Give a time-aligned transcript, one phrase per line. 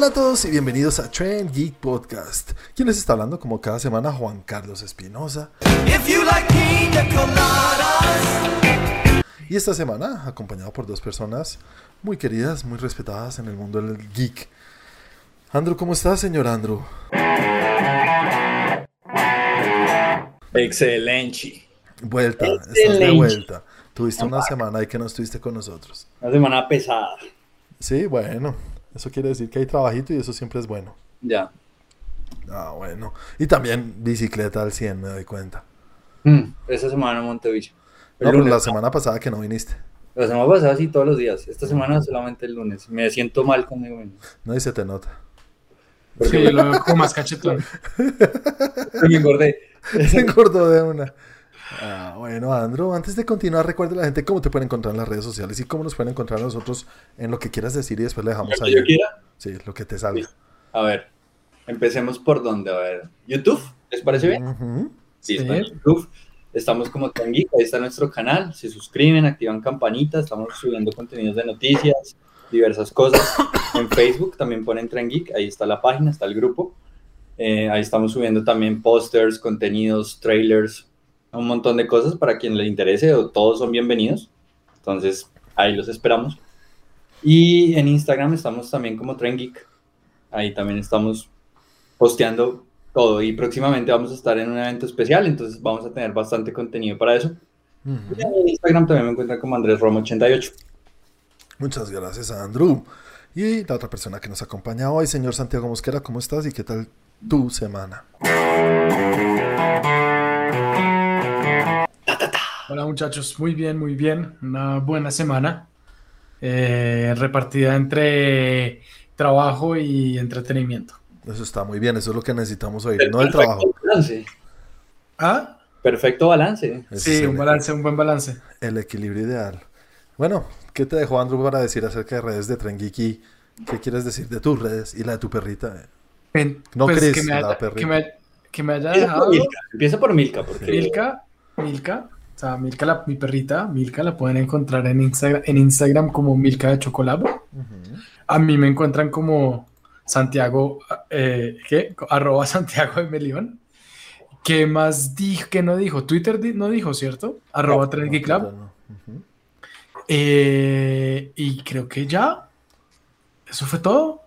[0.00, 2.52] Hola a todos y bienvenidos a Trend Geek Podcast.
[2.74, 4.10] ¿Quién les está hablando como cada semana?
[4.10, 5.50] Juan Carlos Espinosa.
[9.46, 11.58] Y esta semana, acompañado por dos personas
[12.02, 14.48] muy queridas, muy respetadas en el mundo del geek.
[15.52, 16.80] Andrew, ¿cómo estás, señor Andrew?
[20.54, 21.68] Excelente.
[22.00, 23.64] Vuelta, estás de vuelta.
[23.92, 26.06] Tuviste una semana y que no estuviste con nosotros.
[26.22, 27.18] Una semana pesada.
[27.78, 28.54] Sí, bueno,
[28.94, 30.94] eso quiere decir que hay trabajito y eso siempre es bueno.
[31.20, 31.50] Ya.
[32.50, 33.12] Ah, bueno.
[33.38, 35.64] Y también bicicleta al 100, me doy cuenta.
[36.24, 37.72] Mm, esa semana en Montevideo.
[38.18, 39.74] No, pero la semana pasada que no viniste.
[40.14, 41.48] La semana pasada sí, todos los días.
[41.48, 42.88] Esta semana solamente el lunes.
[42.90, 44.18] Me siento mal conmigo mismo.
[44.44, 45.08] No, y se te nota.
[46.18, 47.64] Porque sí, lo veo como más cachetón.
[49.08, 49.58] me engordé.
[50.08, 51.14] Se engordó de una.
[51.80, 54.98] Ah, bueno, Andrew, antes de continuar, recuerda a la gente cómo te pueden encontrar en
[55.00, 58.00] las redes sociales y cómo nos pueden encontrar a nosotros en lo que quieras decir
[58.00, 58.72] y después le dejamos ¿Lo ahí.
[58.74, 59.22] que yo quiera?
[59.36, 60.28] Sí, lo que te salga.
[60.72, 61.06] A ver,
[61.66, 62.72] empecemos por dónde.
[62.72, 63.60] A ver, ¿YouTube?
[63.90, 64.46] ¿Les parece bien?
[64.46, 64.90] Ujú.
[65.20, 65.42] Sí, Sí.
[65.42, 66.08] está en YouTube.
[66.52, 68.52] Estamos como Geek, ahí está nuestro canal.
[68.54, 70.18] Se suscriben, activan campanita.
[70.18, 72.16] Estamos subiendo contenidos de noticias,
[72.50, 73.20] diversas cosas.
[73.72, 76.74] En Facebook también ponen Tren Geek, ahí está la página, está el grupo.
[77.38, 80.89] Eh, ahí estamos subiendo también pósters, contenidos, trailers,
[81.32, 83.14] un montón de cosas para quien le interese.
[83.14, 84.30] o Todos son bienvenidos.
[84.76, 86.38] Entonces, ahí los esperamos.
[87.22, 89.66] Y en Instagram estamos también como Tren Geek.
[90.30, 91.28] Ahí también estamos
[91.98, 96.12] posteando todo y próximamente vamos a estar en un evento especial, entonces vamos a tener
[96.12, 97.28] bastante contenido para eso.
[97.84, 98.14] Ujú.
[98.16, 100.52] Y en Instagram también me encuentran como Andrés Romo 88.
[101.58, 102.84] Muchas gracias, Andrew.
[103.34, 106.64] Y la otra persona que nos acompaña hoy, señor Santiago Mosquera, ¿cómo estás y qué
[106.64, 106.88] tal
[107.28, 108.04] tu semana?
[112.68, 114.36] Hola muchachos, muy bien, muy bien.
[114.42, 115.66] Una buena semana.
[116.40, 118.82] eh, repartida entre
[119.16, 120.94] trabajo y entretenimiento.
[121.26, 123.60] Eso está muy bien, eso es lo que necesitamos oír, no el trabajo.
[123.72, 124.26] Perfecto balance.
[125.18, 126.84] Ah, Perfecto balance.
[126.92, 128.36] Sí, un el, balance, un buen balance.
[128.60, 129.60] el equilibrio ideal.
[130.16, 133.22] Bueno, ¿qué te dejó Andrew para decir acerca de redes de Tren Geeky?
[133.70, 135.88] ¿Qué quieres decir de tus redes y la de tu perrita?
[136.74, 137.80] No, pues, Chris, que, me la haya, perrita.
[137.80, 138.06] que, me,
[138.50, 141.24] que me haya Empieza por dejado Milka, empieza por Milka, porque Milka,
[141.60, 146.10] Milka, o sea, Milka, la- mi perrita, Milka, la pueden encontrar en Instagram, en Instagram
[146.10, 147.46] como Milka de Chocolabo.
[148.26, 149.68] A mí me encuentran como
[150.06, 150.78] Santiago,
[151.10, 151.94] eh, ¿qué?
[152.08, 153.58] Arroba Santiago de Melión.
[154.42, 155.48] ¿Qué más dijo?
[155.50, 156.04] ¿Qué no dijo?
[156.04, 157.38] Twitter di- no dijo, ¿cierto?
[157.52, 158.52] Arroba No, Club.
[158.52, 158.70] no.
[160.08, 162.48] Eh, y creo que ya.
[163.48, 164.22] Eso fue todo.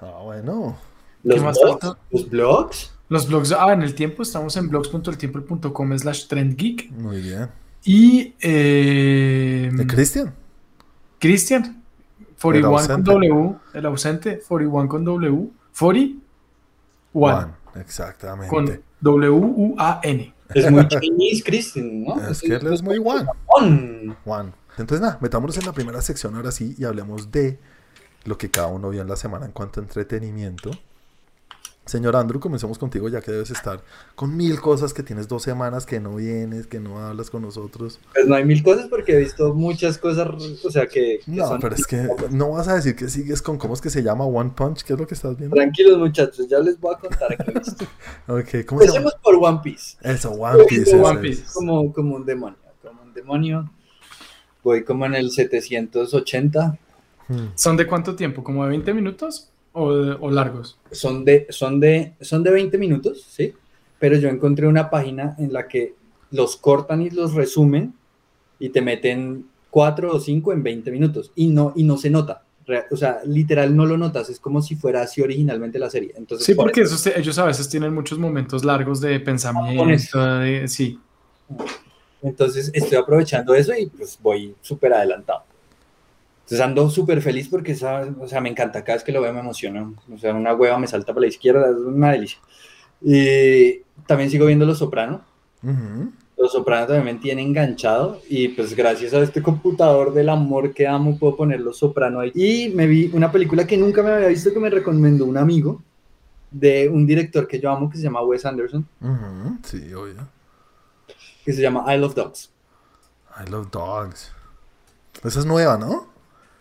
[0.00, 0.76] Ah, bueno.
[1.22, 1.98] los ¿qué más blogs, falta?
[2.10, 6.90] los blogs, Los blogs, ah, en el tiempo estamos en blogs.eltiempo.com slash trendgeek.
[6.92, 7.50] Muy bien.
[7.84, 10.34] Y eh, ¿De Cristian?
[11.18, 11.82] Cristian,
[12.40, 13.04] 41 con.
[13.04, 16.22] W, el ausente, 41 con W, 41
[17.12, 18.48] Juan, exactamente.
[18.48, 20.34] con W-U-A-N.
[20.54, 22.28] es muy Chinese Christian, ¿no?
[22.30, 22.96] Es que él es muy.
[22.96, 23.26] Juan.
[24.24, 24.54] Juan.
[24.78, 27.58] Entonces, nada, metámonos en la primera sección ahora sí y hablemos de
[28.24, 30.70] lo que cada uno vio en la semana en cuanto a entretenimiento.
[31.84, 33.82] Señor Andrew, comencemos contigo ya que debes estar
[34.14, 37.98] con mil cosas que tienes dos semanas que no vienes, que no hablas con nosotros.
[38.14, 40.28] Pues no hay mil cosas porque he visto muchas cosas,
[40.64, 43.42] o sea, que, que No, son- pero es que no vas a decir que sigues
[43.42, 45.56] con cómo es que se llama One Punch, ¿qué es lo que estás viendo?
[45.56, 47.84] Tranquilos muchachos, ya les voy a contar qué he visto.
[48.28, 48.86] Ok, ¿cómo se?
[48.86, 49.96] Empecemos por One Piece.
[50.02, 50.94] Eso, One Piece.
[50.96, 51.42] One Piece.
[51.42, 51.52] es.
[51.52, 53.68] Como, como un demonio, como un demonio.
[54.62, 56.78] Voy como en el 780.
[57.28, 57.46] Hmm.
[57.56, 58.44] ¿Son de cuánto tiempo?
[58.44, 60.78] ¿Como de 20 minutos o, o largos?
[60.90, 63.52] Son de, son, de, son de 20 minutos, ¿sí?
[63.98, 65.94] Pero yo encontré una página en la que
[66.30, 67.94] los cortan y los resumen
[68.58, 72.42] y te meten 4 o 5 en 20 minutos y no, y no se nota.
[72.90, 76.12] O sea, literal no lo notas, es como si fuera así originalmente la serie.
[76.16, 79.18] Entonces, Sí, por porque eso- esos te- ellos a veces tienen muchos momentos largos de
[79.20, 79.84] pensamiento.
[80.38, 80.98] De- sí.
[82.22, 85.42] Entonces estoy aprovechando eso y pues voy súper adelantado.
[86.44, 89.32] Entonces ando súper feliz porque esa- o sea, me encanta, cada vez que lo veo
[89.32, 89.90] me emociona.
[90.12, 92.38] O sea, una hueva me salta para la izquierda, es una delicia.
[93.00, 95.22] Y también sigo viendo Los Soprano.
[96.36, 100.86] Los Soprano también me tiene enganchado y pues gracias a este computador del amor que
[100.88, 102.32] amo puedo poner Los Soprano ahí.
[102.34, 105.80] Y me vi una película que nunca me había visto que me recomendó un amigo
[106.50, 108.86] de un director que yo amo que se llama Wes Anderson,
[109.64, 110.26] Sí, obvio.
[111.44, 112.50] que se llama I Love Dogs.
[113.46, 114.30] I love dogs.
[115.24, 116.11] Esa es nueva, ¿no?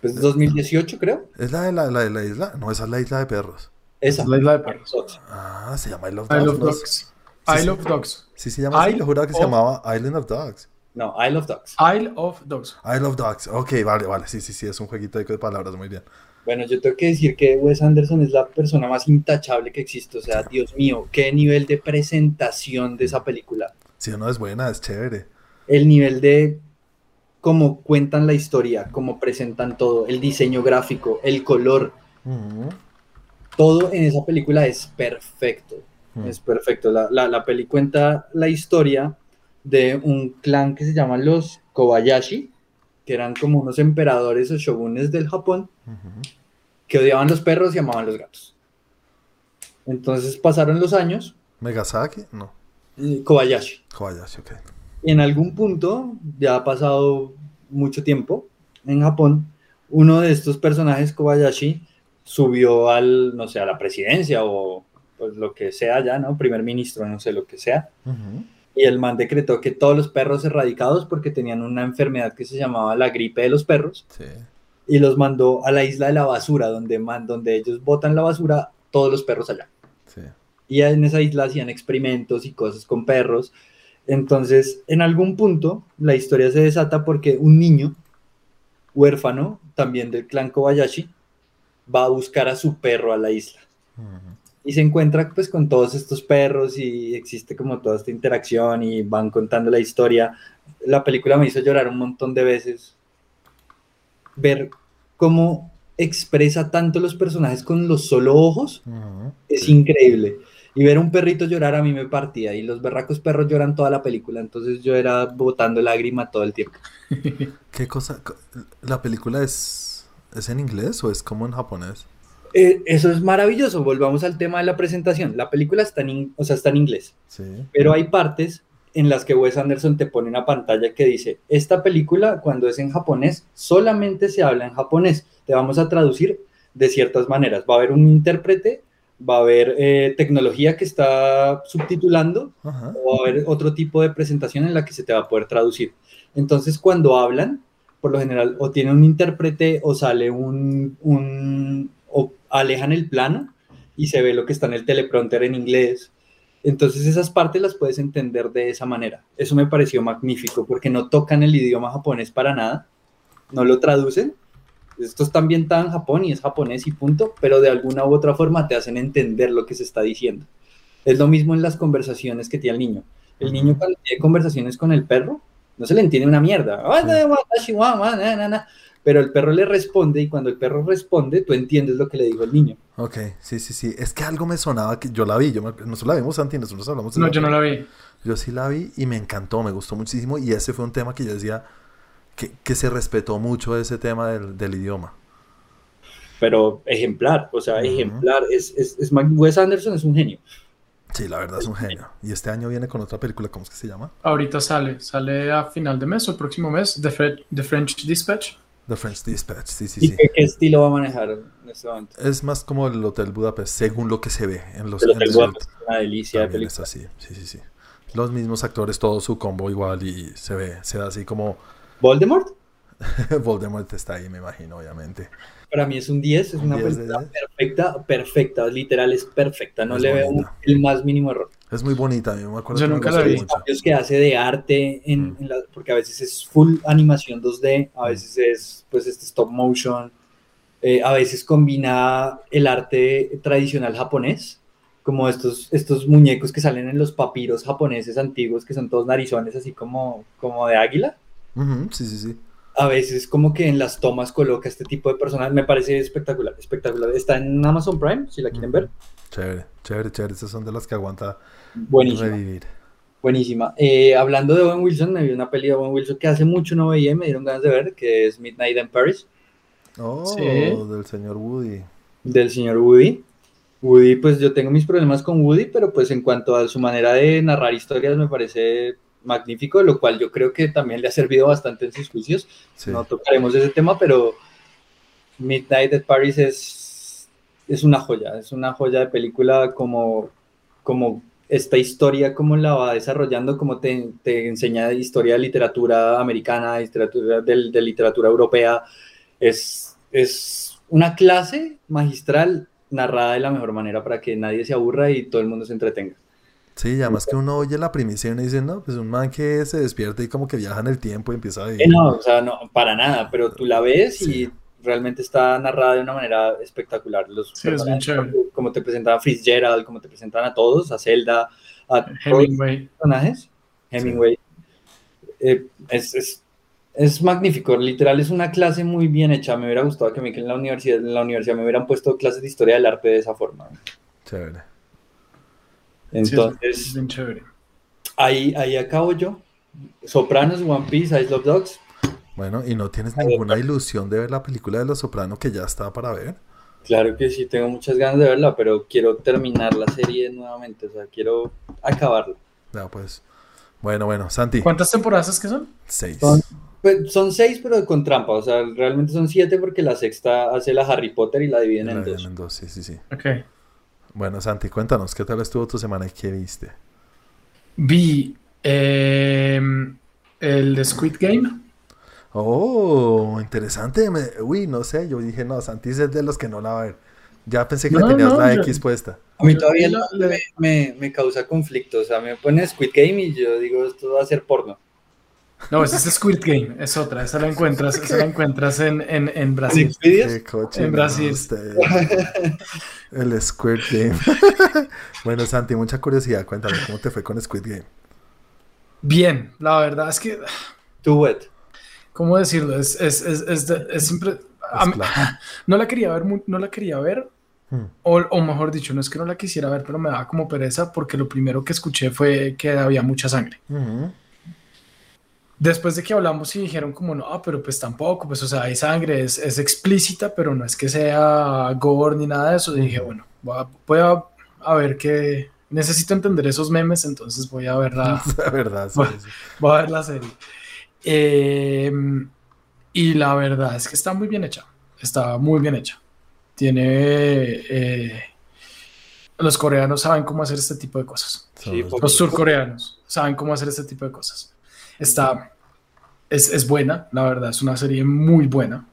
[0.01, 1.30] Pues 2018 creo.
[1.38, 2.53] ¿Es la de la, la de la isla?
[2.59, 3.71] No, esa es la isla de perros.
[4.00, 4.24] Esa.
[4.24, 5.21] Es la isla de perros.
[5.30, 6.45] Ah, se llama I Love I Dogs.
[6.45, 6.65] love ¿no?
[6.65, 6.89] dogs.
[6.89, 7.06] Sí,
[7.48, 7.65] I sí.
[7.65, 8.27] love dogs.
[8.36, 8.95] Sí, se llama así.
[8.95, 10.69] I juraba que se of- llamaba Island of Dogs.
[10.94, 11.75] No, I Love Dogs.
[11.80, 12.77] Isle of Dogs.
[12.83, 13.48] I love dogs.
[13.48, 14.27] Ok, vale, vale.
[14.27, 16.03] Sí, sí, sí, es un jueguito de palabras, muy bien.
[16.44, 20.18] Bueno, yo tengo que decir que Wes Anderson es la persona más intachable que existe.
[20.18, 23.74] O sea, Dios mío, qué nivel de presentación de esa película.
[23.98, 25.27] Si no es buena, es chévere.
[25.68, 26.59] El nivel de
[27.41, 31.91] cómo cuentan la historia, cómo presentan todo, el diseño gráfico, el color.
[33.57, 35.75] Todo en esa película es perfecto.
[36.25, 36.91] Es perfecto.
[36.91, 39.17] La, la, la peli cuenta la historia
[39.63, 42.51] de un clan que se llaman los Kobayashi,
[43.05, 45.69] que eran como unos emperadores o shogunes del Japón
[46.88, 48.55] que odiaban los perros y amaban los gatos.
[49.85, 52.51] Entonces pasaron los años, Megasaki, no.
[52.97, 53.83] y Kobayashi.
[53.95, 54.51] Kobayashi, ok.
[55.03, 57.33] En algún punto, ya ha pasado
[57.69, 58.48] mucho tiempo
[58.86, 59.48] en Japón,
[59.89, 61.81] uno de estos personajes, Kobayashi,
[62.24, 64.86] subió al, no sé, a la presidencia o
[65.18, 66.38] pues, lo que sea ya, ¿no?
[66.38, 67.89] Primer ministro, no sé, lo que sea.
[68.75, 72.57] Y el man decretó que todos los perros erradicados porque tenían una enfermedad que se
[72.57, 74.24] llamaba la gripe de los perros Sí.
[74.88, 78.21] y los mandó a la isla de la basura, donde, man, donde ellos botan la
[78.21, 79.68] basura, todos los perros allá.
[80.06, 80.21] Sí.
[80.68, 83.51] Y en esa isla hacían experimentos y cosas con perros.
[84.07, 87.95] Entonces, en algún punto, la historia se desata porque un niño
[88.94, 91.09] huérfano, también del clan Kobayashi,
[91.94, 93.62] va a buscar a su perro a la isla.
[94.63, 99.01] Y se encuentra pues con todos estos perros y existe como toda esta interacción y
[99.01, 100.38] van contando la historia.
[100.86, 102.95] La película me hizo llorar un montón de veces.
[104.36, 104.69] Ver
[105.18, 109.31] cómo expresa tanto los personajes con los solo ojos Ujú.
[109.50, 110.38] es increíble.
[110.73, 112.53] Y ver un perrito llorar a mí me partía.
[112.53, 114.39] Y los berracos perros lloran toda la película.
[114.39, 116.77] Entonces yo era botando lágrima todo el tiempo.
[117.71, 118.21] ¿Qué cosa?
[118.23, 118.35] co-
[118.81, 122.06] ¿La película es, es en inglés o es como en japonés?
[122.53, 123.83] Eh, eso es maravilloso.
[123.83, 125.35] Volvamos al tema de la presentación.
[125.38, 127.15] La película está en, o sea, está en inglés.
[127.27, 127.44] Sí.
[127.74, 128.63] Pero hay partes
[128.94, 132.77] en las que Wes Anderson te pone una pantalla que dice, esta película cuando es
[132.77, 135.25] en japonés solamente se habla en japonés.
[135.45, 136.41] Te vamos a traducir
[136.74, 137.63] de ciertas maneras.
[137.69, 138.83] Va a haber un intérprete,
[139.27, 142.94] va a haber eh, tecnología que está subtitulando Ajá.
[143.03, 145.27] o va a haber otro tipo de presentación en la que se te va a
[145.29, 145.94] poder traducir.
[146.35, 147.62] Entonces, cuando hablan,
[148.00, 153.53] por lo general, o tiene un intérprete o sale un, un- o alejan el plano
[153.95, 156.12] y se ve lo que está en el teleprompter en inglés.
[156.63, 159.24] Entonces, esas partes las puedes entender de esa manera.
[159.38, 162.88] Eso me pareció magnífico porque no tocan el idioma japonés para nada,
[163.51, 164.33] no lo traducen.
[165.01, 168.36] Esto está ambientado en Japón y es japonés y punto, pero de alguna u otra
[168.36, 170.45] forma te hacen entender lo que se está diciendo.
[171.06, 173.03] Es lo mismo en las conversaciones que tiene el niño.
[173.39, 175.42] El niño cuando tiene conversaciones con el perro,
[175.77, 176.83] no se le entiende una mierda.
[179.03, 182.25] Pero el perro le responde y cuando el perro responde, tú entiendes lo que le
[182.25, 182.77] dijo el niño.
[182.98, 183.95] Ok, sí, sí, sí.
[183.98, 185.51] Es que algo me sonaba que yo la vi.
[185.51, 187.83] Yo me- nosotros la vimos, Santi, nosotros hablamos de No, la yo no la vi.
[188.24, 190.38] Yo sí la vi y me encantó, me gustó muchísimo.
[190.38, 191.63] Y ese fue un tema que yo decía
[192.41, 195.13] que, que se respetó mucho ese tema del, del idioma.
[196.39, 198.43] Pero ejemplar, o sea, ejemplar.
[198.49, 200.39] Es, es, es Wes Anderson es un genio.
[201.13, 202.07] Sí, la verdad es un genio.
[202.23, 204.09] Y este año viene con otra película, ¿cómo es que se llama?
[204.23, 208.05] Ahorita sale, sale a final de mes o el próximo mes, The, Fre- The French
[208.07, 208.53] Dispatch.
[208.88, 210.15] The French Dispatch, sí, sí, ¿Y sí.
[210.17, 212.17] qué, qué estilo va a manejar en este momento?
[212.19, 215.27] Es más como el Hotel Budapest, según lo que se ve en los El Hotel
[215.29, 217.59] el- Budapest es una delicia de es así, sí, sí, sí.
[218.15, 221.57] Los mismos actores, todo su combo igual y se ve, se ve así como
[222.01, 222.48] Voldemort,
[223.44, 225.27] Voldemort está ahí, me imagino, obviamente.
[225.72, 227.31] para mí es un 10, es una 10 de película 10.
[227.58, 230.29] perfecta, perfecta, literal es perfecta, no Es le veo
[230.63, 231.50] el más mínimo error.
[231.72, 233.38] Es muy bonita, mí me acuerdo Yo nunca la vi.
[233.46, 235.38] cambios que hace de arte, en, Mm.
[235.39, 239.50] en la- porque a veces es full animación 2D, a veces es pues este stop
[239.50, 240.12] motion,
[240.81, 244.60] eh, a veces combina el arte tradicional japonés,
[245.03, 249.55] como estos, estos muñecos que salen en los papiros japoneses antiguos, que son todos narizones
[249.55, 251.17] así como, como de águila.
[251.55, 252.38] Ujú, sí, sí, sí.
[252.77, 256.55] A veces como que en las tomas coloca este tipo de personas, me parece espectacular,
[256.58, 257.10] espectacular.
[257.12, 258.89] Está en Amazon Prime, si la quieren ver.
[259.29, 260.34] Chévere, chévere, chévere.
[260.34, 261.38] Esas son de las que aguanta
[261.74, 262.29] Buenísima.
[262.29, 262.63] revivir.
[263.22, 263.74] Buenísima.
[263.77, 266.75] Eh, hablando de Owen Wilson, me vi una peli de Owen Wilson que hace mucho
[266.75, 269.27] no veía y me dieron ganas de ver, que es Midnight in Paris,
[270.00, 270.41] Oh, Sí.
[270.41, 271.81] del señor Woody.
[272.24, 273.24] del señor Woody.
[273.81, 277.13] Woody, pues yo tengo mis problemas con Woody, pero pues en cuanto a su manera
[277.13, 281.48] de narrar historias me parece magnífico, lo cual yo creo que también le ha servido
[281.48, 282.48] bastante en sus juicios.
[282.75, 282.92] Sí.
[282.92, 284.36] No tocaremos ese tema, pero
[285.38, 287.28] Midnight at Paris es,
[287.68, 290.30] es una joya, es una joya de película como,
[290.84, 296.80] como esta historia, cómo la va desarrollando, cómo te, te enseña historia de literatura americana,
[296.80, 298.84] literatura de, de literatura europea.
[299.40, 305.10] Es, es una clase magistral narrada de la mejor manera para que nadie se aburra
[305.10, 306.16] y todo el mundo se entretenga.
[306.75, 309.30] Sí, y además que uno oye la primicia y uno dice, no, pues un man
[309.30, 311.90] que se despierta y como que viaja en el tiempo y empieza a Eh, vivir.
[311.90, 314.51] no, o sea, no, para nada, pero tú la ves y, Sí.
[314.84, 317.30] realmente está narrada de una manera espectacular.
[317.30, 318.32] Los Sí, es bien chévere.
[318.54, 321.50] como te presentan a Fitzgerald, como te presentan a todos, a Zelda,
[321.88, 322.80] a todos Hemingway.
[322.80, 323.50] los personajes,
[323.92, 324.40] Hemingway.
[325.40, 326.44] Eh, es, es,
[326.94, 329.56] es magnífico, literal es una clase muy bien hecha.
[329.58, 331.86] Me hubiera gustado que a mí que en la universidad, en la universidad me hubieran
[331.86, 333.70] puesto clases de historia del arte de esa forma.
[334.25, 334.71] Chévere.
[336.12, 337.44] Sí, es- Entonces, bien
[338.18, 339.39] ahí, ahí acabo yo.
[340.06, 341.80] Sopranos, One Piece, I Love Dogs.
[342.36, 345.63] Bueno, ¿y no tienes ninguna ilusión de ver la película de Los Sopranos que ya
[345.63, 346.36] está para ver?
[346.84, 350.91] Claro que sí, tengo muchas ganas de verla, pero quiero terminar la serie nuevamente, o
[350.91, 351.51] sea, quiero
[351.82, 352.36] acabarla.
[352.74, 353.22] Ya, pues.
[353.82, 354.62] Bueno, bueno, Santi.
[354.62, 355.68] ¿Cuántas temporadas es que son?
[355.88, 356.18] Seis.
[356.20, 356.41] Son-
[356.82, 360.74] Pues son seis, pero con trampa, o sea, realmente son siete porque la sexta hace
[360.74, 362.25] la Harry Potter y la dividen La en dividen dos.
[362.25, 363.00] en dos, sí, sí, sí.
[363.13, 363.46] Ok.
[364.13, 366.72] Bueno, Santi, cuéntanos, ¿qué tal estuvo tu semana y qué viste?
[367.77, 369.62] Vi eh,
[370.39, 371.50] el de Squid Game.
[372.34, 374.10] Oh, interesante.
[374.10, 376.82] me- Uy, no sé, yo dije, no, Santi es de los que no la va
[376.82, 376.96] a ver.
[377.46, 379.18] Ya pensé que No, le tenías no, la yo- X puesta.
[379.38, 383.22] A mí todavía no- me, me- me causa conflicto, o sea, me pone Squid Game
[383.22, 384.77] y yo digo, esto va a ser porno.
[385.70, 387.24] No, ese es Squid Game, es otra.
[387.24, 389.96] Esa la encuentras, esa la encuentras en, en, en Brasil.
[390.01, 391.32] En Brasil.
[391.32, 391.75] usted.
[393.12, 394.18] El Squid Game.
[395.24, 396.46] bueno, Santi, mucha curiosidad.
[396.46, 397.84] Cuéntame, ¿cómo te fue con Squid Game?
[399.01, 400.39] Bien, la verdad es que,
[401.01, 401.50] Too wet.
[402.13, 402.77] ¿cómo decirlo?
[402.77, 404.39] Es, es, es, es, siempre.
[404.86, 404.94] mí-
[405.68, 407.30] no la quería ver, no la quería ver,
[407.74, 407.86] Hmm.
[408.03, 410.46] o, o mejor dicho, no es que no la quisiera ver, pero me daba como
[410.46, 413.62] pereza porque lo primero que escuché fue que había mucha sangre.
[413.70, 414.12] Ujú.
[415.63, 418.75] Después de que hablamos y dijeron como no, pero pues tampoco, pues o sea, hay
[418.75, 422.74] sangre, es, es explícita, pero no es que sea gore ni nada de eso.
[422.74, 424.24] Dije, bueno, voy a, voy a,
[424.62, 429.01] a ver qué, necesito entender esos memes, entonces voy a ver la, La verdad, sí,
[429.60, 430.32] voy a ver la serie.
[431.03, 431.91] Eh,
[432.94, 434.65] y la verdad es que está muy bien hecha,
[435.00, 436.01] está muy bien hecha.
[436.56, 438.24] Tiene, eh,
[439.38, 441.50] los coreanos saben cómo hacer este tipo de cosas.
[441.56, 444.48] Sí, los- por- Los surcoreanos saben cómo hacer este tipo de cosas.
[445.00, 445.50] Está,
[446.31, 448.88] es, es buena, la verdad, es una serie muy buena.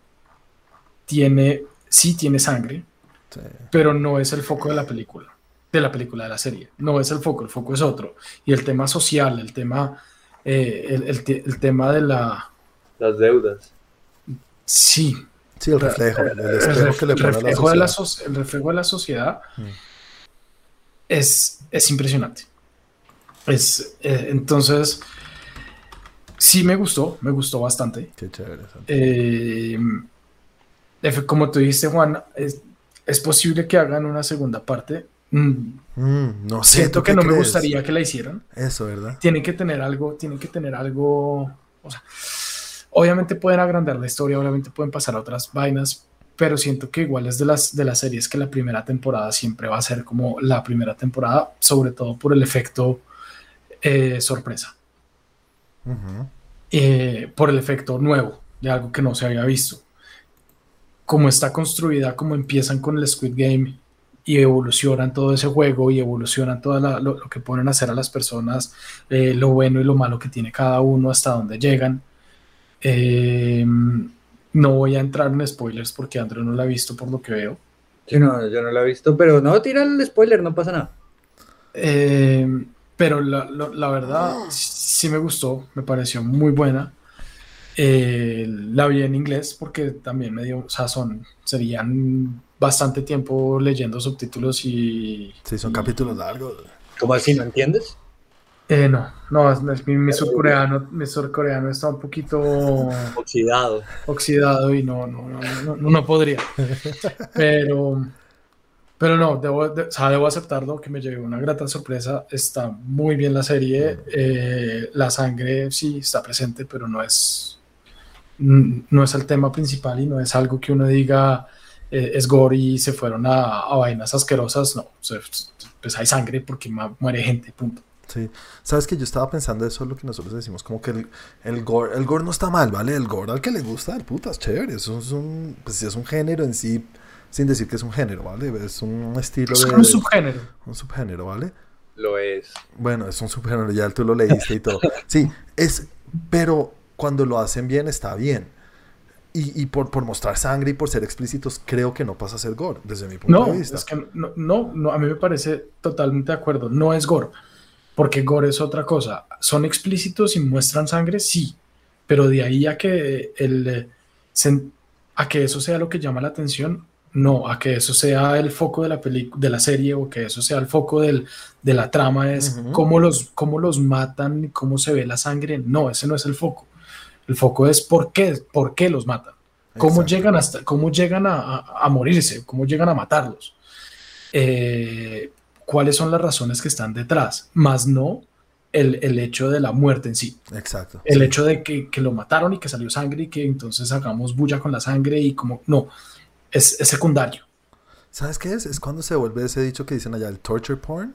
[1.06, 2.84] Tiene, sí tiene sangre,
[3.30, 3.40] sí.
[3.70, 5.28] pero no es el foco de la película,
[5.72, 6.68] de la película de la serie.
[6.78, 8.16] No es el foco, el foco es otro.
[8.44, 10.02] Y el tema social, el tema,
[10.44, 12.50] eh, el, el te- el tema de la,
[12.98, 13.72] Las deudas.
[14.66, 15.16] sí,
[15.60, 17.76] Sí, el reflejo, el el, espejo ref- que le el pone a la reflejo de
[17.76, 18.24] la sociedad.
[18.24, 19.62] so- el reflejo de la sociedad Mm.
[21.08, 22.42] es, es impresionante.
[23.46, 25.00] Es, eh, entonces,
[26.38, 28.10] sí me gustó, me gustó bastante.
[28.16, 28.62] Qué chévere.
[28.86, 29.78] Eh,
[31.26, 32.62] como tú dijiste, Juan, es,
[33.06, 35.06] es posible que hagan una segunda parte.
[35.30, 38.44] Mm, Mm, no sé, siento ¿tú que no me gustaría que la hicieran.
[38.54, 39.18] Eso, ¿verdad?
[39.18, 41.50] Tienen que tener algo, tienen que tener algo.
[41.82, 42.02] O sea,
[42.90, 47.26] obviamente pueden agrandar la historia, obviamente pueden pasar a otras vainas, pero siento que igual
[47.26, 50.40] es de las, de las series que la primera temporada siempre va a ser como
[50.40, 53.00] la primera temporada, sobre todo por el efecto
[53.82, 54.76] eh, sorpresa.
[56.70, 59.78] Eh, por el efecto nuevo de algo que no se había visto.
[61.06, 63.78] Como está construida, como empiezan con el Squid Game
[64.24, 67.94] y evolucionan todo ese juego y evolucionan todo lo, lo que ponen a hacer a
[67.94, 68.74] las personas,
[69.08, 72.02] eh, lo bueno y lo malo que tiene cada uno, hasta dónde llegan.
[72.82, 73.64] Eh,
[74.52, 77.32] no voy a entrar en spoilers porque Andrew no la ha visto por lo que
[77.32, 77.58] veo.
[78.06, 80.90] Yo no, yo no la he visto, pero no, tira el spoiler, no pasa nada.
[81.74, 82.46] Eh,
[82.98, 86.92] pero la, la verdad sí me gustó, me pareció muy buena.
[87.76, 93.60] Eh, la vi en inglés porque también me dio, o sea, son, serían bastante tiempo
[93.60, 95.32] leyendo subtítulos y...
[95.44, 96.54] Sí, son capítulos largos.
[96.98, 97.34] ¿Cómo así?
[97.34, 97.96] ¿No entiendes?
[98.68, 102.40] Eh, no, no, es- es- mi, mi surcoreano, mi surcoreano está un poquito
[103.14, 103.82] Oxidado.
[104.06, 106.38] oxidado y no, no, no, no, no- no podría.
[107.34, 108.04] Pero,
[108.98, 112.26] pero no, debo, de- o sea, debo aceptarlo, que me llevé una grata sorpresa.
[112.30, 114.00] Está muy bien la serie.
[114.12, 117.60] eh, la sangre sí está presente, pero no es,
[118.38, 121.46] no es el tema principal y no es algo que uno diga
[121.90, 124.76] eh, es gore y se fueron a, a vainas asquerosas.
[124.76, 124.88] No,
[125.80, 127.82] pues hay sangre porque muere gente, punto.
[128.06, 128.30] Sí.
[128.62, 131.08] Sabes que yo estaba pensando eso es lo que nosotros decimos, como que el,
[131.44, 132.94] el gore, el gore no está mal, ¿vale?
[132.96, 134.74] El gore al que le gusta, el puta, es chévere.
[134.74, 136.86] Eso es un, pues es un género en sí,
[137.30, 138.52] sin decir que es un género, ¿vale?
[138.64, 140.40] Es un estilo Es de, un subgénero.
[140.66, 141.52] un subgénero, ¿vale?
[141.96, 142.52] Lo es.
[142.76, 144.80] Bueno, es un subgénero, ya tú lo leíste y todo.
[145.06, 145.86] Sí, es,
[146.30, 148.46] pero cuando lo hacen bien está bien.
[149.34, 152.38] Y, y por, por mostrar sangre y por ser explícitos, creo que no pasa a
[152.38, 153.76] ser gore, desde mi punto No, de vista.
[153.76, 156.68] es que no, no, no, a mí me parece totalmente de acuerdo.
[156.70, 157.28] No es gore,
[157.94, 159.26] porque gore es otra cosa.
[159.40, 161.54] Son explícitos y muestran sangre, sí,
[162.06, 163.88] pero de ahí a que el, eh,
[165.16, 168.50] a que eso sea lo que llama la atención, no, a que eso sea el
[168.50, 171.26] foco de la, de la serie o que eso sea el foco del,
[171.62, 175.58] de la trama, es cómo, los, cómo los matan, cómo se ve la sangre.
[175.58, 176.66] No, ese no es el foco.
[177.26, 179.34] El foco es por qué, por qué los matan,
[179.76, 183.54] cómo llegan, hasta, cómo llegan a, a, morirse, cómo llegan a matarlos,
[184.32, 185.30] eh,
[185.66, 188.22] cuáles son las razones que están detrás, más no
[188.72, 190.38] el, el, hecho de la muerte en sí.
[190.54, 191.02] Exacto.
[191.04, 194.34] El hecho de que, que, lo mataron y que salió sangre y que entonces hagamos
[194.34, 195.88] bulla con la sangre y como, no,
[196.50, 197.44] es, secundario.
[198.10, 198.66] ¿Sabes qué es?
[198.66, 201.14] Es cuando se vuelve ese dicho que dicen allá, el torture porn.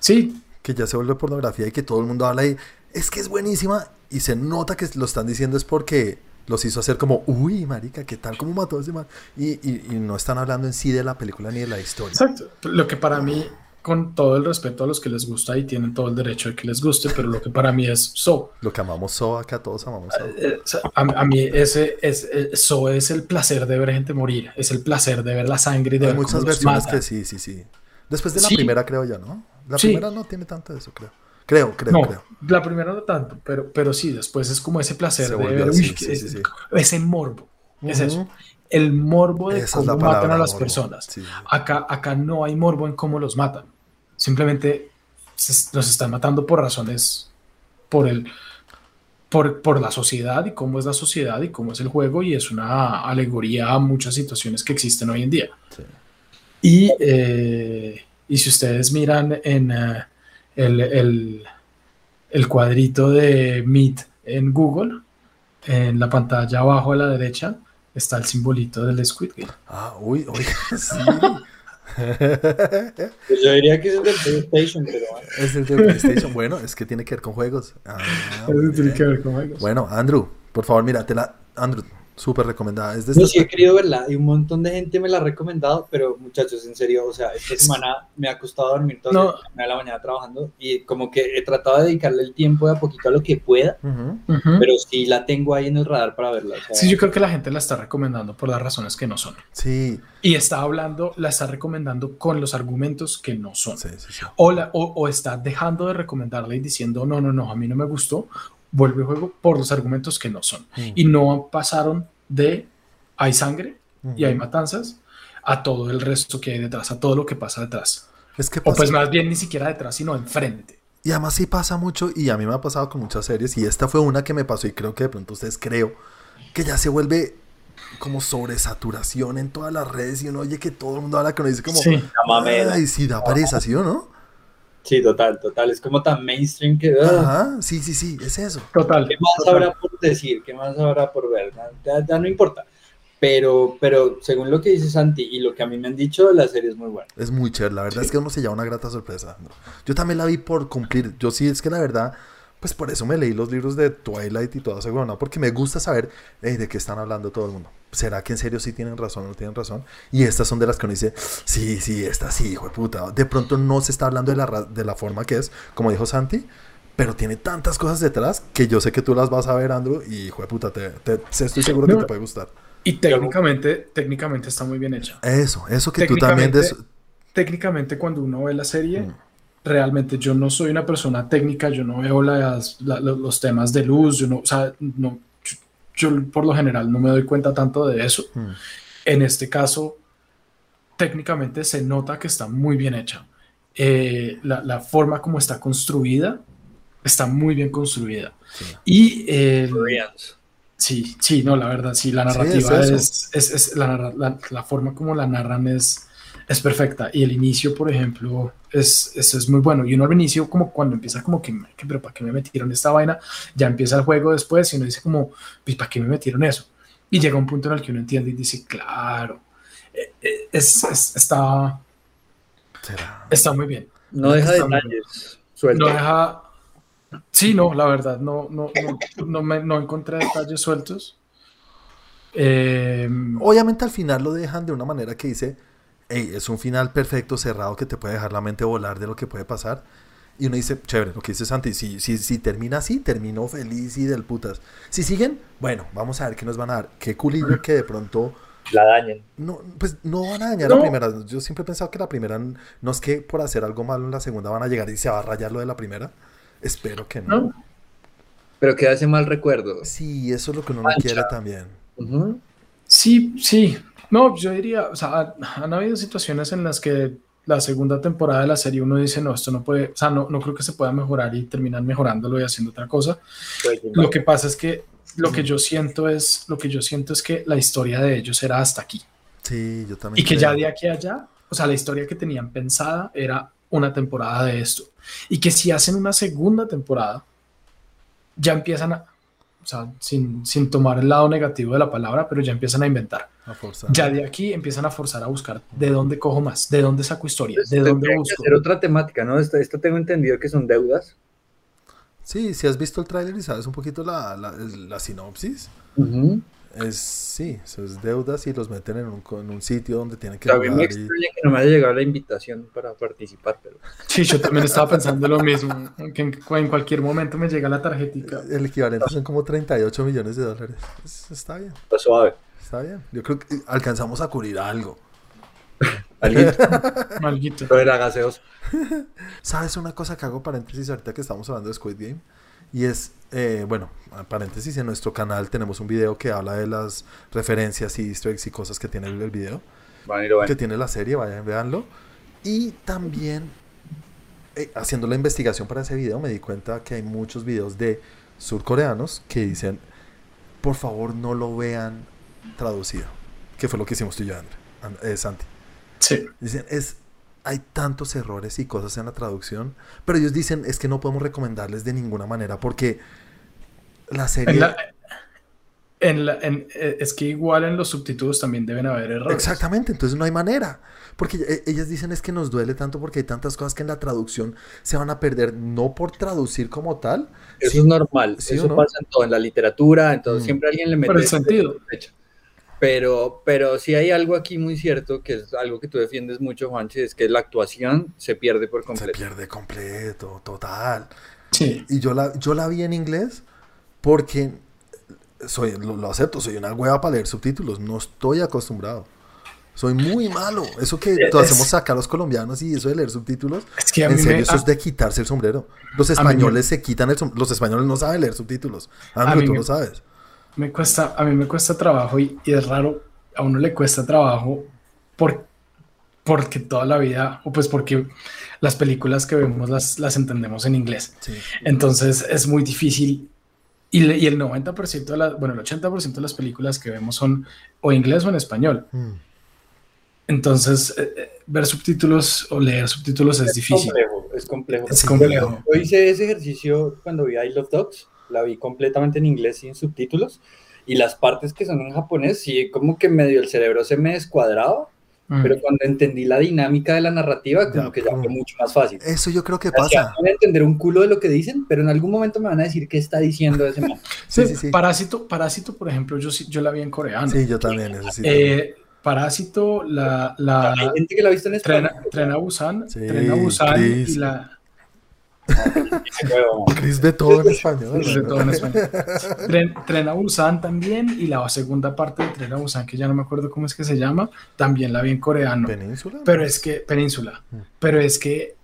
[0.00, 0.42] Sí.
[0.62, 2.56] Que ya se vuelve pornografía y que todo el mundo habla y
[2.92, 6.80] es que es buenísima y se nota que lo están diciendo es porque los hizo
[6.80, 8.36] hacer como, uy, marica, ¿qué tal?
[8.36, 9.06] ¿Cómo mató a ese man?
[9.36, 12.12] Y, y, y, no están hablando en sí de la película ni de la historia.
[12.12, 12.50] Exacto.
[12.68, 13.46] Lo que para mí,
[13.82, 16.54] con todo el respeto a los que les gusta y tienen todo el derecho de
[16.54, 18.52] que les guste, pero lo que para mí es So.
[18.60, 20.26] Lo que amamos So, acá todos amamos So.
[20.38, 20.60] Eh,
[20.94, 25.22] a, mí ese es, So es el placer de ver gente morir, es el placer
[25.22, 27.64] de ver la sangre y de Hay ver muchas versiones que sí, sí, sí.
[28.08, 29.44] Después de la primera creo yo, ¿no?
[29.68, 31.10] La primera no tiene tanto de eso, creo.
[31.44, 32.22] Creo, creo, no, creo.
[32.46, 35.94] La primera no tanto, pero, pero sí, después es como ese placer de ver así,
[35.96, 36.42] sí, sí, sí.
[36.70, 37.48] ese morbo.
[37.82, 38.28] Es eso.
[38.70, 40.58] El morbo de Esa cómo matan a las morbo.
[40.60, 41.08] personas.
[41.50, 43.66] Acá, acá no hay morbo en cómo los matan.
[44.22, 44.88] Simplemente
[45.72, 47.28] los están matando por razones,
[47.88, 48.30] por el,
[49.28, 52.34] por, por, la sociedad y cómo es la sociedad y cómo es el juego y
[52.34, 55.50] es una alegoría a muchas situaciones que existen hoy en día.
[56.60, 60.04] Y, eh, y si ustedes miran en uh,
[60.54, 61.42] el, el,
[62.30, 65.00] el, cuadrito de Meet en Google,
[65.66, 67.56] en la pantalla abajo a la derecha
[67.92, 69.50] está el simbolito del Squid Game.
[69.66, 70.44] Ah, uy, uy,
[70.78, 70.96] sí.
[73.28, 74.14] Pues yo diría que es el del
[74.48, 75.28] PlayStation, pero bueno.
[75.38, 76.32] Es el del PlayStation.
[76.32, 77.74] Bueno, es que tiene que ver con juegos.
[77.84, 77.98] Ah,
[78.74, 79.60] tiene que ver con juegos.
[79.60, 81.34] Bueno, Andrew, por favor, mira, te la.
[81.56, 81.84] Andrew,
[82.16, 82.94] súper recomendada.
[82.94, 85.20] Es de no, sí he querido verla y un montón de gente me la ha
[85.20, 89.34] recomendado, pero muchachos, en serio, o sea, esta semana me ha costado dormir toda no.
[89.56, 92.80] la, la mañana trabajando y como que he tratado de dedicarle el tiempo de a
[92.80, 94.18] poquito a lo que pueda, uh -huh.
[94.28, 94.58] Uh -huh.
[94.58, 96.56] pero sí la tengo ahí en el radar para verla.
[96.56, 99.06] O sea, sí, yo creo que la gente la está recomendando por las razones que
[99.06, 99.34] no son.
[99.52, 100.00] Sí.
[100.20, 103.76] Y está hablando, la está recomendando con los argumentos que no son.
[103.76, 104.24] Sí, sí, sí.
[104.36, 107.66] O, la, o, o está dejando de recomendarla y diciendo, no, no, no, a mí
[107.66, 108.28] no me gustó,
[108.72, 110.66] vuelve el juego por los argumentos que no son.
[110.76, 110.92] Mm.
[110.94, 112.66] Y no pasaron de
[113.16, 114.14] hay sangre uh -huh.
[114.18, 114.96] y hay matanzas
[115.44, 118.08] a todo el resto que hay detrás, a todo lo que pasa detrás.
[118.36, 120.78] Es que o pues más bien ni siquiera detrás, sino enfrente.
[121.04, 123.66] Y además sí pasa mucho, y a mí me ha pasado con muchas series, y
[123.66, 125.94] esta fue una que me pasó, y creo que de pronto ustedes creo,
[126.54, 127.36] que ya se vuelve
[127.98, 131.42] como sobresaturación en todas las redes, y uno oye que todo el mundo habla que
[131.42, 132.02] uno dice como, sí.
[132.70, 134.11] ay, sí da pereza, ¿sí o no?
[134.82, 135.70] Sí, total, total.
[135.70, 136.92] Es como tan mainstream que.
[136.92, 138.60] Uh, Ajá, sí, sí, sí, es eso.
[138.72, 139.06] Total.
[139.08, 139.54] ¿Qué más total.
[139.54, 140.42] habrá por decir?
[140.44, 141.52] ¿Qué más habrá por ver?
[141.84, 142.64] Ya, ya, no importa.
[143.20, 146.32] Pero, pero según lo que dice Santi y lo que a mí me han dicho,
[146.32, 147.06] la serie es muy buena.
[147.16, 148.06] Es muy chévere, la verdad sí.
[148.06, 149.38] es que uno se lleva una grata sorpresa.
[149.86, 151.16] Yo también la vi por cumplir.
[151.18, 152.14] Yo sí, es que la verdad,
[152.58, 155.50] pues por eso me leí los libros de Twilight y todo eso, bueno, porque me
[155.50, 156.10] gusta saber
[156.42, 157.70] hey, de qué están hablando todo el mundo.
[157.92, 159.84] ¿Será que en serio sí tienen razón o no tienen razón?
[160.10, 161.12] Y estas son de las que uno dice,
[161.44, 163.10] sí, sí, esta sí, hijo de puta.
[163.10, 166.06] De pronto no se está hablando de la, de la forma que es, como dijo
[166.06, 166.46] Santi,
[166.96, 170.02] pero tiene tantas cosas detrás que yo sé que tú las vas a ver, Andrew,
[170.08, 171.94] y hijo de puta, te, te, estoy seguro no.
[171.94, 172.48] que te puede gustar.
[172.82, 175.18] Y técnicamente, técnicamente está muy bien hecha.
[175.22, 176.50] Eso, eso que tú también...
[176.50, 176.74] Des...
[177.34, 179.14] Técnicamente cuando uno ve la serie, mm.
[179.64, 183.84] realmente yo no soy una persona técnica, yo no veo las, la, los temas de
[183.84, 185.18] luz, yo no, o sea, no,
[185.94, 188.24] yo, por lo general no me doy cuenta tanto de eso.
[188.34, 188.50] Mm.
[189.04, 189.98] En este caso,
[190.96, 193.26] técnicamente se nota que está muy bien hecha.
[193.74, 196.40] Eh, la, la, forma como está construida
[197.02, 198.32] está muy bien construida.
[198.52, 198.64] Sí.
[198.84, 199.70] Y eh,
[200.82, 204.36] Sí, sí, no, la verdad, sí, la narrativa sí, es, es, es, es la, la,
[204.50, 206.08] la, forma como la narran es,
[206.52, 207.10] es perfecta.
[207.12, 209.84] Y el inicio, por ejemplo, es, es, es muy bueno.
[209.86, 211.54] Y uno al inicio, como cuando empieza como que,
[211.86, 213.18] pero ¿para qué me metieron esta vaina?
[213.54, 215.30] Ya empieza el juego después y uno dice como,
[215.64, 216.66] pues, ¿para qué me metieron eso?
[217.10, 219.40] Y llega un punto en el que uno entiende y dice, claro,
[220.52, 221.80] es, es está,
[223.30, 223.88] está muy bien.
[224.10, 225.38] No deja detalles.
[225.62, 226.42] No deja,
[227.30, 231.18] Sí, no, la verdad, no, no, no, no, me, no encontré detalles sueltos.
[232.34, 233.08] Eh,
[233.40, 235.56] Obviamente al final lo dejan de una manera que dice,
[236.12, 239.16] hey, es un final perfecto, cerrado, que te puede dejar la mente volar de lo
[239.16, 239.82] que puede pasar.
[240.38, 243.96] Y uno dice, chévere, lo que dice Santi, si, si, si termina así, terminó feliz
[243.98, 244.60] y del putas.
[244.90, 246.88] Si siguen, bueno, vamos a ver qué nos van a dar.
[246.98, 248.34] Qué culillo que de pronto
[248.72, 249.22] la dañen.
[249.36, 250.76] No, pues no van a dañar no.
[250.76, 251.12] la primera.
[251.26, 254.10] Yo siempre he pensado que la primera no es que por hacer algo malo en
[254.10, 256.10] la segunda van a llegar y se va a rayar lo de la primera.
[256.60, 257.40] Espero que no.
[257.40, 257.64] no.
[258.58, 259.84] Pero que hace mal recuerdo.
[259.84, 261.66] Sí, eso es lo que uno no quiere también.
[261.96, 262.40] Uh -huh.
[262.86, 263.78] Sí, sí.
[264.12, 267.12] No, yo diría, o sea, han habido situaciones en las que
[267.46, 270.28] la segunda temporada de la serie uno dice, no, esto no puede, o sea, no,
[270.28, 273.18] no creo que se pueda mejorar y terminan mejorándolo y haciendo otra cosa.
[273.62, 274.84] Pues, Lo que pasa es que
[275.16, 278.42] lo que yo siento es, lo que yo siento es que la historia de ellos
[278.42, 279.00] era hasta aquí.
[279.40, 280.22] Sí, yo también.
[280.22, 283.50] Y que ya de aquí a allá, o sea, la historia que tenían pensada era
[283.70, 284.84] una temporada de esto.
[285.30, 287.24] Y que si hacen una segunda temporada,
[288.36, 289.06] ya empiezan a,
[289.62, 292.86] o sea, sin, sin tomar el lado negativo de la palabra, pero ya empiezan a
[292.86, 293.28] inventar.
[293.46, 293.90] A forzar.
[293.92, 297.26] Ya de aquí empiezan a forzar a buscar de dónde cojo más, de dónde saco
[297.26, 298.42] historia, de dónde busco.
[298.42, 299.38] hacer otra temática, ¿no?
[299.38, 301.16] Esto, esto tengo entendido que son deudas.
[302.24, 305.68] Sí, si has visto el tráiler y sabes un poquito la, la, la sinopsis,
[306.74, 310.38] es sí, eso es deudas y los meten en un, en un sitio donde tienen
[310.38, 313.58] que A mí me y- extraña que no me haya llegado la invitación para participar,
[313.62, 317.68] pero Sí, yo también estaba pensando lo mismo, que en, en cualquier momento me llega
[317.68, 318.42] la tarjetita.
[318.50, 320.76] el equivalente son como 38 millones de dólares.
[321.04, 322.34] Es- está bien, está suave.
[322.60, 323.02] está bien.
[323.12, 324.98] Yo creo que alcanzamos a cubrir algo.
[327.68, 328.40] Lo de la gaseosa.
[329.42, 332.20] ¿Sabes una cosa que hago paréntesis ahorita que estamos hablando de Squid Game?
[332.72, 333.90] Y es, eh, bueno,
[334.28, 338.46] paréntesis, en nuestro canal tenemos un video que habla de las referencias y easter eggs
[338.46, 339.60] y cosas que tiene el, video,
[340.06, 340.46] Van ven.
[340.46, 341.84] que tiene la serie, vayan, véanlo.
[342.44, 343.50] Y también,
[344.56, 348.00] eh, haciendo la investigación para ese video, me di cuenta que hay muchos videos de
[348.38, 349.78] surcoreanos que dicen,
[350.60, 352.04] por favor no lo vean
[352.56, 353.06] traducido,
[353.58, 355.44] que fue lo que hicimos tú y yo, André, And- eh, Santi.
[356.00, 356.26] Sí.
[356.40, 356.96] Dicen, es,
[357.44, 359.74] hay tantos errores y cosas en la traducción,
[360.04, 363.00] pero ellos dicen, es que no podemos recomendarles de ninguna manera porque
[364.10, 364.54] la serie...
[364.54, 364.76] En la-
[366.00, 369.36] en la- en- eh, es que igual en los subtítulos también deben haber errores.
[369.36, 370.80] Exactamente, entonces no hay manera.
[371.16, 373.86] Porque e- ellas dicen es que nos duele tanto porque hay tantas cosas que en
[373.88, 377.28] la traducción se van a perder, no por traducir como tal.
[377.60, 378.36] Eso sí- es normal.
[378.40, 378.74] ¿Sí Eso no?
[378.74, 380.46] pasa en todo, en la literatura, entonces Mm.
[380.46, 381.76] siempre alguien le mete Por el sentido.
[381.88, 382.10] fecha.
[382.82, 386.68] Pero, pero sí hay algo aquí muy cierto, que es algo que tú defiendes mucho,
[386.68, 389.16] Juanchi, es que la actuación se pierde por Se completo.
[389.16, 391.06] pierde completo, total.
[391.52, 391.86] Sí.
[391.88, 393.44] Y yo la, yo la vi en inglés
[394.00, 394.50] porque
[395.46, 399.04] soy, lo, lo acepto, soy una hueva para leer subtítulos, no estoy acostumbrado.
[399.74, 400.64] Soy muy malo.
[400.80, 404.08] Eso que Es- hacemos acá los colombianos y eso de leer subtítulos, Es que a
[404.08, 405.68] en mí serio, me, eso a- es de quitarse el sombrero.
[405.96, 407.38] Los me- españoles se quitan el sombrero.
[407.38, 408.90] Los españoles no saben leer subtítulos.
[409.14, 410.02] A Andrew, mí tú me- lo sabes.
[410.56, 413.02] Me cuesta, a mí me cuesta trabajo y, y es raro,
[413.34, 414.64] a uno le cuesta trabajo
[415.16, 415.46] por,
[416.24, 418.06] porque toda la vida, o pues porque
[418.60, 421.14] las películas que vemos las, las entendemos en inglés.
[421.20, 421.32] Sí.
[421.64, 423.28] Entonces es muy difícil.
[423.90, 427.14] Y, le- y el 90% de las, bueno, el 80% de las películas que vemos
[427.16, 427.46] son
[427.82, 428.86] o inglés o en español.
[428.92, 429.10] Mm.
[430.28, 433.90] Entonces, eh, eh, ver subtítulos o leer subtítulos es difícil.
[433.92, 434.86] complejo, es complejo.
[434.88, 435.62] Es complejo.
[435.74, 439.74] Yo hice ese ejercicio cuando vi I Love Dogs, la vi completamente en inglés sin
[439.74, 440.40] subtítulos,
[440.86, 444.14] y las partes que son en japonés, sí, como que medio el cerebro se me
[444.14, 444.88] descuadraba,
[445.28, 445.42] Mm.
[445.42, 448.72] pero cuando entendí la dinámica de la narrativa, como Ya, que ya fue mucho más
[448.72, 448.98] fácil.
[449.06, 450.14] Eso yo creo que O sea, pasa.
[450.18, 452.60] van a entender un culo de lo que dicen, pero en algún momento me van
[452.60, 453.92] a decir qué está diciendo ese man.
[454.28, 454.70] Sí, sí, sí.
[454.70, 457.28] Parásito, Parásito, por ejemplo, yo, sí- yo la vi en coreano.
[457.28, 457.92] Sí, yo también.
[457.94, 458.22] Eso sí.
[458.24, 461.90] Eh, Parásito, la, la Hay gente que la ha visto en español.
[461.90, 464.08] Tren, Tren a Busan, Sí, Tren a Busan Chris.
[464.08, 464.58] y la.
[466.76, 468.04] Chris ve todo en español.
[468.04, 468.28] de ¿no?
[468.28, 468.88] todo en español.
[469.46, 473.08] Tren, Tren a Busan también y la segunda parte de Tren a Busan, que ya
[473.08, 475.66] no me acuerdo cómo es que se llama, también la vi en coreano.
[475.68, 476.20] ¿Península?
[476.24, 477.56] Pero es que, Península, Mm.
[477.78, 478.54] pero es que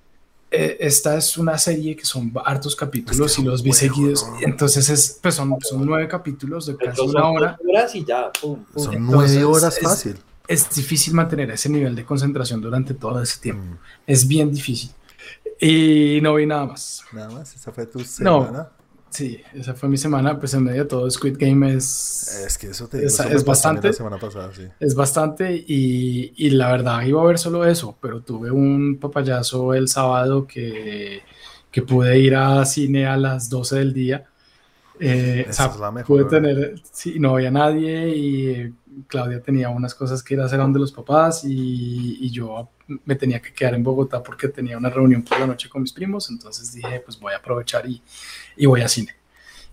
[0.51, 4.27] eh, esta es una serie que son hartos capítulos y los vi seguidos.
[4.27, 4.39] ¿no?
[4.41, 7.59] Entonces es, pues son, son nueve capítulos de casi una hora.
[7.69, 8.85] horas y ya, pum, pum.
[8.85, 10.17] Son Entonces, nueve horas es- fácil.
[10.47, 13.63] Es difícil mantener ese nivel de concentración durante todo ese tiempo.
[13.63, 13.77] Mm.
[14.07, 14.91] Es bien difícil.
[15.61, 17.03] Y no vi nada más.
[17.13, 18.05] Nada más, esa fue tu No.
[18.45, 18.69] semana.
[19.11, 20.39] Sí, esa fue mi semana.
[20.39, 23.45] Pues en medio de todo, Squid Game es, Es que eso te Es- eso es
[23.45, 23.89] bastante.
[23.89, 24.63] La semana pasada, sí.
[24.79, 25.53] es bastante.
[25.67, 30.47] Y, y la verdad, iba a ver solo eso, pero tuve un papayazo el sábado
[30.47, 31.23] que,
[31.71, 34.25] que pude ir a cine a las 12 del día.
[35.01, 38.75] Eh, o sea, es la mejor pude tener, sí, no había nadie y
[39.07, 42.71] Claudia tenía unas cosas que ir a hacer donde los papás y, y yo
[43.05, 45.93] me tenía que quedar en Bogotá porque tenía una reunión por la noche con mis
[45.93, 48.03] primos, entonces dije, pues voy a aprovechar y,
[48.57, 49.15] y voy a cine.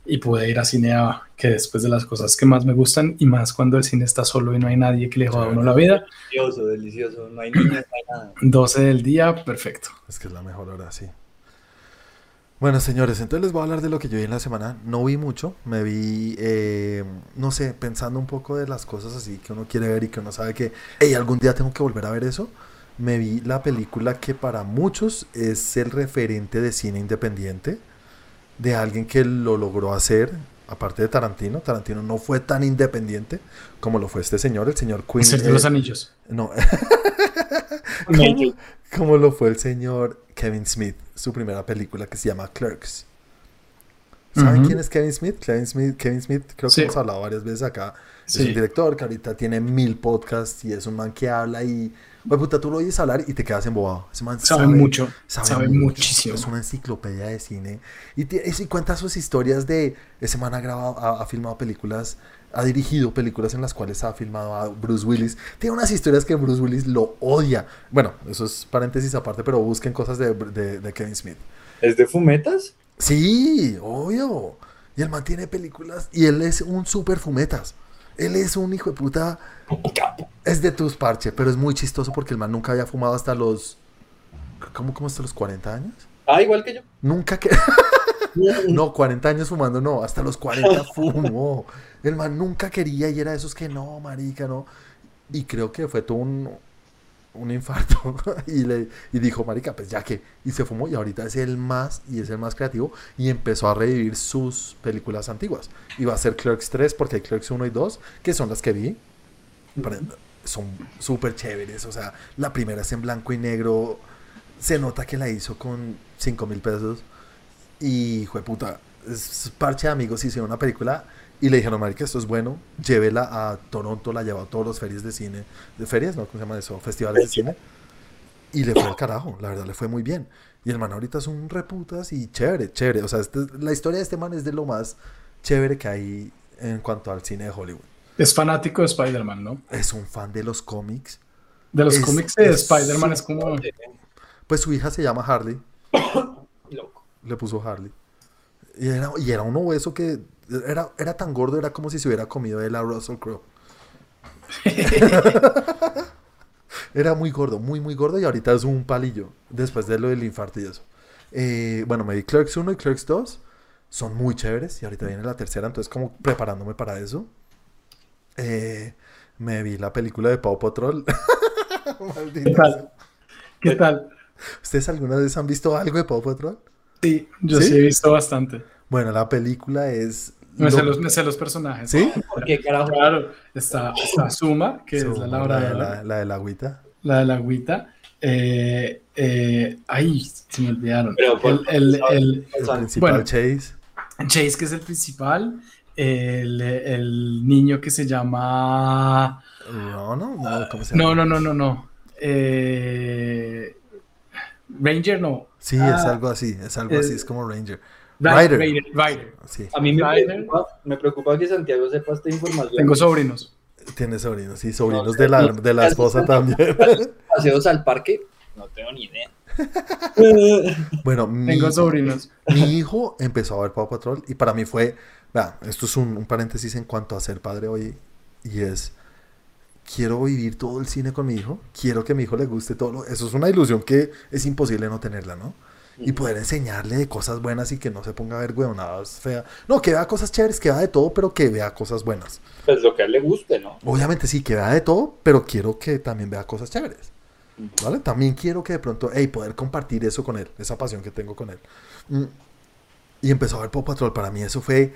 [0.08, 3.16] Y pude ir a cine a, que después de las cosas que más me gustan
[3.18, 5.50] y más cuando el cine está solo y no hay nadie que le joda a
[5.50, 7.30] uno la vida, Delicioso, delicioso.
[7.30, 8.34] No hay niños, no hay nada.
[8.42, 9.90] 12 del día, perfecto.
[10.08, 11.08] Es que es la mejor hora, sí.
[12.58, 14.78] Bueno, señores, entonces les voy a hablar de lo que yo vi en la semana.
[14.86, 17.04] No vi mucho, me vi, eh,
[17.36, 20.22] no sé, pensando un poco de las cosas así que uno quiere ver y que
[20.22, 22.50] uno sabe que, hey, algún día tengo que volver a ver eso.
[22.98, 27.78] Me vi la película que para muchos es el referente de cine independiente,
[28.58, 30.32] de alguien que lo logró hacer
[30.68, 33.40] aparte de Tarantino, Tarantino no fue tan independiente
[33.80, 35.22] como lo fue este señor, el señor Queen.
[35.22, 36.14] Es el de eh, los anillos.
[36.30, 36.52] no,
[38.06, 38.54] como,
[38.96, 43.06] como lo fue el señor Kevin Smith, su primera película que se llama Clerks.
[44.34, 45.40] ¿Saben quién es Kevin Smith?
[45.40, 46.82] Kevin Smith, Kevin Smith creo que Sí.
[46.82, 47.94] hemos hablado varias veces acá.
[48.28, 48.42] Es Sí.
[48.42, 51.94] un director que ahorita tiene mil podcasts y es un man que habla y...
[52.28, 54.08] Pues puta, tú lo oyes hablar y te quedas embobado.
[54.12, 56.36] Ese man Sabe mucho, sabe mucho, muchísimo.
[56.36, 57.80] Es una enciclopedia de cine.
[58.16, 58.26] Y,
[58.66, 59.96] cuenta sus historias de...
[60.20, 62.18] Ese man ha grabado, ha, ha filmado películas,
[62.52, 65.38] ha dirigido películas en las cuales ha filmado a Bruce Willis.
[65.60, 67.68] Tiene unas historias que Bruce Willis lo odia.
[67.92, 71.38] Bueno, eso es paréntesis aparte, pero busquen cosas de, de- de Kevin Smith.
[71.82, 72.74] ¿Es de fumetas?
[72.98, 74.58] Sí, obvio.
[74.98, 77.76] Y el man tiene películas y él es un super fumetas.
[78.18, 79.38] Él es un hijo de puta.
[80.46, 83.34] Es de tus parches, pero es muy chistoso porque el man nunca había fumado hasta
[83.34, 83.78] los.
[84.74, 85.94] ¿Cómo, cómo hasta los 40 años?
[86.28, 86.82] Ah, igual que yo.
[87.02, 87.50] Nunca que.
[88.68, 91.66] No, 40 años fumando, no, hasta los 40 fumó.
[92.04, 94.66] El man nunca quería y era de esos que no, marica, no.
[95.32, 96.50] Y creo que fue todo un,
[97.34, 98.16] un infarto.
[98.48, 100.22] y, le, y dijo, marica, pues ya que.
[100.44, 102.92] Y se fumó y ahorita es el más y es el más creativo.
[103.18, 105.70] Y empezó a revivir sus películas antiguas.
[105.98, 108.62] Y va a ser Clerks 3 porque hay Clerks 1 y 2, que son las
[108.62, 108.98] que vi.
[109.82, 109.98] Pero
[110.46, 110.66] son
[111.00, 111.86] súper chéveres.
[111.86, 114.00] O sea, la primera es en blanco y negro.
[114.60, 117.04] Se nota que la hizo con 5 mil pesos.
[117.80, 121.06] Y, fue puta, es parche de amigos hicieron una película
[121.42, 124.80] y le dijeron, marica, esto es bueno, llévela a Toronto, la llevó a todos los
[124.80, 125.44] ferias de cine,
[125.78, 126.26] de ferias, ¿no?
[126.26, 126.80] ¿Cómo se llama eso?
[126.80, 127.56] Festivales de cine.
[128.54, 130.28] Y le fue al carajo, la verdad, le fue muy bien.
[130.64, 133.04] Y el man ahorita es un reputas y chévere, chévere.
[133.04, 134.96] O sea, este- la historia de este man es de lo más
[135.44, 137.82] chévere que hay en cuanto al cine de Hollywood.
[138.18, 139.62] Es fanático de Spider-Man, ¿no?
[139.70, 141.20] Es un fan de los cómics.
[141.72, 143.56] De los Es- cómics de Spider-Man es como...
[144.48, 145.60] Pues su hija se llama Harley,
[146.70, 147.04] Loco.
[147.24, 147.92] le puso Harley.
[148.78, 150.20] Y era, y era un obeso que
[150.68, 153.42] era, era tan gordo, era como si se hubiera comido él a Russell Crowe.
[156.94, 160.24] era muy gordo, muy, muy gordo y ahorita es un palillo, después de lo del
[160.24, 160.84] infarto y eso.
[161.32, 163.40] Eh, bueno, me vi Clerks 1 y Clerks 2,
[163.90, 167.26] son muy chéveres y ahorita viene la tercera, entonces como preparándome para eso.
[168.38, 168.94] Eh,
[169.38, 171.06] me vi la película de Paw Patrol.
[172.34, 172.90] ¿Qué tal?
[173.60, 174.10] ¿Qué tal?
[174.62, 176.60] ¿Ustedes alguna vez han visto algo de Paw Patrol?
[177.02, 177.68] Sí, yo ¿Sí?
[177.70, 178.64] sí, he visto bastante.
[178.90, 180.34] Bueno, la película es...
[180.58, 181.90] Me sé, lo- los, me sé los personajes.
[181.92, 182.12] ¿Sí?
[182.34, 182.88] ¿Por qué carajo?
[182.90, 186.26] Claro, está, está Suma, que es Suma, la la, Laura de de la, la de
[186.26, 186.82] la agüita.
[187.04, 187.94] la de la agüita.
[188.22, 191.16] Eh, eh, ay, se me olvidaron.
[191.16, 193.24] Pero, el, el, el- El principal bueno.
[193.26, 193.74] Chase.
[194.28, 195.60] Chase, que es el principal.
[195.96, 199.42] El, el niño que se llama.
[199.72, 201.16] No, no, no, ¿cómo se llama?
[201.16, 201.90] No, no, no, no, no.
[202.20, 203.76] Eh,
[204.82, 205.48] Ranger, no.
[205.60, 207.80] Sí, Ah, es algo así, es algo el- así, es como Ranger.
[208.20, 208.60] Rider.
[208.60, 209.34] Rider.
[209.46, 210.26] Sí, A mí me Rider.
[210.46, 212.76] preocupa, me preocupa que Santiago sepa esta información.
[212.78, 213.54] Tengo sobrinos.
[213.96, 216.78] tiene sobrinos, sí, sobrinos No, de la, de la esposa también.
[217.36, 218.22] Paseos al parque,
[218.56, 219.30] no tengo ni idea.
[221.04, 222.30] Bueno, mi, Tengo sobrinos.
[222.48, 224.96] mi hijo empezó a ver Paw Patrol y para mí fue,
[225.36, 227.96] vea, esto es un, un paréntesis en cuanto a ser padre hoy
[228.44, 228.94] y es,
[229.96, 232.74] quiero vivir todo el cine con mi hijo, quiero que a mi hijo le guste
[232.76, 235.54] todo, lo- eso es una ilusión que es imposible no tenerla, ¿no?
[235.98, 239.46] Y poder enseñarle de cosas buenas y que no se ponga a ver huevonadas feas.
[239.70, 242.42] No, que vea cosas chéveres, que vea de todo, pero que vea cosas buenas.
[242.66, 243.78] Pues lo que a él le guste, ¿no?
[243.86, 247.12] Obviamente sí, que vea de todo, pero quiero que también vea cosas chéveres.
[247.82, 248.00] ¿Vale?
[248.00, 251.34] También quiero que de pronto, hey, poder compartir eso con él, esa pasión que tengo
[251.34, 251.60] con él.
[252.10, 252.24] Mm.
[253.22, 254.12] Y empezó a ver Paw Patrol.
[254.12, 254.94] Para mí eso fue,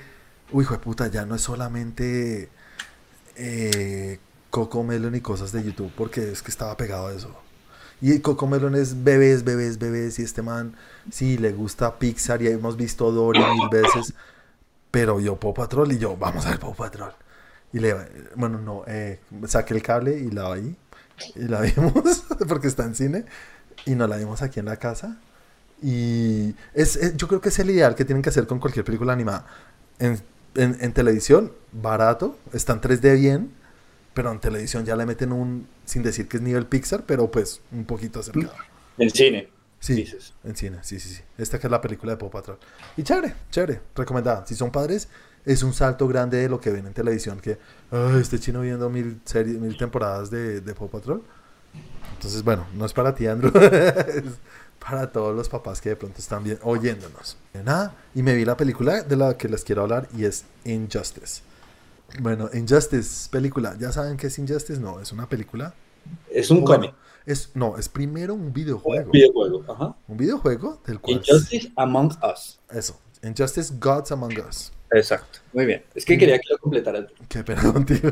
[0.51, 2.49] uy, hijo de puta, ya no es solamente
[3.35, 7.35] eh, Coco Melon y cosas de YouTube, porque es que estaba pegado a eso.
[8.01, 10.75] Y Coco Melon es bebés, bebés, bebés, y este man,
[11.11, 14.13] sí, le gusta Pixar y hemos visto Dory mil veces,
[14.91, 17.13] pero yo Paw Patrol y yo, vamos a ver Paw Patrol.
[17.71, 17.95] Y le,
[18.35, 20.75] bueno, no, eh, saqué el cable y la oí.
[21.35, 23.25] Y la vimos porque está en cine.
[23.85, 25.17] Y nos la vimos aquí en la casa.
[25.81, 29.13] Y es, yo creo que es el ideal que tienen que hacer con cualquier película
[29.13, 29.45] animada.
[30.63, 33.51] En- en televisión, barato, está en 3D bien.
[34.13, 37.61] Pero en televisión ya le meten un, sin decir que es nivel Pixar, pero pues
[37.71, 38.51] un poquito acercado.
[38.97, 40.33] En cine, Sí, dices.
[40.43, 41.21] en cine, sí, sí, sí.
[41.37, 42.57] Esta que es la película de Paw Patrol.
[42.97, 44.45] Y chévere, chévere, recomendada.
[44.45, 45.07] Si son padres,
[45.45, 47.59] es un salto grande de lo que ven en televisión, que
[47.91, 51.23] "Ay, este chino viendo mil series, mil temporadas de, de Paw Patrol.
[52.15, 53.51] Entonces, bueno, no es para ti, Andrew.
[53.57, 54.23] es
[54.79, 57.37] para todos los papás que de pronto están bien, oyéndonos.
[57.63, 61.41] Nada, y me vi la película de la que les quiero hablar y es Injustice.
[62.21, 63.75] Bueno, Injustice, película.
[63.79, 64.79] ¿Ya saben qué es Injustice?
[64.79, 65.73] No, es una película.
[66.29, 69.05] Es un Bueno, cómic, es, no, es primero un videojuego.
[69.05, 69.63] un videojuego.
[69.67, 69.95] Ajá.
[70.07, 71.17] Un videojuego del cual...
[71.17, 72.59] Injustice Among Us.
[72.71, 72.99] Eso.
[73.21, 74.71] Injustice Gods Among Us.
[74.91, 75.39] Exacto.
[75.53, 75.83] Muy bien.
[75.93, 77.05] Es que quería que lo completaras.
[77.27, 78.11] Qué pena contigo.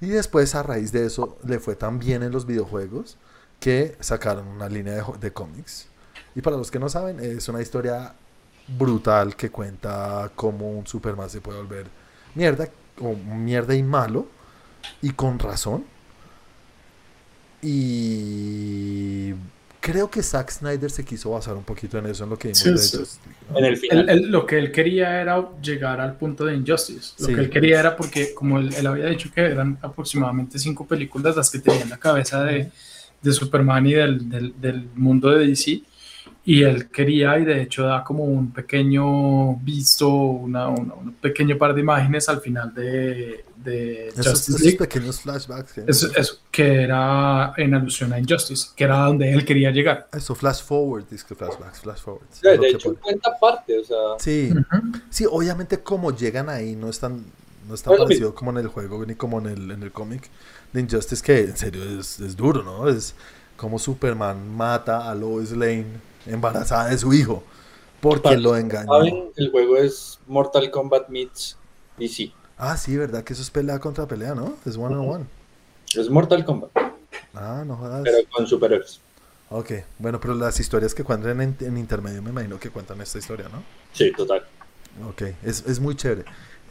[0.00, 3.16] y después, a raíz de eso, le fue tan bien en los videojuegos
[3.58, 5.88] que sacaron una línea de, de cómics.
[6.34, 8.14] Y para los que no saben, es una historia
[8.78, 11.86] brutal que cuenta cómo un Superman se puede volver
[12.34, 12.68] mierda,
[13.00, 14.26] o mierda y malo,
[15.02, 15.84] y con razón.
[17.62, 19.34] Y
[19.80, 22.64] creo que Zack Snyder se quiso basar un poquito en eso, en lo que Sí,
[22.64, 22.96] vimos de sí.
[22.98, 23.58] Justice League, ¿no?
[23.58, 24.30] En el final.
[24.30, 27.14] Lo que él quería era llegar al punto de Injustice.
[27.18, 27.34] Lo Sí.
[27.34, 31.36] que él quería era porque, como él, él había dicho que eran aproximadamente cinco películas
[31.36, 32.70] las que tenían la cabeza de,
[33.22, 35.82] de Superman y del, del- del mundo de DC,
[36.52, 41.56] y él quería, y de hecho da como un pequeño visto, una, una- un pequeño
[41.56, 44.78] par de imágenes al final de, de Esos, Justice esos League.
[44.78, 45.72] pequeños flashbacks.
[45.74, 50.08] que- Eso, eso, que era en alusión a Injustice, que era donde él quería llegar.
[50.12, 52.04] Eso, flash forward, disque flashbacks, flash es
[52.42, 54.98] lo de que hecho, cuenta parte, o sea, Sí, Ujú.
[55.08, 57.24] sí, obviamente como llegan ahí no es tan,
[57.68, 59.70] no es tan No es lo parecido como en el juego ni como en el,
[59.70, 60.28] en el cómic
[60.72, 62.88] de Injustice, que en serio es, es duro, ¿no?
[62.88, 63.14] Es
[63.56, 67.42] como Superman mata a Lois Lane embarazada de su hijo
[68.00, 68.92] porque Para lo engañó.
[68.92, 71.56] saben, el juego es Mortal Kombat meets
[71.98, 72.32] DC.
[72.56, 73.22] Ah, sí, ¿verdad?
[73.24, 74.54] Que eso es pelea contra pelea, ¿no?
[74.66, 75.24] Es one on one.
[75.94, 76.70] Es Mortal Kombat,
[77.34, 78.02] Ah, no jodas.
[78.04, 79.00] pero con superhéroes.
[79.50, 83.18] Ok, bueno, pero las historias que cuentan en, en intermedio me imagino que cuentan esta
[83.18, 83.62] historia, ¿no?
[83.92, 84.44] Sí, total.
[85.08, 86.24] Ok, es, es muy chévere.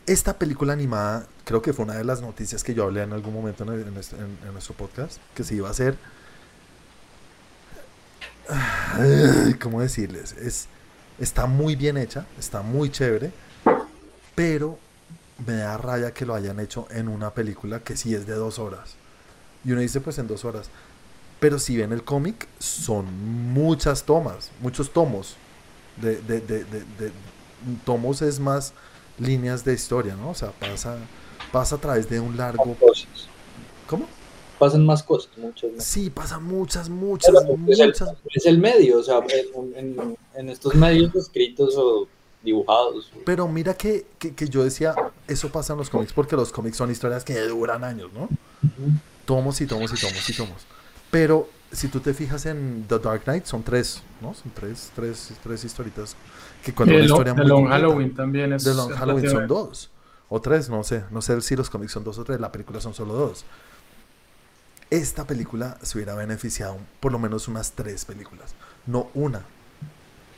[0.08, 3.34] Esta película animada, creo que fue una de las noticias que yo hablé en algún
[3.34, 5.96] momento en, el- en este- en- en nuestro podcast, que se iba a hacer.
[9.62, 10.34] ¿Cómo decirles?
[10.34, 10.68] Es,
[11.20, 13.32] está muy bien hecha, está muy chévere,
[14.36, 14.80] pero
[15.46, 18.60] me da raya que lo hayan hecho en una película que sí es de dos
[18.60, 18.96] horas.
[19.64, 20.70] Y uno dice, pues en dos horas.
[21.40, 23.06] Pero si ven el cómic, son
[23.54, 25.36] muchas tomas, muchos tomos.
[25.98, 27.12] De, de, de, de- de-
[27.86, 28.74] tomos es más
[29.18, 30.30] líneas de historia, ¿no?
[30.30, 30.98] O sea, pasa,
[31.52, 32.78] pasa a través de un largo...
[33.88, 34.08] ¿Cómo?
[34.60, 35.84] Pasan más cosas, muchas más.
[35.86, 38.14] Sí, pasa muchas, muchas, Pero es, el, muchas...
[38.36, 42.08] es el medio, o sea, en, en- en estos medios escritos o
[42.44, 43.12] dibujados.
[43.26, 44.94] Pero mira que, que, que yo decía,
[45.28, 48.28] eso pasa en los cómics porque los cómics son historias que duran años, ¿no?
[49.26, 50.66] Tomos y tomos y tomos y tomos.
[51.12, 54.34] Pero si tú te fijas en The Dark Knight, son tres, ¿no?
[54.34, 56.16] Son tres, tres, tres historitas
[56.64, 57.76] que cuentan De una Lo- historia de muy Long completa.
[57.80, 58.64] Halloween también es.
[58.64, 59.90] De Long Halloween son dos.
[60.30, 61.04] O tres, no sé.
[61.12, 62.40] No sé si los cómics son dos o tres.
[62.40, 63.46] La película son solo dos.
[64.90, 68.56] Esta película se hubiera beneficiado por lo menos unas tres películas.
[68.88, 69.44] No una.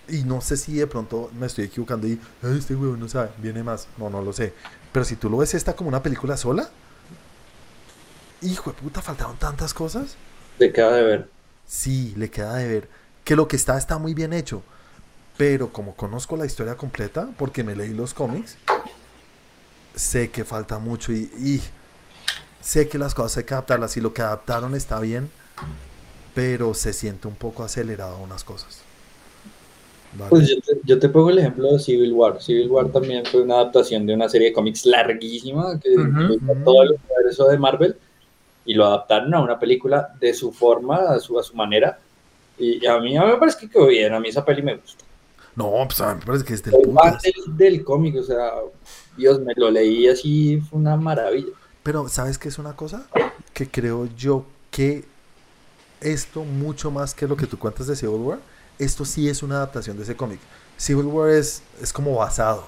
[0.09, 3.29] Y no sé si de pronto me estoy equivocando y "Ay, este huevo no sabe,
[3.37, 3.87] viene más.
[3.97, 4.53] No, no lo sé.
[4.91, 6.69] Pero si tú lo ves esta como una película sola,
[8.41, 10.15] hijo de puta, faltaron tantas cosas.
[10.57, 11.29] Te queda de ver.
[11.65, 12.89] Sí, le queda de ver
[13.23, 14.63] que lo que está está muy bien hecho.
[15.37, 18.57] Pero como conozco la historia completa, porque me leí los cómics,
[19.95, 21.61] sé que falta mucho y, y
[22.62, 23.97] sé que las cosas hay que adaptarlas.
[23.97, 25.34] Y lo que adaptaron está bien,
[26.34, 28.89] pero se siente un poco acelerado unas cosas.
[30.12, 30.30] ¿Vale?
[30.30, 32.41] Pues yo te, yo te pongo el ejemplo de Civil War.
[32.41, 36.06] Civil War también fue una adaptación de una serie de cómics larguísima que Ujú.
[36.06, 38.00] incluía todo el universo de Marvel
[38.65, 42.04] y lo adaptaron a una película de su forma, a su, a su manera.
[42.58, 44.13] Y a mí, a mí me parece que quedó bien.
[44.13, 45.06] A mí esa peli me gusta.
[45.56, 48.52] no, pues a mí me parece que es del, del cómic, o sea,
[49.15, 51.54] Dios, me lo leí así, fue una maravilla.
[51.84, 53.06] Pero, ¿sabes qué es una cosa?
[53.54, 55.06] Que creo yo que
[56.00, 58.39] esto, mucho más que lo que tú cuentas de Civil War,
[58.80, 60.39] esto sí es una adaptación de ese cómic.
[60.78, 62.63] Civil War es, es como basado.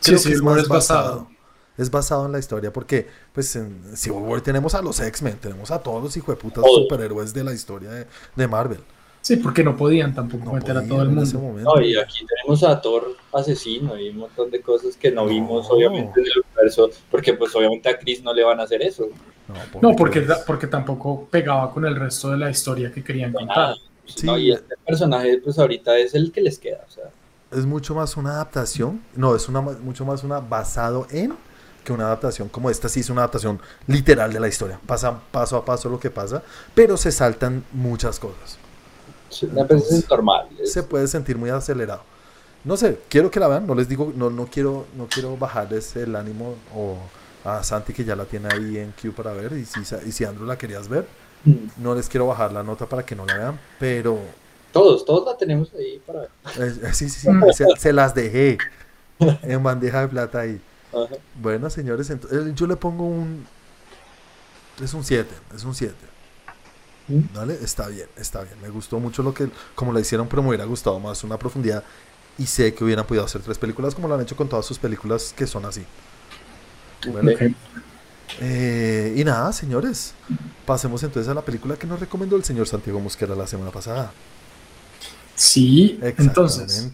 [0.00, 1.28] Sí, Creo que Civil War es basado.
[1.76, 5.70] Es basado en la historia porque, pues, en Civil War tenemos a los X-Men, tenemos
[5.70, 6.82] a todos los hijueputas Todos.
[6.82, 8.80] superhéroes de la historia de, de Marvel.
[9.24, 11.40] Sí, porque no podían tampoco No meter a todo el mundo.
[11.62, 15.28] No, y aquí tenemos a Thor asesino y un montón de cosas que no, No.
[15.30, 18.82] vimos, obviamente, en el universo, porque pues obviamente a Chris no le van a hacer
[18.82, 19.08] eso.
[19.48, 23.32] No, No, porque, pues, porque tampoco pegaba con el resto de la historia que querían
[23.32, 23.56] No, contar.
[23.56, 23.76] nada.
[24.04, 24.26] Sí.
[24.26, 26.84] No, y este personaje, pues ahorita es el que les queda.
[26.86, 27.04] O sea,
[27.50, 29.00] es mucho más una adaptación.
[29.16, 31.32] No, es una mucho más una basado en
[31.82, 34.78] que una adaptación como esta sí es una adaptación literal de la historia.
[34.86, 36.42] Pasa paso a paso lo que pasa,
[36.74, 38.58] pero se saltan muchas cosas.
[39.30, 40.48] Parece Entonces, normal.
[40.60, 42.02] es- Se puede sentir muy acelerado.
[42.64, 45.96] No sé, quiero que la vean, no les digo, no, no quiero, no quiero bajarles
[45.96, 46.96] el ánimo o
[47.44, 50.24] a Santi que ya la tiene ahí en Q para ver y si, y si
[50.24, 51.06] Andrew la querías ver,
[51.44, 51.82] Mm.
[51.82, 54.18] no les quiero bajar la nota para que no la vean, pero
[54.72, 56.30] Todos, todos la tenemos ahí para ver.
[56.58, 58.56] eh, eh, sí, sí, sí, se, se las dejé
[59.42, 60.58] en bandeja de plata ahí.
[60.90, 61.14] Ajá.
[61.34, 63.46] Bueno, señores, ento- eh, yo le pongo un.
[64.82, 65.94] Es un 7, es un 7.
[67.08, 67.58] ¿Vale?
[67.62, 68.54] Está bien, está bien.
[68.62, 69.48] Me gustó mucho lo que.
[69.74, 71.84] Como la hicieron, pero me hubiera gustado más una profundidad
[72.38, 74.78] Y sé que hubieran podido hacer tres películas como lo han hecho con todas sus
[74.78, 75.84] películas que son así.
[77.10, 77.32] Bueno,
[78.40, 80.14] eh, y nada, señores.
[80.64, 84.10] Pasemos entonces a la película que nos recomendó el señor Santiago Mosquera la semana pasada.
[85.36, 86.90] Sí, entonces,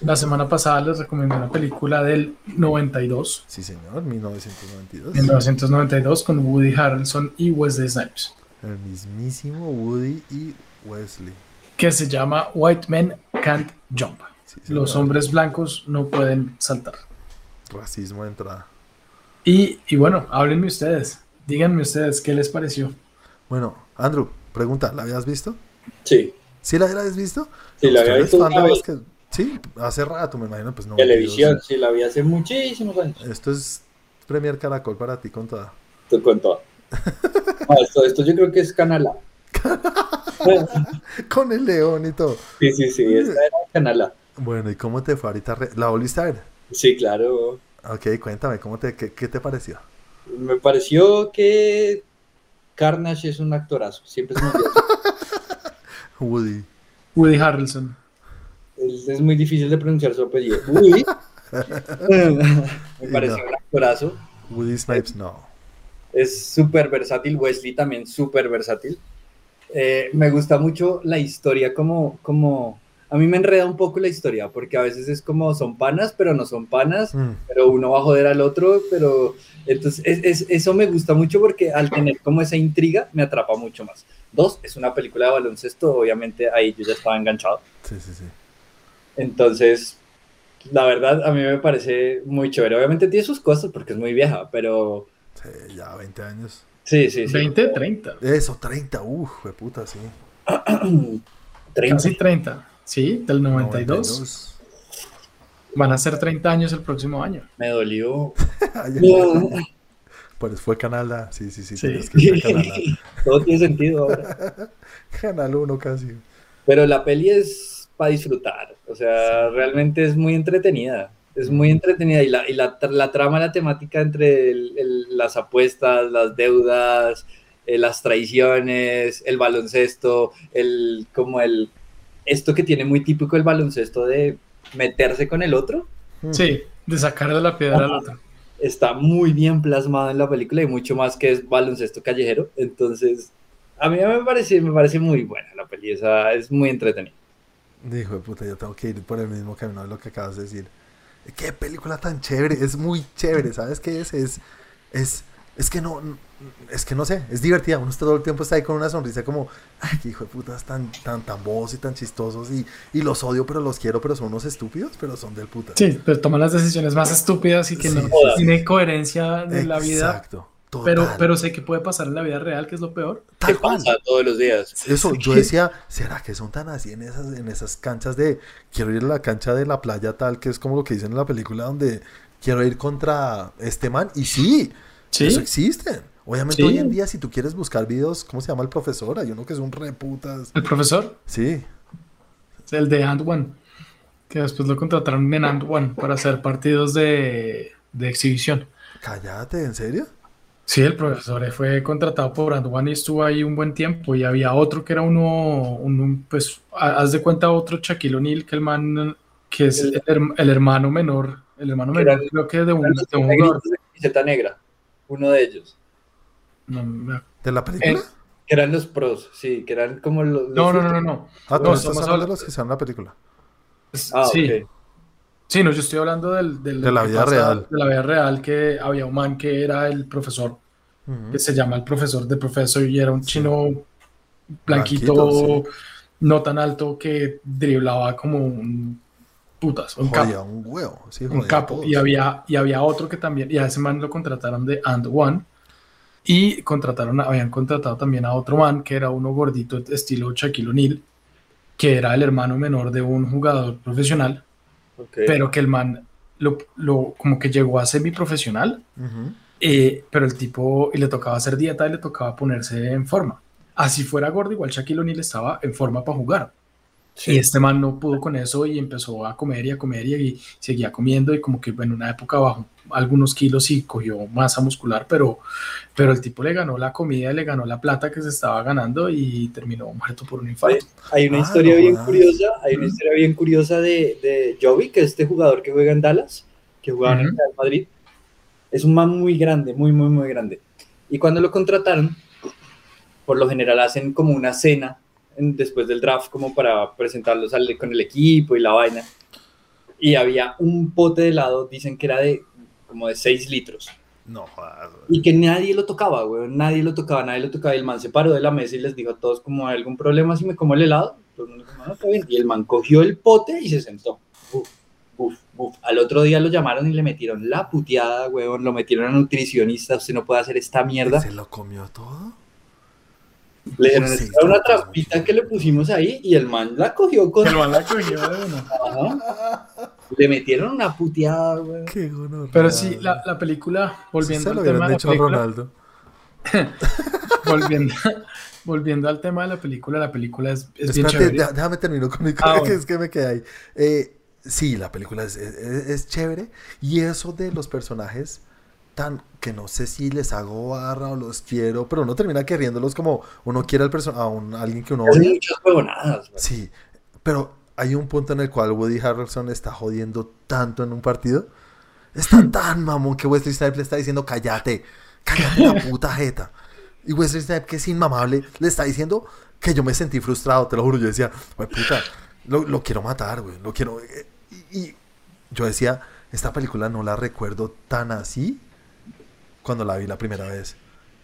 [0.00, 5.14] la semana pasada les recomendé una película del 92, Sí, señor, 1992.
[5.14, 10.54] 1992, con Woody Harrelson y Wesley Snipes, El mismísimo Woody y
[10.84, 11.32] Wesley.
[11.76, 14.20] que se llama White Men Can't Jump.
[14.44, 16.94] Sí, Los hombres blancos no pueden saltar.
[17.70, 18.66] Racismo de entrada.
[19.44, 22.92] Y, y bueno, háblenme ustedes, díganme ustedes qué les pareció.
[23.48, 25.54] Bueno, Andrew, pregunta, ¿la habías visto?
[26.04, 27.48] Sí, ¿Sí la habías visto?
[27.80, 30.96] sí, la ¿Usted había visto Sí, hace rato, me imagino, pues no.
[30.96, 33.22] Televisión, sí, la vi hace muchísimos años.
[33.22, 33.82] Esto es
[34.26, 35.72] Premier Caracol para ti con toda.
[36.08, 36.60] Te cuento.
[37.70, 39.12] No, esto, esto yo creo que es Canal A.
[41.28, 42.36] Con el león y todo.
[42.58, 44.14] Sí, sí, sí, esta era Canal A.
[44.36, 45.56] Bueno, ¿y cómo te fue ahorita?
[45.76, 46.42] ¿La volviste a ver?
[46.72, 47.60] Sí, claro.
[47.88, 49.78] Ok, cuéntame, ¿cómo te, qué, qué te pareció?
[50.36, 52.02] Me pareció que
[52.74, 54.02] Carnage es un actorazo.
[54.04, 54.52] Siempre es muy,
[56.20, 56.64] Woody.
[57.14, 57.96] Woody Harrelson.
[58.76, 60.58] es, es muy difícil de pronunciar su apellido.
[60.68, 61.04] Uy.
[63.00, 64.16] Me pareció un actorazo.
[64.50, 65.49] Woody Snipes, no.
[66.12, 67.36] Es súper versátil.
[67.36, 68.98] Wesley también súper versátil.
[69.72, 72.78] Eh, me gusta mucho la historia como, como...
[73.12, 76.14] A mí me enreda un poco la historia porque a veces es como son panas,
[76.16, 77.12] pero no son panas.
[77.14, 79.34] Mm, pero uno va a joder al otro, pero
[79.66, 83.56] entonces es- es- eso me gusta mucho porque al tener como esa intriga me atrapa
[83.56, 84.04] mucho más.
[84.30, 87.60] Dos, es una película de baloncesto, obviamente ahí yo ya estaba enganchado.
[87.82, 88.24] sí, sí, sí.
[89.16, 89.96] Entonces,
[90.72, 92.76] la verdad a mí me parece muy chévere.
[92.76, 95.06] Obviamente tiene sus cosas porque es muy vieja, pero
[95.42, 96.64] Sí, ya 20 años.
[96.84, 97.32] sí, sí, sí.
[97.32, 98.16] 20, 30.
[98.20, 99.98] Eso, 30, uff, de puta, sí.
[101.74, 101.96] 30.
[101.96, 102.68] Casi 30.
[102.84, 103.86] Sí, del 92.
[103.86, 104.60] 92.
[105.76, 107.48] Van a ser 30 años el próximo año.
[107.56, 108.34] Me dolió.
[110.40, 111.76] Pues fue Canal A, sí, sí, sí.
[111.76, 112.08] Sí.
[112.08, 112.64] que ser Canal
[113.26, 114.70] Todo tiene sentido ahora.
[115.20, 116.16] Canal 1 casi.
[116.64, 122.22] Pero la peli es para disfrutar, o sea, realmente es muy entretenida, es muy entretenida
[122.22, 126.36] y la, y la, tra- la trama, la temática entre el- el- las apuestas, las
[126.36, 127.26] deudas,
[127.66, 131.70] eh, las traiciones, el baloncesto, el, como el,
[132.24, 134.38] esto que tiene muy típico el baloncesto de
[134.74, 135.86] meterse con el otro,
[136.22, 136.32] Mm.
[136.34, 138.18] Sí, de sacar de la piedra al otro.
[138.58, 143.32] está muy bien plasmado en la película y mucho más que es baloncesto callejero, entonces
[143.78, 147.14] a mí me parece, me parece muy buena la peli, es muy entretenida.
[147.82, 150.36] Dijo de puta, yo tengo que ir por el mismo camino de lo que acabas
[150.36, 150.66] de decir.
[151.36, 154.12] Qué película tan chévere, es muy chévere, ¿sabes qué es?
[154.14, 154.40] Es,
[154.92, 155.22] es,
[155.56, 156.00] es que no,
[156.70, 157.78] es que no sé, es divertida.
[157.78, 159.48] Uno está todo el tiempo está ahí con una sonrisa como,
[159.80, 163.22] ay, qué hijo de putas tan, tan, tan bobos y tan chistosos y, y los
[163.22, 165.74] odio, pero los quiero, pero son unos estúpidos, pero son del puta.
[165.76, 168.36] Sí, pero toman las decisiones más estúpidas y que Sí, no sí, sí.
[168.38, 170.06] tiene coherencia en la vida.
[170.08, 170.48] Exacto.
[170.84, 173.24] Pero, total, pero sé que puede pasar en la vida real, que es lo peor.
[173.38, 173.78] tal ¿Qué cual.
[173.78, 174.86] pasa todos los días?
[174.86, 178.38] Eso, yo decía, ¿será que son tan así en esas, en esas canchas de,
[178.72, 181.10] quiero ir a la cancha de la playa tal, que es como lo que dicen
[181.10, 182.02] en la película, donde
[182.40, 184.10] quiero ir contra este man?
[184.14, 184.72] Y sí,
[185.10, 185.26] Sí.
[185.26, 186.02] eso existen.
[186.24, 186.68] Obviamente Sí.
[186.68, 189.18] hoy en día, si tú quieres buscar videos, ¿cómo se llama el profesor?
[189.18, 190.52] Hay uno que es un reputas.
[190.54, 191.64] El profesor, Sí,
[192.70, 193.46] el de And One,
[194.28, 198.66] que después lo contrataron en And One para hacer partidos de, de exhibición.
[199.02, 200.06] cállate, ¿en serio?
[200.70, 204.14] Sí, el profesor fue contratado por And One y estuvo ahí un buen tiempo.
[204.14, 208.14] Y había otro que era uno, un- un, pues, ha- haz de cuenta otro Shaquille
[208.14, 209.16] O'Neal, que el man,
[209.48, 210.00] que es el,
[210.36, 213.24] el hermano menor, el hermano menor, era- creo que de un, Eran los de un
[213.24, 213.60] jugador.
[214.00, 214.58] de negra,
[215.08, 215.76] uno de ellos.
[216.68, 217.90] No, me- ¿De la película?
[217.90, 218.02] Eh,
[218.46, 220.50] Que eran los pros, sí, que eran como los...
[220.50, 221.28] los- no, no, no, no, no.
[221.48, 223.12] ah, no, estás estamos hablando de los que se en la película.
[224.14, 224.70] Ah, sí, ok.
[225.50, 227.66] Sí, no, yo estoy hablando del, del- De la vida real.
[227.68, 230.56] De la vida real, que había un man que era el profesor,
[231.32, 233.68] que se llama el profesor de profesor y era un chino
[234.64, 235.62] blanquito, Blanquito,
[236.20, 239.00] no tan alto que driblaba como un
[239.58, 240.42] putas, un capo.
[240.42, 241.06] Un huevo.
[241.10, 241.82] Sí, un jodía a capo.
[241.84, 245.06] Y había, y había otro que también, y a ese man lo contrataron de And
[245.12, 245.42] One.
[246.24, 250.68] Y contrataron, a- habían contratado también a otro man que era uno gordito, estilo Shaquille
[250.68, 251.00] O'Neal,
[251.76, 254.44] que era el hermano menor de un jugador profesional,
[255.02, 255.18] Ok.
[255.26, 256.06] pero que el man
[256.38, 259.32] lo, lo- como que llegó a semiprofesional, Ujú.
[259.60, 263.40] eh, pero el tipo, y le tocaba hacer dieta y le tocaba ponerse en forma.
[263.74, 266.52] Así fuera gordo, igual Shaquille O'Neal estaba en forma para jugar.
[267.26, 270.14] Y este man no pudo con eso y empezó a comer y a comer y,
[270.14, 274.60] y seguía comiendo y como que en una época bajó algunos kilos y cogió masa
[274.60, 275.38] muscular, pero,
[275.94, 279.08] pero el tipo le ganó la comida, le ganó la plata que se estaba ganando
[279.10, 280.86] y terminó muerto por un infarto.
[281.12, 284.90] Hay una Ah, historia no bien curiosa, hay una historia bien curiosa de, de Jovi,
[284.90, 286.44] que es este jugador que juega en Dallas,
[286.82, 287.36] que jugaba en el.
[287.36, 287.86] Real Madrid.
[288.70, 290.60] Es un man muy grande, muy, muy, muy grande.
[291.10, 292.16] Y cuando lo contrataron,
[293.26, 294.98] por lo general hacen como una cena
[295.36, 299.02] en- después del draft como para presentarlos al- con el equipo y la vaina.
[299.98, 302.42] Y había un pote de helado, dicen que era de
[302.90, 303.88] como de 6 litros.
[304.26, 305.18] No güey.
[305.18, 306.48] Y que nadie lo tocaba, güey.
[306.48, 307.74] Nadie lo tocaba, nadie lo tocaba.
[307.74, 309.76] Y el man se paró de la mesa y les dijo a todos como, ¿hay
[309.76, 311.16] algún problema si me como el helado?
[311.34, 312.24] Todo el mundo dijo, "No, está bien".
[312.28, 314.20] Y el man cogió el pote y se sentó.
[314.52, 314.68] Buf,
[315.16, 315.76] buf, buf.
[315.82, 318.62] Al otro día lo llamaron y le metieron la puteada, weón.
[318.62, 319.96] Lo metieron a nutricionista.
[319.96, 321.20] Usted no puede hacer esta mierda.
[321.20, 322.34] ¿Se lo comió todo?
[323.78, 326.94] Le dijeron, Sí, "Esta era una trampita que le pusimos ahí y el man la
[326.94, 327.46] cogió con...
[327.46, 328.64] El man la cogió de una.
[330.16, 331.84] Le metieron una puteada, weón.
[331.86, 332.50] Qué gonorrea.
[332.52, 335.70] Pero sí, la, la película, volviendo se lo al tema hubieran de la película, Ronaldo.
[337.46, 337.94] volviendo,
[338.64, 341.36] volviendo al tema de la película, la película es, es bien chévere.
[341.52, 342.74] déjame terminar con mi Ah, que bueno.
[342.74, 343.42] es que me quedé ahí.
[343.74, 345.56] Eh, sí, la película es, es-
[345.88, 346.50] es chévere.
[346.80, 348.42] Y eso de los personajes
[348.94, 352.94] tan que no sé si les hago barra o los quiero, pero uno termina queriéndolos
[352.94, 355.38] como uno quiere al a un, a alguien que uno odia.
[356.36, 356.70] Sí,
[357.22, 361.48] pero hay un punto en el cual Woody Harrelson está jodiendo tanto en un partido.
[362.14, 364.84] Está tan mamón que Wesley Snipes le está diciendo cállate,
[365.24, 366.52] cállate la puta jeta.
[367.04, 369.26] Y Wesley Snipes, que es inmamable, le está diciendo
[369.60, 370.98] que yo me sentí frustrado, te lo juro.
[370.98, 372.00] Yo decía, güey, puta,
[372.46, 374.00] lo, lo quiero matar, güey, lo quiero.
[374.00, 374.26] eh,
[374.72, 374.96] Y, y
[375.50, 376.02] yo decía,
[376.32, 378.60] esta película no la recuerdo tan así
[379.62, 380.76] cuando la vi la primera vez.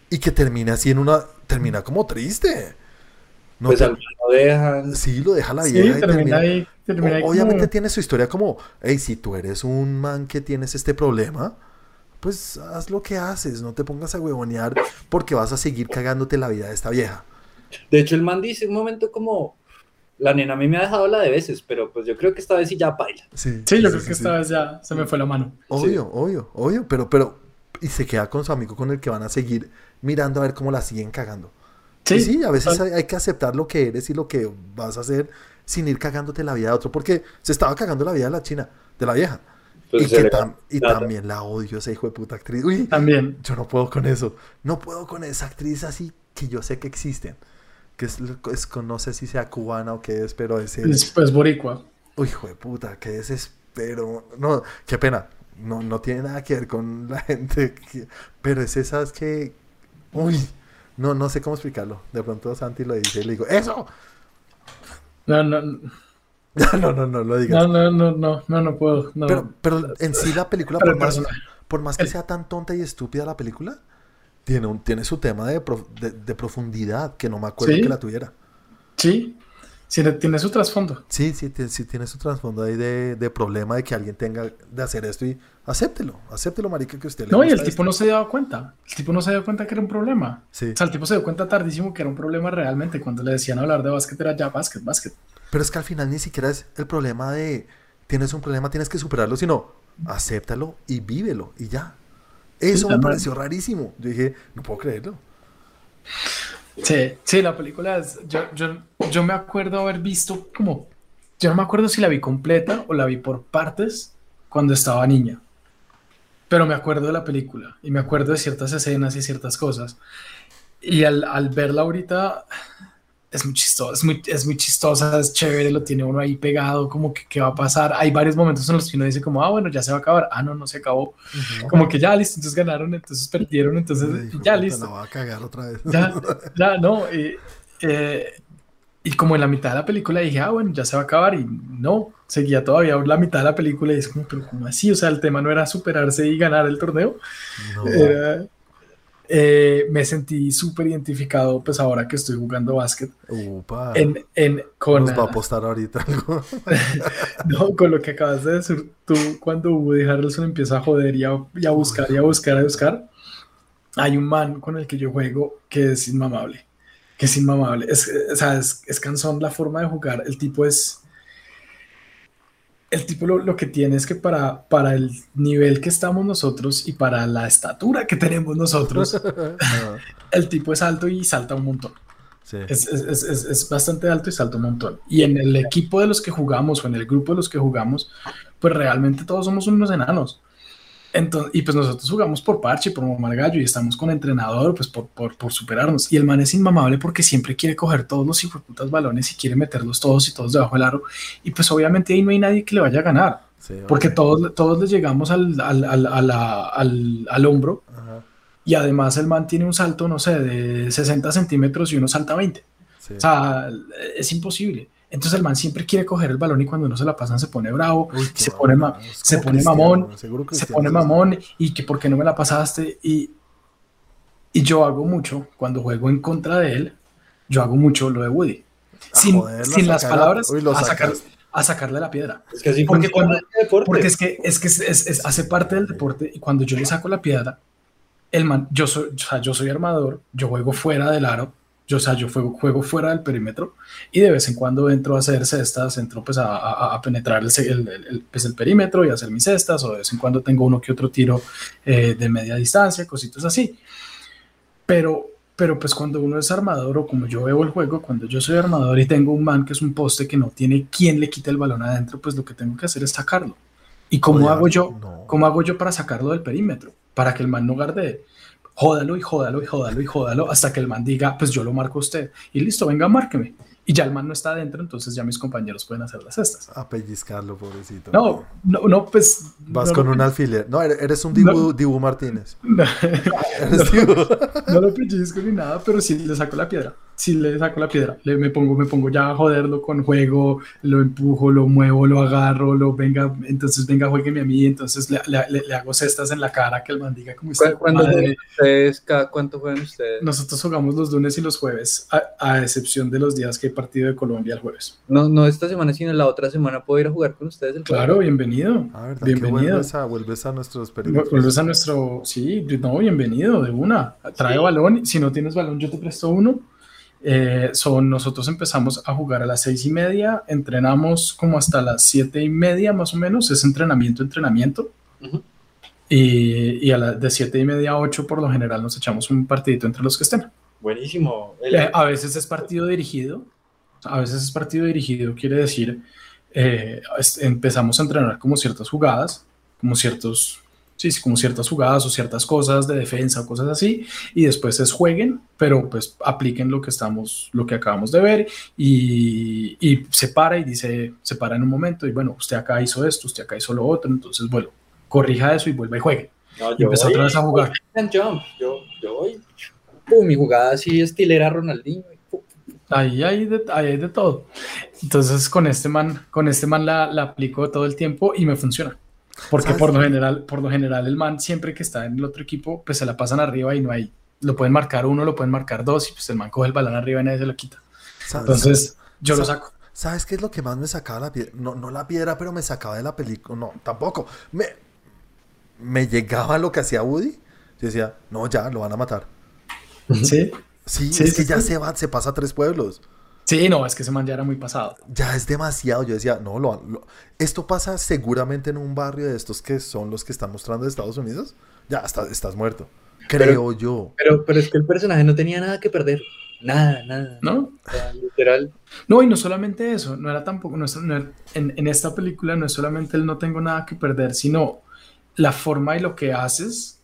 [0.09, 1.25] Y que termina así en una.
[1.47, 2.75] Termina como triste.
[3.59, 4.95] No Pues te- al man lo dejan.
[4.95, 7.89] Sí, lo deja la Sí, vieja y termina ahí, termina ahí O- Obviamente como- tiene
[7.89, 11.55] su historia como, hey, si tú eres un man que tienes este problema,
[12.19, 14.73] pues haz lo que haces, no te pongas a huevonear
[15.09, 17.23] porque vas a seguir cagándote la vida de esta vieja.
[17.91, 19.55] De hecho, el man dice un momento como,
[20.19, 22.41] la nena a mí me ha dejado la de veces, pero pues yo creo que
[22.41, 23.23] esta vez sí ya baila.
[23.33, 24.23] Sí, Sí, yo sí, creo sí, que sí.
[24.23, 25.53] esta vez ya se me fue la mano.
[25.69, 27.39] Obvio, obvio, obvio, pero, pero,
[27.81, 29.69] y se queda con su amigo con el que van a seguir
[30.01, 31.51] mirando a ver cómo la siguen cagando.
[32.07, 34.97] Sí, sí, a veces hay, hay que aceptar lo que eres y lo que vas
[34.97, 35.29] a hacer
[35.65, 38.41] sin ir cagándote la vida de otro, porque se estaba cagando la vida de la
[38.43, 39.39] china, de la vieja.
[39.91, 42.63] Pues y que tam- y también la odio, esa hijo de puta actriz.
[42.63, 43.37] Uy, También.
[43.41, 44.35] yo no puedo con eso.
[44.63, 47.35] No puedo con esa actriz así que yo sé que existen.
[47.95, 48.17] Que es,
[48.51, 51.31] es con- no sé si sea cubana o qué es, pero es el- Es pues
[51.31, 51.83] boricua.
[52.17, 54.27] Uy, hijo de puta, qué desespero.
[54.37, 55.27] No, qué pena.
[55.59, 57.73] No, no tiene nada que ver con la gente.
[57.91, 58.07] que-
[58.41, 59.53] pero es esas que.
[60.13, 60.37] Uy,
[60.97, 62.01] no, no sé cómo explicarlo.
[62.11, 63.85] De pronto Santi lo dice y le digo, ¡Eso!
[65.25, 65.79] No, no, no,
[66.79, 67.67] no, no, no lo digas.
[67.67, 69.11] no, no, no, no, no puedo.
[69.15, 69.27] No.
[69.27, 71.21] Pero, pero en sí la película, por más,
[71.67, 73.79] por más que el- sea tan tonta y estúpida la película,
[74.43, 75.61] tiene, un, tiene su tema de,
[75.99, 77.81] de, de profundidad que no me acuerdo Sí.
[77.81, 78.31] que la tuviera.
[78.95, 79.37] Sí,
[79.87, 81.03] sí, tiene su trasfondo.
[81.09, 84.83] Sí, sí, sí tiene su trasfondo ahí de, de problema de que alguien tenga de
[84.83, 87.83] hacer esto y acéptelo, acéptelo, marica, que usted le No, y el tipo esto.
[87.83, 88.73] no se dio cuenta.
[88.89, 90.43] El tipo no se dio cuenta que era un problema.
[90.51, 92.99] Sí, O sea, el tipo se dio cuenta tardísimo que era un problema realmente.
[93.01, 95.13] Cuando le decían hablar de básquet, era ya básquet, básquet.
[95.51, 97.67] pero es que al final ni siquiera es el problema de
[98.07, 99.73] tienes un problema, tienes que superarlo, sino
[100.05, 101.95] acéptalo y vívelo y ya.
[102.59, 103.93] Eso Sí, me pareció rarísimo.
[103.99, 105.15] Yo dije, no puedo creerlo.
[106.83, 108.19] Sí, sí, la película es.
[108.27, 108.77] Yo, yo,
[109.11, 110.87] yo me acuerdo haber visto como.
[111.39, 114.13] Yo no me acuerdo si la vi completa o la vi por partes
[114.49, 115.39] cuando estaba niña.
[116.47, 119.97] Pero me acuerdo de la película y me acuerdo de ciertas escenas y ciertas cosas.
[120.81, 122.45] Y al, al verla ahorita
[123.29, 126.87] es muy chistosa, es muy, es muy chistosa, es chévere, lo tiene uno ahí pegado,
[126.87, 127.93] como que qué va a pasar.
[127.95, 129.99] Hay varios momentos en los que uno dice como, ah, bueno, ya se va a
[129.99, 130.29] acabar.
[130.31, 131.13] Ah, no, no se acabó.
[131.69, 134.85] Como que ya, listo, entonces ganaron, entonces perdieron, entonces de ya, listo.
[134.85, 135.81] La voy a cagar otra vez.
[135.83, 136.13] Ya,
[136.55, 137.03] ya, no.
[137.13, 137.35] Y,
[137.81, 138.41] eh,
[139.03, 141.05] y como en la mitad de la película dije, ah, bueno, ya se va a
[141.05, 141.35] acabar.
[141.35, 143.91] Y no, seguía todavía la mitad de la película.
[143.91, 144.89] Y es como, pero ¿cómo así?
[144.89, 147.17] O sea, el tema no era superarse y ganar el torneo.
[147.75, 148.47] No.
[149.29, 153.91] Eh, me sentí súper identificado, pues ahora que estoy jugando básquet, Upa.
[153.95, 156.43] en, en, con, Nos va a apostar ahorita algo.
[157.45, 161.23] no, con lo que acabas de decir tú, cuando Woody Harrelson empieza a joder y
[161.25, 163.09] a, y a buscar y a buscar y a buscar,
[163.97, 166.65] hay un man con el que yo juego que es inmamable,
[167.17, 167.87] que es inmamable.
[167.89, 170.23] Es, o sea, es, es cansón la forma de jugar.
[170.25, 171.01] El tipo es...
[172.89, 176.87] El tipo lo, lo que tiene es que para, para el nivel que estamos nosotros
[176.87, 179.19] y para la estatura que tenemos nosotros,
[180.31, 181.91] el tipo es alto y salta un montón.
[182.43, 182.57] Sí.
[182.69, 184.99] Es- es- es- es bastante alto y salta un montón.
[185.09, 187.57] Y en el equipo de los que jugamos o en el grupo de los que
[187.57, 188.09] jugamos,
[188.59, 190.39] pues realmente todos somos unos enanos.
[191.17, 194.87] Entonces, y pues nosotros jugamos por parche, por mamar gallo y estamos con entrenador, pues
[194.87, 196.11] por, por, por superarnos.
[196.11, 199.55] Y el man es inmamable porque siempre quiere coger todos los hijueputas balones y quiere
[199.55, 201.03] meterlos todos y todos debajo del aro.
[201.43, 204.53] Y pues obviamente ahí no hay nadie que le vaya a ganar, Sí, porque todos,
[204.55, 208.21] todos le llegamos al, al, al, a la- al, al hombro Ajá,
[208.63, 212.35] y además el man tiene un salto, no sé, de 60 centímetros y uno salta
[212.35, 212.63] 20.
[212.99, 213.13] sí.
[213.15, 213.69] O sea,
[214.15, 214.89] es imposible.
[215.09, 217.47] Entonces el man siempre quiere coger el balón y cuando no se la pasan se
[217.47, 221.83] pone bravo, Uy, se pone, ma- se pone mamón, seguro se pone mamón y que
[221.83, 222.99] por qué no me la pasaste.
[223.03, 223.31] Y,
[224.53, 226.93] y yo hago mucho, cuando juego en contra de él,
[227.47, 228.63] yo hago mucho lo de Woody.
[229.13, 231.13] A Sin, joderlo, sin las palabras, Uy, lo a, sacar-
[231.53, 232.43] a sacarle la piedra.
[232.51, 233.85] Es que así Porque cuando- deporte.
[233.85, 236.75] Porque es que, es que es- es- es- hace parte del deporte y cuando yo
[236.77, 237.59] le saco la piedra,
[238.31, 241.53] el man, yo soy, o sea, yo soy armador, yo juego fuera del aro,
[241.87, 243.75] yo, o sea, yo juego, juego fuera del perímetro
[244.11, 247.41] y de vez en cuando entro a hacer cestas, entro pues a, a- a penetrar
[247.43, 250.41] el, el- el- pues, el perímetro y hacer mis cestas o de vez en cuando
[250.41, 251.41] tengo uno que otro tiro
[251.85, 253.77] eh, de media distancia, cositas así.
[254.85, 255.25] Pero,
[255.55, 258.57] pero pues cuando uno es armador o como yo veo el juego, cuando yo soy
[258.57, 261.49] armador y tengo un man que es un poste que no tiene quien le quite
[261.49, 263.55] el balón adentro, pues lo que tengo que hacer es sacarlo.
[264.09, 264.97] ¿Y cómo Oye, hago yo?
[265.01, 265.23] no.
[265.27, 266.93] ¿Cómo hago yo para sacarlo del perímetro?
[267.13, 268.23] Para que el man no guarde.
[268.79, 271.73] Jódalo y jódalo y jódalo y jódalo hasta que el man diga, pues yo lo
[271.73, 272.31] marco a usted.
[272.53, 273.55] Y listo, venga, márqueme.
[273.85, 276.69] Y ya el man no está adentro, entonces ya mis compañeros pueden hacer las cestas.
[276.75, 278.11] A pellizcarlo, pobrecito.
[278.11, 279.53] No, no, no, pues.
[279.59, 280.67] Vas no con un alfiler.
[280.69, 282.55] No, eres eres un Dibu, Dibu Martínez.
[282.63, 282.83] No,
[283.59, 284.13] Eres Dibu.
[284.67, 286.95] no lo pellizco ni nada, pero sí le saco la piedra.
[287.19, 288.15] Sí le saco la piedra.
[288.23, 292.21] Le, me, pongo, me pongo ya a joderlo con juego, lo empujo, lo muevo, lo
[292.21, 294.67] agarro, lo venga, entonces venga, juegueme a mí.
[294.67, 297.53] Entonces le, le- le- le hago cestas en la cara que el man diga como
[297.53, 297.71] está.
[297.73, 298.13] ¿Cu- ¿Cuándo madre.
[298.13, 299.01] juegan ustedes?
[299.01, 300.21] ¿Cada cuánto juegan ustedes?
[300.21, 303.73] Nosotros jugamos los lunes y los jueves, a, a excepción de los días que hay
[303.73, 304.99] partido de Colombia el jueves.
[305.07, 307.83] No, no esta semana, sino la otra semana puedo ir a jugar con ustedes el
[307.83, 308.85] Claro, bienvenido.
[308.93, 309.51] Ah, Bienvenido.
[309.59, 311.31] vuelves a, vuelves a nuestros perímetros.
[311.31, 312.21] Vuelves a nuestro.
[312.25, 314.13] Sí, no, bienvenido, de una.
[314.35, 314.59] Trae Sí.
[314.59, 315.03] balón.
[315.03, 316.59] Si no tienes balón, yo te presto uno.
[317.23, 322.03] Eh, son, nosotros empezamos a jugar a las seis y media, entrenamos como hasta las
[322.03, 324.91] siete y media más o menos, es entrenamiento, entrenamiento.
[325.21, 325.41] Ujú.
[326.09, 329.29] Y, y a las de siete y media a ocho por lo general nos echamos
[329.29, 330.45] un partidito entre los que estén.
[330.79, 331.55] Buenísimo.
[331.69, 333.43] Eh, a veces es partido dirigido,
[334.03, 336.01] a veces es partido dirigido, quiere decir,
[336.53, 339.43] eh, es- empezamos a entrenar como ciertas jugadas,
[339.81, 340.61] como ciertos,
[340.97, 344.79] sí, sí, como ciertas jugadas o ciertas cosas de defensa o cosas así, y después
[344.81, 350.05] es jueguen, pero pues apliquen lo que estamos, lo que acabamos de ver, y, y
[350.11, 353.27] se para y dice, se para en un momento, y bueno, usted acá hizo esto,
[353.27, 354.69] usted acá hizo lo otro, entonces, bueno,
[355.07, 357.71] corrija eso y vuelva y juegue, no, y empezó voy- otra vez a jugar.
[357.95, 358.41] and jump.
[358.59, 359.39] Yo, yo voy.
[360.07, 362.03] Pum, mi jugada así estilera Ronaldinho.
[362.89, 364.45] Ahí hay de, ahí hay de todo.
[365.03, 368.55] Entonces con este man, con este man la, la aplico todo el tiempo y me
[368.55, 368.97] funciona.
[369.49, 369.79] Porque ¿Sabes?
[369.79, 372.83] por lo general, por lo general el man siempre que está en el otro equipo,
[372.85, 375.83] pues se la pasan arriba y no hay, lo pueden marcar uno, lo pueden marcar
[375.85, 377.81] dos y pues el man coge el balón arriba y nadie se lo quita.
[378.25, 379.73] Sa- Entonces yo lo sa- saco.
[379.93, 381.51] ¿Sabes qué es lo que más me sacaba la piedra?
[381.55, 383.57] No, no la piedra, pero me sacaba de la película.
[383.59, 384.27] No, tampoco.
[384.51, 384.65] Me,
[385.79, 387.31] me llegaba lo que hacía Woody.
[387.79, 389.27] Yo decía, no, ya, lo van a matar.
[390.23, 390.51] Sí,
[390.85, 391.67] Sí, Sí, es sí, que ya sí.
[391.69, 393.01] se va, se pasa a tres pueblos.
[393.47, 394.95] Sí, no, es que ese man ya era muy pasado.
[395.11, 396.03] Ya es demasiado.
[396.03, 397.07] Yo decía, no, lo, lo-
[397.39, 400.89] esto pasa seguramente en un barrio de estos que son los que están mostrando de
[400.89, 401.55] Estados Unidos.
[401.89, 402.87] Ya estás, estás muerto.
[403.27, 404.13] Creo yo.
[404.17, 406.21] Pero, pero es que el personaje no tenía nada que perder.
[406.61, 407.39] Nada, nada.
[407.41, 407.71] ¿No?
[408.21, 408.71] Literal.
[409.07, 412.15] No, y no solamente eso, no era tampoco, no es- no era- en, en esta
[412.15, 414.79] película no es solamente el no tengo nada que perder, sino
[415.35, 416.99] la forma y lo que haces,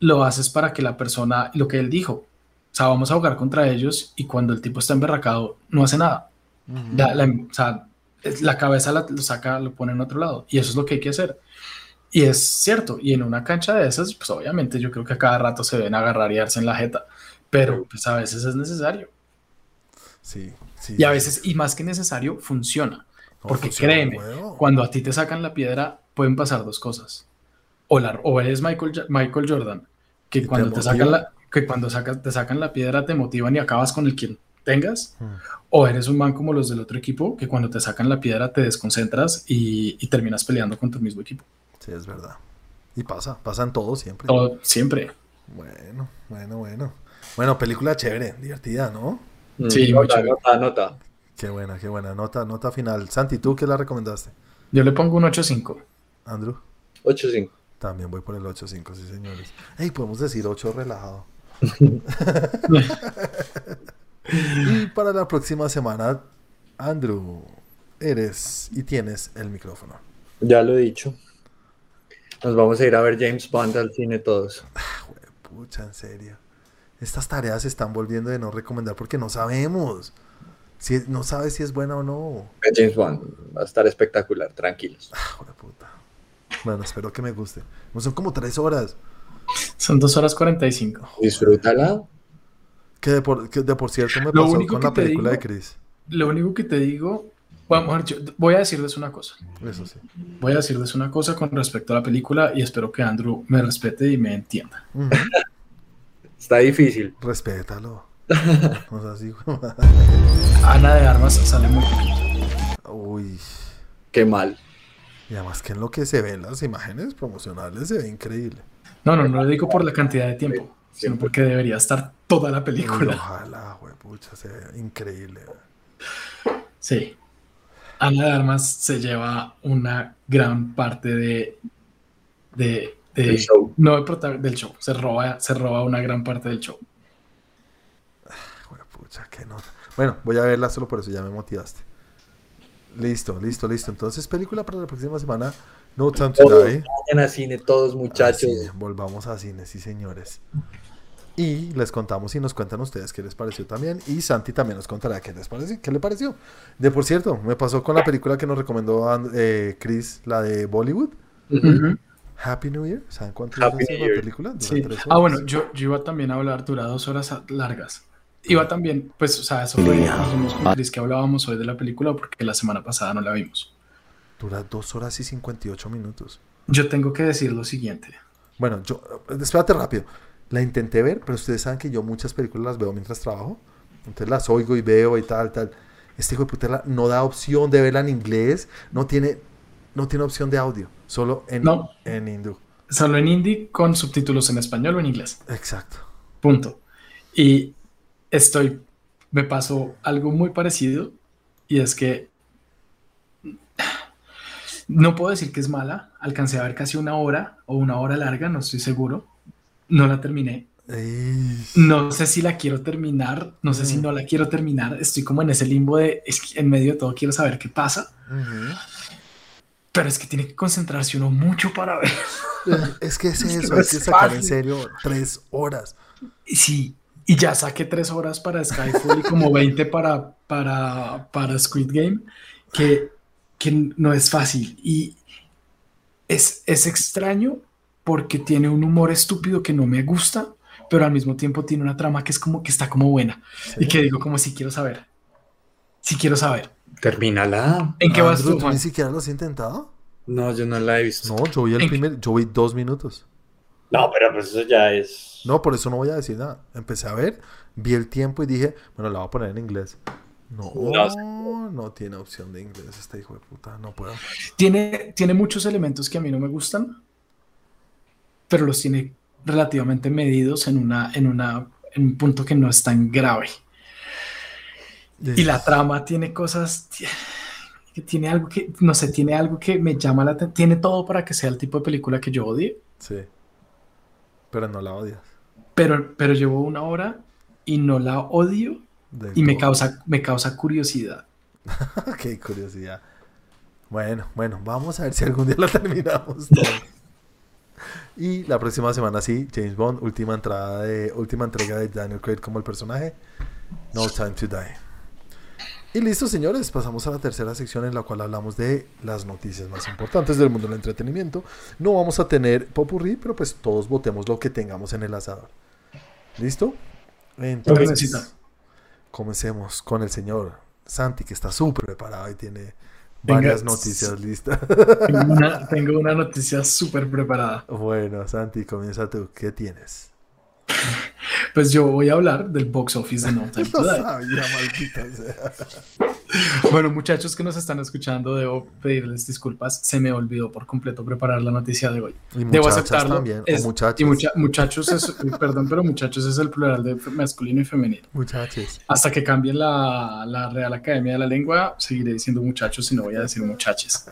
[0.00, 2.24] lo haces para que la persona, lo que él dijo,
[2.72, 5.98] o sea, vamos a jugar contra ellos y cuando el tipo está emberracado, no hace
[5.98, 6.30] nada.
[6.68, 6.96] Ujú.
[6.96, 7.86] La, la- o sea,
[8.42, 10.94] la cabeza la, lo saca, lo pone en otro lado y eso es lo que
[10.94, 11.38] hay que hacer.
[12.10, 15.18] Y es cierto, y en una cancha de esas, pues obviamente yo creo que a
[15.18, 17.06] cada rato se ven agarrar y darse en la jeta,
[17.50, 19.10] pero pues a veces es necesario.
[20.22, 20.94] Sí, sí.
[20.98, 23.06] Y a veces, y más que necesario, funciona.
[23.42, 24.56] No, Porque funciona, créeme, huevo.
[24.56, 27.26] cuando a ti te sacan la piedra, pueden pasar dos cosas.
[27.88, 29.86] O, la, o eres Michael, Michael Jordan,
[30.28, 30.96] que te cuando te, motivan.
[30.98, 34.14] sacan la, que cuando sacas, te sacan la piedra te motivan y acabas con el
[34.14, 35.16] quien tengas.
[35.18, 35.24] Mm.
[35.70, 38.52] O eres un man como los del otro equipo, que cuando te sacan la piedra
[38.52, 41.44] te desconcentras y, y terminas peleando con tu mismo equipo.
[41.80, 42.36] Sí, es verdad.
[42.96, 44.26] Y pasa, pasa en todo siempre.
[44.26, 45.10] Todo, siempre.
[45.54, 46.92] Bueno, bueno, bueno.
[47.36, 49.20] Bueno, película chévere, divertida, ¿no?
[49.68, 50.30] Sí, Mm, muy nota, chévere.
[50.30, 50.98] nota, nota.
[51.36, 52.14] Qué buena, qué buena.
[52.14, 53.08] Nota, nota final.
[53.10, 54.30] Santi, ¿tú qué la recomendaste?
[54.72, 55.76] Yo le pongo un 8-5.
[56.24, 56.56] Andrew.
[57.04, 57.50] 8-5.
[57.78, 59.52] También voy por el 8-5, sí, señores.
[59.78, 61.24] Ey, podemos decir 8 relajado.
[64.30, 66.20] Y para la próxima semana,
[66.76, 67.42] Andrew,
[67.98, 69.96] eres y tienes el micrófono.
[70.40, 71.14] Ya lo he dicho.
[72.44, 74.64] Nos vamos a ir a ver James Bond al cine todos.
[75.42, 76.36] Pucha, en serio.
[77.00, 80.12] Estas tareas se están volviendo de no recomendar porque no sabemos.
[80.78, 82.48] Si, no sabes si es buena o no.
[82.74, 85.10] James Bond va a estar espectacular, tranquilos.
[85.14, 85.90] Ah, puta.
[86.64, 87.62] Bueno, espero que me guste.
[87.94, 88.96] No son como tres horas.
[89.76, 91.08] Son dos horas cuarenta y cinco.
[91.20, 92.02] Disfrútala.
[93.00, 95.76] Que de por, que de por cierto me pasó con la película de Chris.
[96.08, 97.32] Lo único que te digo,
[97.68, 99.34] bueno, yo voy a decirles una cosa.
[99.64, 99.98] Eso sí.
[100.40, 103.60] Voy a decirles una cosa con respecto a la película y espero que Andrew me
[103.60, 104.86] respete y me entienda.
[106.38, 107.14] Está difícil.
[107.20, 108.06] Respétalo.
[108.90, 109.32] O sea, sí.
[110.62, 112.92] Ana de Armas sale muy poquito.
[112.92, 113.38] Uy.
[114.12, 114.58] Qué mal.
[115.30, 118.62] Y además que en lo que se ven las imágenes promocionales se ve increíble.
[119.08, 122.50] No, no, no lo digo por la cantidad de tiempo, sino porque debería estar toda
[122.50, 123.14] la película.
[123.14, 125.40] ojalá, güey, pucha, se ve increíble.
[126.78, 127.16] Sí.
[127.98, 131.58] Ana de Armas se lleva una gran parte de.
[132.54, 133.72] de, de- Del show.
[133.78, 134.74] No del show.
[134.78, 136.78] Se roba, se roba una gran parte del show.
[138.68, 139.64] Güey, pucha, qué nota.
[139.96, 141.80] Bueno, voy a verla solo por eso, ya me motivaste.
[142.98, 143.90] Listo, listo, listo.
[143.90, 145.52] Entonces, película para la próxima semana.
[145.98, 146.84] No Time to Todos Die.
[147.08, 148.44] vayan a cine, todos muchachos.
[148.44, 150.40] Así, volvamos a cine, sí, señores.
[151.34, 153.98] Y les contamos y nos cuentan ustedes qué les pareció también.
[154.06, 155.80] Y Santi también nos contará qué les pareció.
[155.82, 156.36] ¿Qué le pareció?
[156.78, 160.66] De por cierto, me pasó con la película que nos recomendó eh, Chris, la de
[160.66, 161.10] Bollywood.
[161.50, 161.98] Ujú.
[162.44, 163.02] Happy New Year.
[163.08, 164.54] ¿Saben cuánto Happy New la película?
[164.60, 164.80] Sí.
[165.10, 168.04] Ah, bueno, yo, yo iba también a hablar, dura dos horas largas.
[168.44, 170.06] Iba también, pues, o sea, eso fue,
[170.62, 173.74] con Chris que hablábamos hoy de la película porque la semana pasada no la vimos.
[174.38, 176.40] Dura dos horas y 58 minutos.
[176.66, 178.14] Yo tengo que decir lo siguiente.
[178.58, 180.04] Bueno, yo, eh, espérate rápido.
[180.50, 183.58] La intenté ver, pero ustedes saben que yo muchas películas las veo mientras trabajo.
[184.06, 185.70] Entonces las oigo y veo y tal, tal.
[186.16, 188.68] Este hijo de puta no da opción de verla en inglés.
[188.92, 189.38] No tiene,
[189.94, 190.88] no tiene opción de audio.
[191.06, 191.90] Solo en, No.
[192.04, 192.58] en hindú.
[192.88, 195.40] Solo en indie con subtítulos en español o en inglés.
[195.48, 195.98] Exacto.
[196.40, 196.80] Punto.
[197.34, 197.74] Y
[198.30, 198.80] estoy,
[199.30, 201.12] me pasó algo muy parecido
[201.68, 202.30] y es que
[204.88, 206.10] no puedo decir que es mala.
[206.20, 209.26] Alcancé a ver casi una hora o una hora larga, no estoy seguro.
[209.88, 210.66] No la terminé.
[211.74, 214.02] No sé si la quiero terminar, no sé si Mm.
[214.02, 214.96] no la quiero terminar.
[215.00, 217.68] Estoy como en ese limbo de, es que en medio de todo quiero saber qué
[217.68, 218.74] pasa, ujú.
[219.92, 222.10] pero es que tiene que concentrarse uno mucho para ver.
[223.00, 225.94] Es que es Es que eso, hay es que sacar en serio tres horas.
[226.46, 226.94] Sí,
[227.26, 232.20] y ya saqué tres horas para Skyfall y como 20 para, para, para Squid Game,
[232.72, 233.10] que,
[233.58, 234.78] que no es fácil.
[234.82, 235.16] Y
[236.28, 237.56] es, es extraño
[238.04, 240.48] porque tiene un humor estúpido que no me gusta,
[240.90, 243.42] pero al mismo tiempo tiene una trama que es como que está como buena.
[243.78, 245.06] Y que digo como si quiero saber.
[246.00, 246.70] Si quiero saber.
[247.02, 247.96] Termínala.
[247.98, 248.74] ¿En qué vas Andrew, tú, ¿tú Juan?
[248.74, 249.92] ni siquiera lo has intentado?
[250.26, 251.34] No, yo no la he visto.
[251.34, 253.26] No, yo vi el ¿En- primer, yo vi dos minutos.
[253.90, 255.40] No, pero pues eso ya es.
[255.44, 256.62] No, por eso no voy a decir nada.
[256.74, 257.40] Empecé a ver,
[257.74, 259.96] vi el tiempo y dije, bueno, la voy a poner en inglés.
[260.50, 264.14] No, No, no, tiene opción de inglés este hijo de puta, no puedo.
[264.56, 267.02] Tiene, tiene muchos elementos que a mí no me gustan,
[268.48, 272.82] pero los tiene relativamente medidos en, una, en, una, en un punto que no es
[272.82, 273.48] tan grave.
[275.36, 276.88] Y la trama tiene cosas
[277.94, 280.54] que tiene algo que, no sé, tiene algo que me llama la atención.
[280.54, 283.16] Tiene todo para que sea el tipo de película que yo odie, Sí.
[284.50, 285.20] Pero no la odias.
[285.74, 287.24] pero, pero llevo una hora
[287.64, 291.26] y no la odio Del y me causa, me causa curiosidad.
[292.18, 293.00] Qué curiosidad.
[293.90, 296.48] Bueno, bueno, vamos a ver si algún día la terminamos.
[298.16, 302.40] y la próxima semana sí, James Bond, última entrada de, última entrega de Daniel Craig
[302.40, 303.14] como el personaje.
[303.94, 304.88] No Time to Die.
[305.94, 309.70] Y listo, señores, pasamos a la tercera sección en la cual hablamos de las noticias
[309.70, 311.42] más importantes del mundo del entretenimiento.
[311.78, 315.48] No vamos a tener popurrí, pero pues todos votemos lo que tengamos en el asador.
[316.36, 316.74] ¿Listo?
[317.38, 318.34] Entonces.
[319.18, 320.52] Comencemos con el señor
[320.86, 322.74] Santi, que está súper preparado y tiene
[323.24, 323.40] Venga.
[323.40, 324.60] varias noticias listas.
[325.08, 327.64] Tengo una, tengo una noticia súper preparada.
[327.68, 329.30] bueno, Santi, comienza tú.
[329.34, 330.12] ¿Qué tienes?
[331.54, 334.02] Pues yo voy a hablar del box office de No Time to Lo Die.
[334.02, 335.52] sabía, maldita sea.
[336.70, 339.80] Bueno, muchachos que nos están escuchando, debo pedirles disculpas.
[339.82, 342.14] Se me olvidó por completo preparar la noticia de hoy.
[342.36, 343.14] Y Debo aceptarlo.
[343.16, 343.98] también, Es- muchachos.
[344.00, 345.10] Y mucha- muchachos es,
[345.40, 348.06] perdón, pero muchachos es el plural de masculino y femenino.
[348.12, 348.80] Muchachos.
[348.86, 353.04] Hasta que cambien la, la Real Academia de la Lengua, seguiré diciendo muchachos y no
[353.04, 354.04] voy a decir muchaches.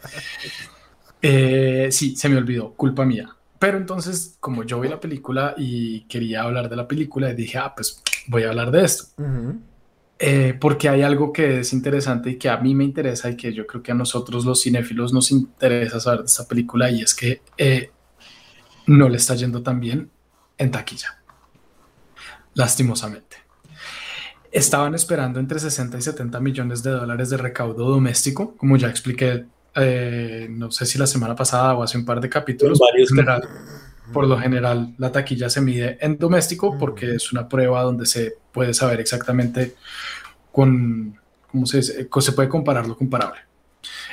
[1.21, 3.36] Eh, sí, se me olvidó, culpa mía.
[3.59, 7.73] Pero entonces, como yo vi la película y quería hablar de la película, dije, ah,
[7.75, 9.05] pues voy a hablar de esto.
[9.23, 9.61] Ujú.
[10.19, 13.53] eh, porque hay algo que es interesante y que a mí me interesa y que
[13.53, 17.15] yo creo que a nosotros los cinéfilos nos interesa saber de esta película y es
[17.15, 17.91] que eh,
[18.87, 20.11] no le está yendo tan bien
[20.59, 21.19] en taquilla,
[22.55, 23.37] lastimosamente.
[24.51, 29.45] Estaban esperando entre 60 y 70 millones de dólares de recaudo doméstico, como ya expliqué,
[29.77, 32.79] eh, no sé si la semana pasada o hace un par de capítulos.
[32.79, 33.43] Varios general,
[34.13, 38.35] por lo general, la taquilla se mide en doméstico porque es una prueba donde se
[38.53, 39.75] puede saber exactamente
[40.51, 41.19] con,
[41.51, 42.09] ¿cómo se dice?
[42.21, 43.41] Se puede comparar lo comparable.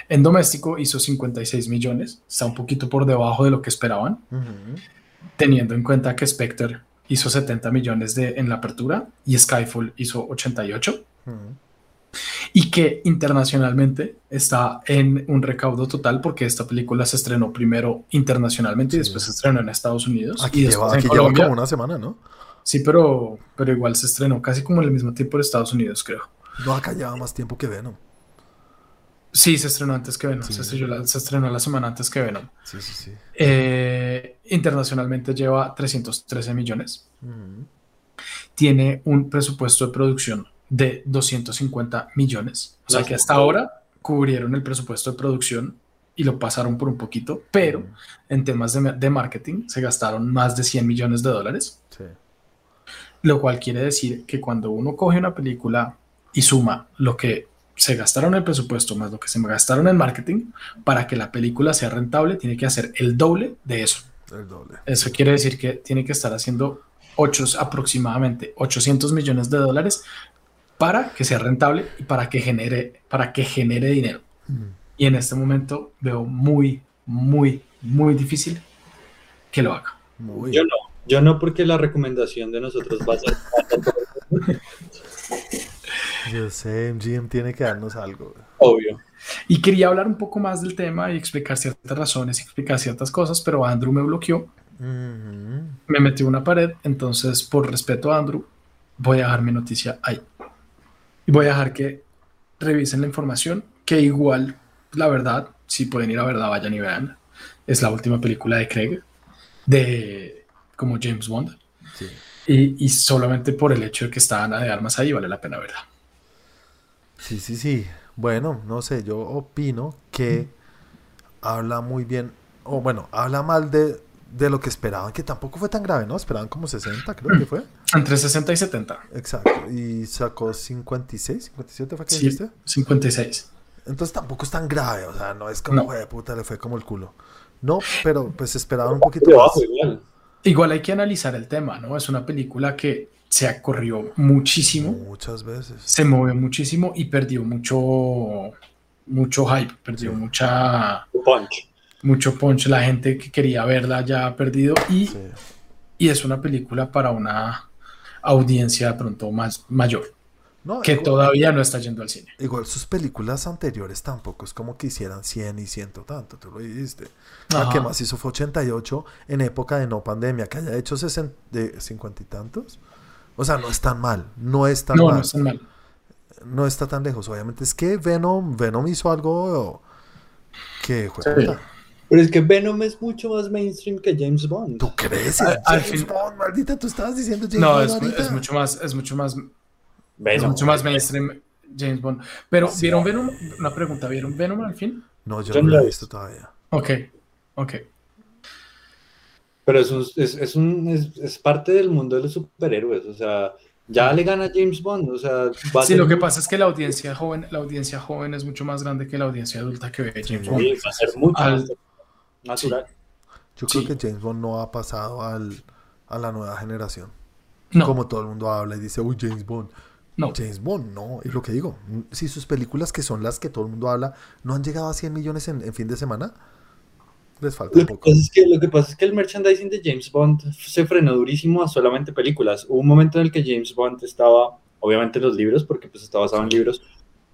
[0.10, 4.20] En doméstico hizo 56 millones, está un poquito por debajo de lo que esperaban,
[5.38, 10.28] teniendo en cuenta que Spectre hizo 70 millones de, en la apertura y Skyfall hizo
[10.28, 11.36] 88 Ujú.
[12.54, 18.96] Y que internacionalmente está en un recaudo total porque esta película se estrenó primero internacionalmente
[18.96, 22.18] y después se estrenó en Estados Unidos Aquí, y lleva, aquí como una semana, ¿no?
[22.64, 26.04] Sí, pero, pero igual se estrenó casi como en el mismo tiempo en Estados Unidos,
[26.04, 26.30] creo.
[26.66, 27.96] No, acá lleva más tiempo que Venom.
[29.34, 30.44] Sí, se estrenó antes que Venom.
[30.44, 30.54] Sí.
[30.54, 32.48] Se, estrenó la, se estrenó la semana antes que Venom.
[32.64, 33.12] Sí, sí, sí.
[33.34, 37.10] Eh, internacionalmente lleva 313 millones.
[37.22, 37.66] Ujú.
[38.54, 42.80] Tiene un presupuesto de producción de 250 millones.
[42.88, 45.76] O sea que hasta ahora cubrieron el presupuesto de producción
[46.16, 47.86] y lo pasaron por un poquito, pero
[48.28, 51.80] en temas de, de marketing se gastaron más de 100 millones de dólares.
[51.96, 52.06] Sí.
[53.22, 55.96] Lo cual quiere decir que cuando uno coge una película
[56.34, 59.96] y suma lo que se gastaron en el presupuesto más lo que se gastaron en
[59.96, 60.52] marketing,
[60.84, 64.00] para que la película sea rentable, tiene que hacer el doble de eso.
[64.32, 64.80] El doble.
[64.88, 66.82] Eso quiere decir que tiene que estar haciendo
[67.16, 70.04] ocho, aproximadamente 800 millones de dólares
[70.84, 74.20] para que sea rentable y para que genere, para que genere dinero.
[74.50, 74.66] Ujú.
[74.98, 78.62] Y en este momento veo muy, muy, muy difícil
[79.50, 79.96] que lo haga.
[80.20, 80.76] Muy Yo no,
[81.08, 83.34] yo no porque la recomendación de nosotros va a ser
[86.34, 88.36] Yo sé, MGM tiene que darnos algo.
[88.58, 89.00] obvio.
[89.48, 93.10] Y quería hablar un poco más del tema y explicar ciertas razones y explicar ciertas
[93.10, 95.64] cosas, pero Andrew me bloqueó, Ujú.
[95.88, 98.44] me metió una pared, entonces por respeto a Andrew
[98.98, 100.20] voy a dejar mi noticia ahí.
[101.26, 102.04] Y voy a dejar que
[102.60, 104.58] revisen la información, que igual,
[104.94, 107.18] la verdad, si pueden ir a verdad, vayan y vean.
[107.66, 109.00] Es la última película de Craig,
[109.66, 110.46] de
[110.76, 111.58] como James Bond.
[111.96, 112.08] Sí.
[112.48, 115.40] Y, y solamente por el hecho de que está Ana de Armas ahí, vale la
[115.40, 115.88] pena verla.
[117.18, 117.88] Sí, sí, sí.
[118.16, 120.48] Bueno, no sé, yo opino que
[121.42, 122.32] habla muy bien,
[122.64, 124.03] o bueno, habla mal de,
[124.36, 126.16] de lo que esperaban, que tampoco fue tan grave, ¿no?
[126.16, 127.64] Esperaban como 60, creo que fue.
[127.94, 129.00] Entre 60 y 70.
[129.14, 129.52] Exacto.
[129.72, 132.50] Y sacó 56, 57 fue que Sí, dijiste.
[132.66, 133.50] 56.
[133.86, 135.84] Entonces tampoco es tan grave, o sea, no es como, No.
[135.86, 137.14] "Jue de puta, le fue como el culo.
[137.62, 139.52] No, pero pues esperaban un poquito Pero más.
[139.58, 140.02] igual.
[140.44, 141.96] Igual hay que analizar el tema, ¿no?
[141.96, 145.76] Es una película que se corrió muchísimo, Muchas veces.
[145.84, 148.52] se movió muchísimo y perdió mucho,
[149.08, 150.16] mucho hype, perdió Sí.
[150.18, 151.70] mucha, Punch.
[152.04, 152.68] Mucho punch.
[152.68, 155.20] La gente que quería verla ya ha perdido y, Sí.
[155.98, 157.70] y es una película para una
[158.22, 160.14] audiencia de pronto más mayor,
[160.64, 162.32] No, que igual, todavía no está yendo al cine.
[162.40, 166.60] igual sus películas anteriores tampoco es como que hicieran 100 y 100 tanto, tú lo
[166.60, 167.08] dijiste.
[167.50, 171.36] La que más hizo fue 88 en época de no pandemia, que haya hecho 60,
[171.52, 172.80] de 50 y tantos.
[173.36, 175.62] O sea, no es tan mal, no es tan No, mal, no es tan mal.
[176.46, 177.28] no está tan lejos.
[177.28, 179.82] Obviamente es que Venom, Venom hizo algo
[180.86, 181.52] que fue Sí.
[182.14, 184.78] Pero es que Venom es mucho más mainstream que James Bond.
[184.78, 185.42] ¿Tú crees?
[185.42, 188.22] Al James fin- Bond, maldita, tú estabas diciendo James No, Bond es, ahorita.
[188.22, 189.36] es mucho más, es mucho más,
[190.24, 191.42] es mucho más mainstream
[191.76, 192.22] James Bond.
[192.52, 192.82] Pero, Sí.
[192.82, 193.32] ¿vieron Venom?
[193.58, 195.04] Una pregunta, ¿vieron Venom al fin?
[195.26, 196.52] No, yo Yo no no la la he visto todavía.
[196.70, 196.90] Ok,
[197.56, 197.74] ok.
[199.66, 203.08] Pero es, un- es, es, un, es, es parte del mundo de los superhéroes.
[203.08, 203.54] O sea,
[203.88, 205.10] ya le gana a James Bond.
[205.10, 207.58] O sea, va a Sí, ser lo que pasa es que la audiencia joven, la
[207.58, 210.60] audiencia joven es mucho más grande que la audiencia adulta que ve James Bond.
[210.62, 211.66] sí, va a ser mucho Al-
[212.44, 212.86] natural.
[213.56, 213.88] Yo creo Sí.
[213.88, 215.64] que James Bond no ha pasado al,
[216.08, 217.10] a la nueva generación.
[217.72, 219.70] No, Como todo el mundo habla y dice, uy, James Bond.
[220.18, 220.32] no.
[220.36, 221.20] James Bond, no.
[221.24, 221.76] Y lo que digo,
[222.12, 224.14] si sus películas que son las que todo el mundo habla
[224.44, 226.34] no han llegado a 100 millones en, en fin de semana,
[227.42, 228.10] les falta un Lo poco.
[228.10, 231.64] es que, lo que pasa es que el merchandising de James Bond se frenó durísimo
[231.64, 232.66] a solamente películas.
[232.70, 236.04] Hubo un momento en el que James Bond estaba, obviamente en los libros, porque pues
[236.04, 236.82] está basado en libros,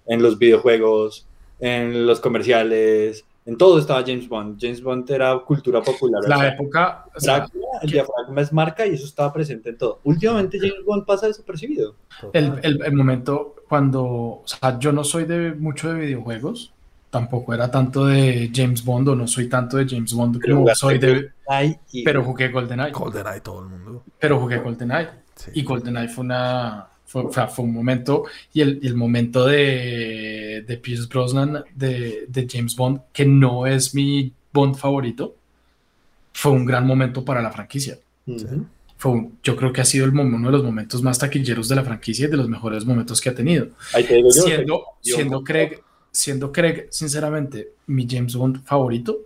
[0.06, 1.28] en los videojuegos,
[1.60, 4.58] en los comerciales, en todo estaba James Bond.
[4.62, 6.22] James Bond era cultura popular.
[6.24, 9.70] o La sea, época, o sea, Drácula, el diafragma es marca y eso estaba presente
[9.70, 10.00] en todo.
[10.04, 11.96] Últimamente James Bond pasa desapercibido.
[12.34, 16.74] el, el- el momento cuando, o sea, yo no soy de mucho de videojuegos,
[17.10, 20.76] tampoco era tanto de James Bond o no soy tanto de James Bond Pero como
[20.76, 21.32] soy de,
[21.92, 24.04] y- pero jugué GoldenEye, GoldenEye todo el mundo.
[24.20, 25.52] pero jugué GoldenEye Sí.
[25.56, 30.64] y GoldenEye fue una, Fue, o sea, fue un momento, y el, el momento de,
[30.68, 35.36] de Pierce Brosnan, de, de James Bond, que no es mi Bond favorito,
[36.34, 37.98] fue un gran momento para la franquicia.
[38.98, 41.76] Fue un- yo creo que ha sido el, uno de los momentos más taquilleros de
[41.78, 43.70] la franquicia y de los mejores momentos que ha tenido.
[43.94, 44.42] Ahí te digo yo.
[44.44, 45.70] Siendo, yo- siendo, Craig,
[46.12, 49.18] siendo Craig, sinceramente, mi James Bond favorito,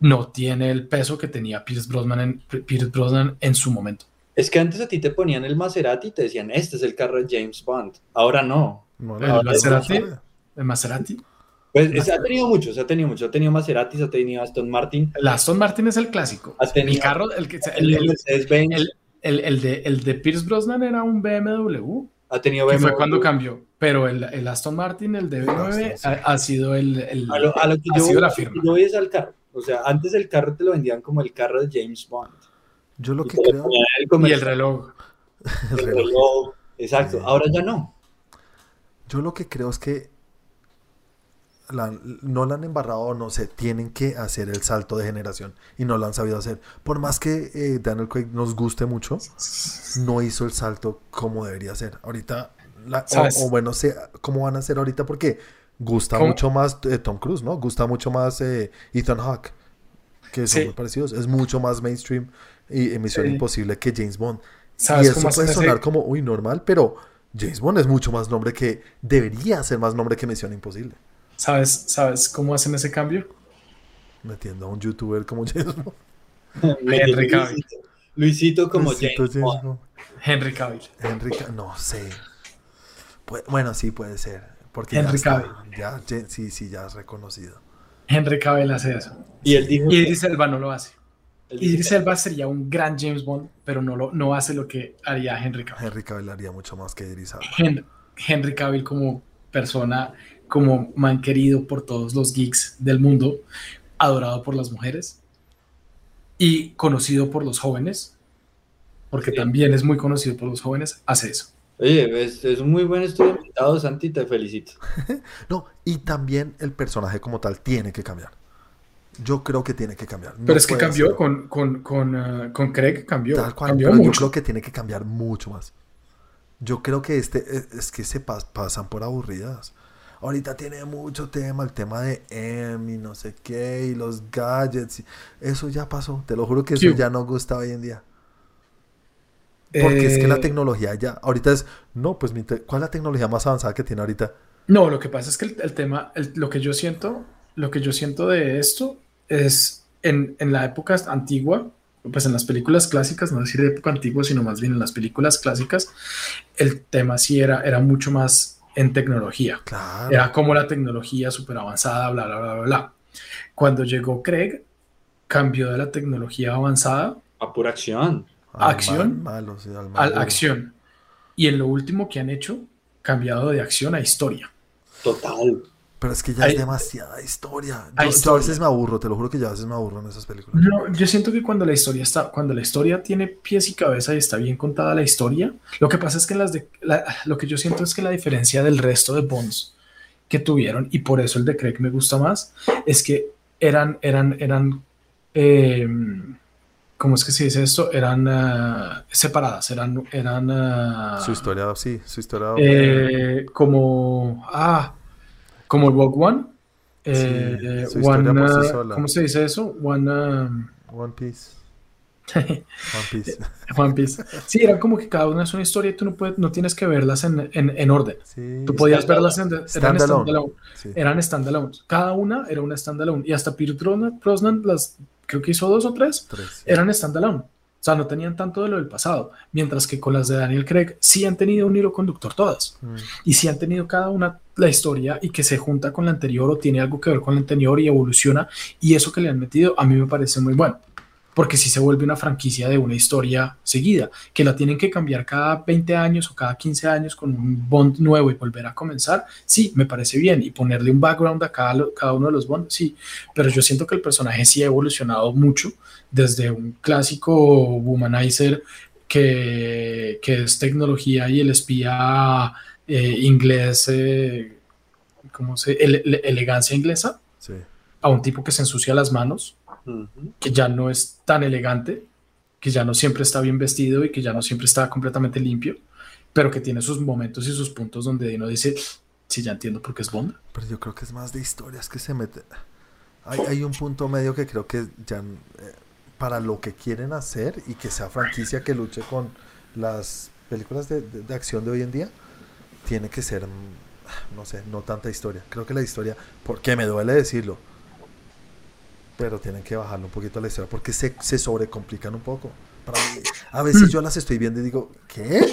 [0.00, 4.06] no tiene el peso que tenía Pierce Brosnan en, Pierce Brosnan en su momento.
[4.36, 6.94] Es que antes a ti te ponían el Maserati y te decían, este es el
[6.94, 7.94] carro de James Bond.
[8.14, 8.86] Ahora no.
[9.00, 9.06] El
[9.44, 9.94] Maserati.
[10.56, 11.16] El Maserati.
[11.72, 13.28] Pues es- ha tenido muchos, ha tenido muchos.
[13.28, 16.54] Ha tenido Maseratis, ha tenido Aston Martin, El Aston Martin es el clásico.
[16.58, 21.02] ha tenido El carro, el, que, el, el, el- de, el de Pierce Brosnan era
[21.02, 22.96] un BMW, ha tenido que fue BMW.
[22.96, 23.60] cuando cambió.
[23.78, 26.08] Pero el, el Aston Martin, el de B9, Aston, sí.
[26.08, 28.62] ha, ha sido el, el- A lo, a lo que ha yo, sido la firma.
[28.64, 29.34] yo voy es al carro.
[29.52, 32.32] O sea, antes el carro te lo vendían como el carro de James Bond.
[32.98, 33.64] Yo lo Y que creo.
[33.66, 34.90] el y el reloj.
[35.72, 36.52] el el reloj.
[36.78, 37.22] Exacto, Sí.
[37.26, 37.94] ahora ya no.
[39.08, 40.10] Yo lo que creo es que
[41.70, 41.92] la-
[42.22, 45.98] no la han embarrado, no sé, tienen que hacer el salto de generación y no
[45.98, 46.60] lo han sabido hacer.
[46.84, 49.18] Por más que eh, Daniel Craig nos guste mucho,
[49.98, 51.98] no hizo el salto como debería ser.
[52.02, 52.52] Ahorita,
[52.86, 53.04] la-
[53.40, 55.38] o, bueno, sé cómo van a hacer ahorita porque
[55.78, 56.28] gusta ¿Cómo?
[56.30, 57.56] mucho más eh, Tom Cruise, ¿no?
[57.56, 59.52] Gusta mucho más eh, Ethan Hawke,
[60.32, 60.64] que son Sí.
[60.66, 61.12] muy parecidos.
[61.12, 62.30] Es mucho más mainstream
[62.70, 63.32] y Misión Sí.
[63.32, 64.40] Imposible que James Bond.
[64.76, 66.96] ¿Sabes Y eso puede ese- sonar como, uy, normal, pero
[67.38, 70.94] James Bond es mucho más nombre que, debería ser más nombre que Misión Imposible.
[71.36, 73.28] ¿Sabes, ¿Sabes cómo hacen ese cambio?
[74.22, 75.92] Metiendo a un youtuber como James Bond.
[76.80, 77.56] Henry Cavill.
[77.56, 77.86] Luisito,
[78.16, 79.62] Luisito como Luisito James, Bond.
[79.62, 79.78] Bond.
[80.24, 80.80] Henry Cavill.
[81.00, 82.02] Henry Ca- no sé.
[83.26, 84.42] Pu- bueno, sí puede ser.
[84.72, 85.50] Porque Henry Cavill.
[85.76, 87.60] ya- sí, sí, ya es reconocido.
[88.08, 89.12] Henry Cavill hace eso.
[89.42, 90.92] Y él dijo, Y Idris Elba no lo hace.
[91.50, 95.42] Idris Elba sería un gran James Bond, pero no, lo, no hace lo que haría
[95.42, 95.86] Henry Cavill.
[95.86, 97.44] Henry Cavill haría mucho más que Idris Elba.
[97.58, 97.84] Hen-
[98.26, 100.12] Henry Cavill como persona,
[100.48, 103.36] como man querido por todos los geeks del mundo,
[103.98, 105.20] adorado por las mujeres
[106.38, 108.16] y conocido por los jóvenes,
[109.10, 109.36] porque Sí.
[109.36, 111.48] también es muy conocido por los jóvenes, hace eso.
[111.78, 114.72] Oye, es, es un muy buen estudio invitado, Santi, te felicito.
[115.48, 118.30] No, y también el personaje como tal tiene que cambiar.
[119.18, 120.38] Yo creo que tiene que cambiar.
[120.38, 123.68] No Pero es que cambió ser con, con, con, ah, con Craig, cambió, tal cual,
[123.68, 124.16] cambió pero yo mucho.
[124.16, 125.72] creo que tiene que cambiar mucho más.
[126.60, 129.74] Yo creo que este es, es que se pas- pasan por aburridas.
[130.22, 135.00] Ahorita tiene mucho tema, el tema de M y no sé qué, y los gadgets.
[135.00, 135.06] y-
[135.40, 136.92] Eso ya pasó, te lo juro que eso Q.
[136.92, 138.02] ya no gusta hoy en día.
[139.78, 142.32] Porque es que la Eh, tecnología ya, ahorita es, no, pues
[142.66, 144.32] ¿cuál es la tecnología más avanzada que tiene ahorita?
[144.68, 147.70] No, lo que pasa es que el, el tema, el- lo que yo siento, lo
[147.70, 151.68] que yo siento de esto es en, en la época antigua,
[152.12, 155.38] pues en las películas clásicas, no decir época antigua, sino más bien en las películas
[155.38, 155.88] clásicas,
[156.56, 159.60] el tema sí era, era mucho más en tecnología.
[159.64, 160.10] Claro.
[160.12, 162.92] Era como la tecnología súper avanzada, bla, bla, bla, bla, bla.
[163.54, 164.62] Cuando llegó Craig,
[165.26, 168.26] cambió de la tecnología avanzada A pura acción.
[168.52, 170.20] al acción, mal- malo, sí, al a mal la duro.
[170.20, 170.74] acción.
[171.34, 172.60] Y en lo último que han hecho,
[173.02, 174.50] cambiado de acción a historia.
[175.02, 175.62] Total.
[176.06, 177.84] Pero es que ya Hay- es demasiada historia.
[178.02, 180.00] Yo, yo a veces me aburro, te lo juro que yo a veces me aburro
[180.00, 180.62] en esas películas.
[180.62, 184.14] No, yo siento que cuando la historia está, cuando la historia tiene pies y cabeza
[184.14, 187.36] y está bien contada la historia, lo que pasa es que las de, la- lo
[187.36, 189.74] que yo siento es que la diferencia del resto de Bonds
[190.28, 192.52] que tuvieron, y por eso el de Craig me gusta más,
[192.86, 193.26] es que
[193.60, 194.82] eran, eran, eran,
[195.34, 195.88] eh,
[196.98, 197.92] ¿cómo es que se dice esto?
[197.92, 202.54] Eran ah, separadas, eran, eran ah, Su historia, sí, su historia.
[202.58, 204.92] eh, como, ah,
[205.68, 206.44] como el Rogue One.
[207.04, 208.94] eh, one, por sí ah, sola.
[208.94, 209.76] ¿Cómo se dice eso?
[209.82, 210.50] One, ah,
[210.92, 211.52] One Piece.
[212.34, 212.64] One
[213.12, 213.38] Piece.
[213.76, 214.24] One Piece.
[214.46, 216.74] Sí, era como que cada una es una historia y tú no, puedes, no tienes
[216.74, 218.16] que verlas en, en, en orden.
[218.24, 218.64] Sí.
[218.66, 219.46] Tú podías verlas en...
[219.46, 219.98] Eran Standalone.
[220.24, 220.52] standalone.
[220.74, 220.90] sí.
[220.96, 221.72] Eran standalone.
[221.86, 223.22] Cada una era una standalone.
[223.24, 224.96] Y hasta Pierce Brosnan, Brosnan, las,
[225.26, 226.62] creo que hizo dos o tres, Tres, sí.
[226.66, 227.42] eran standalone.
[227.86, 229.30] O sea, no tenían tanto de lo del pasado.
[229.52, 232.78] Mientras que con las de Daniel Craig sí han tenido un hilo conductor todas.
[232.82, 232.96] Mm.
[233.26, 236.50] Y sí han tenido cada una la historia y que se junta con la anterior
[236.50, 238.48] o tiene algo que ver con la anterior y evoluciona.
[238.80, 240.80] Y eso que le han metido a mí me parece muy bueno.
[241.36, 245.26] Porque si se vuelve una franquicia de una historia seguida, que la tienen que cambiar
[245.26, 249.26] cada 20 años o cada 15 años con un Bond nuevo y volver a comenzar,
[249.44, 250.42] sí, me parece bien.
[250.42, 252.96] Y ponerle un background a cada, cada uno de los Bond, sí.
[253.34, 255.68] Pero yo siento que el personaje sí ha evolucionado mucho
[256.10, 257.34] desde un clásico
[257.76, 258.62] womanizer
[259.06, 262.52] que, que es tecnología y el espía
[262.88, 264.52] eh, inglés, eh,
[265.32, 265.72] ¿cómo se?
[265.72, 267.52] ele- ele- elegancia inglesa, Sí.
[268.00, 269.56] a un tipo que se ensucia las manos,
[270.40, 272.04] Que ya no es tan elegante,
[272.60, 275.76] que ya no siempre está bien vestido y que ya no siempre está completamente limpio.
[276.32, 278.74] pero que tiene sus momentos y sus puntos donde uno dice,
[279.26, 280.34] sí, ya entiendo por qué es Bond.
[280.52, 282.42] Pero yo creo que es más de historias que se mete.
[283.24, 285.72] Hay, hay un punto medio que creo que ya eh,
[286.18, 289.28] para lo que quieren hacer y que sea franquicia que luche con
[289.76, 292.10] las películas de, de- de acción de hoy en día,
[292.86, 295.42] tiene que ser, mm, no sé, no tanta historia.
[295.48, 297.56] Creo que la historia, porque me duele decirlo,
[299.16, 302.50] pero tienen que bajarle un poquito a la historia porque se, se sobrecomplican un poco.
[302.84, 303.20] Para mí,
[303.52, 305.44] a veces yo las estoy viendo y digo, ¿qué?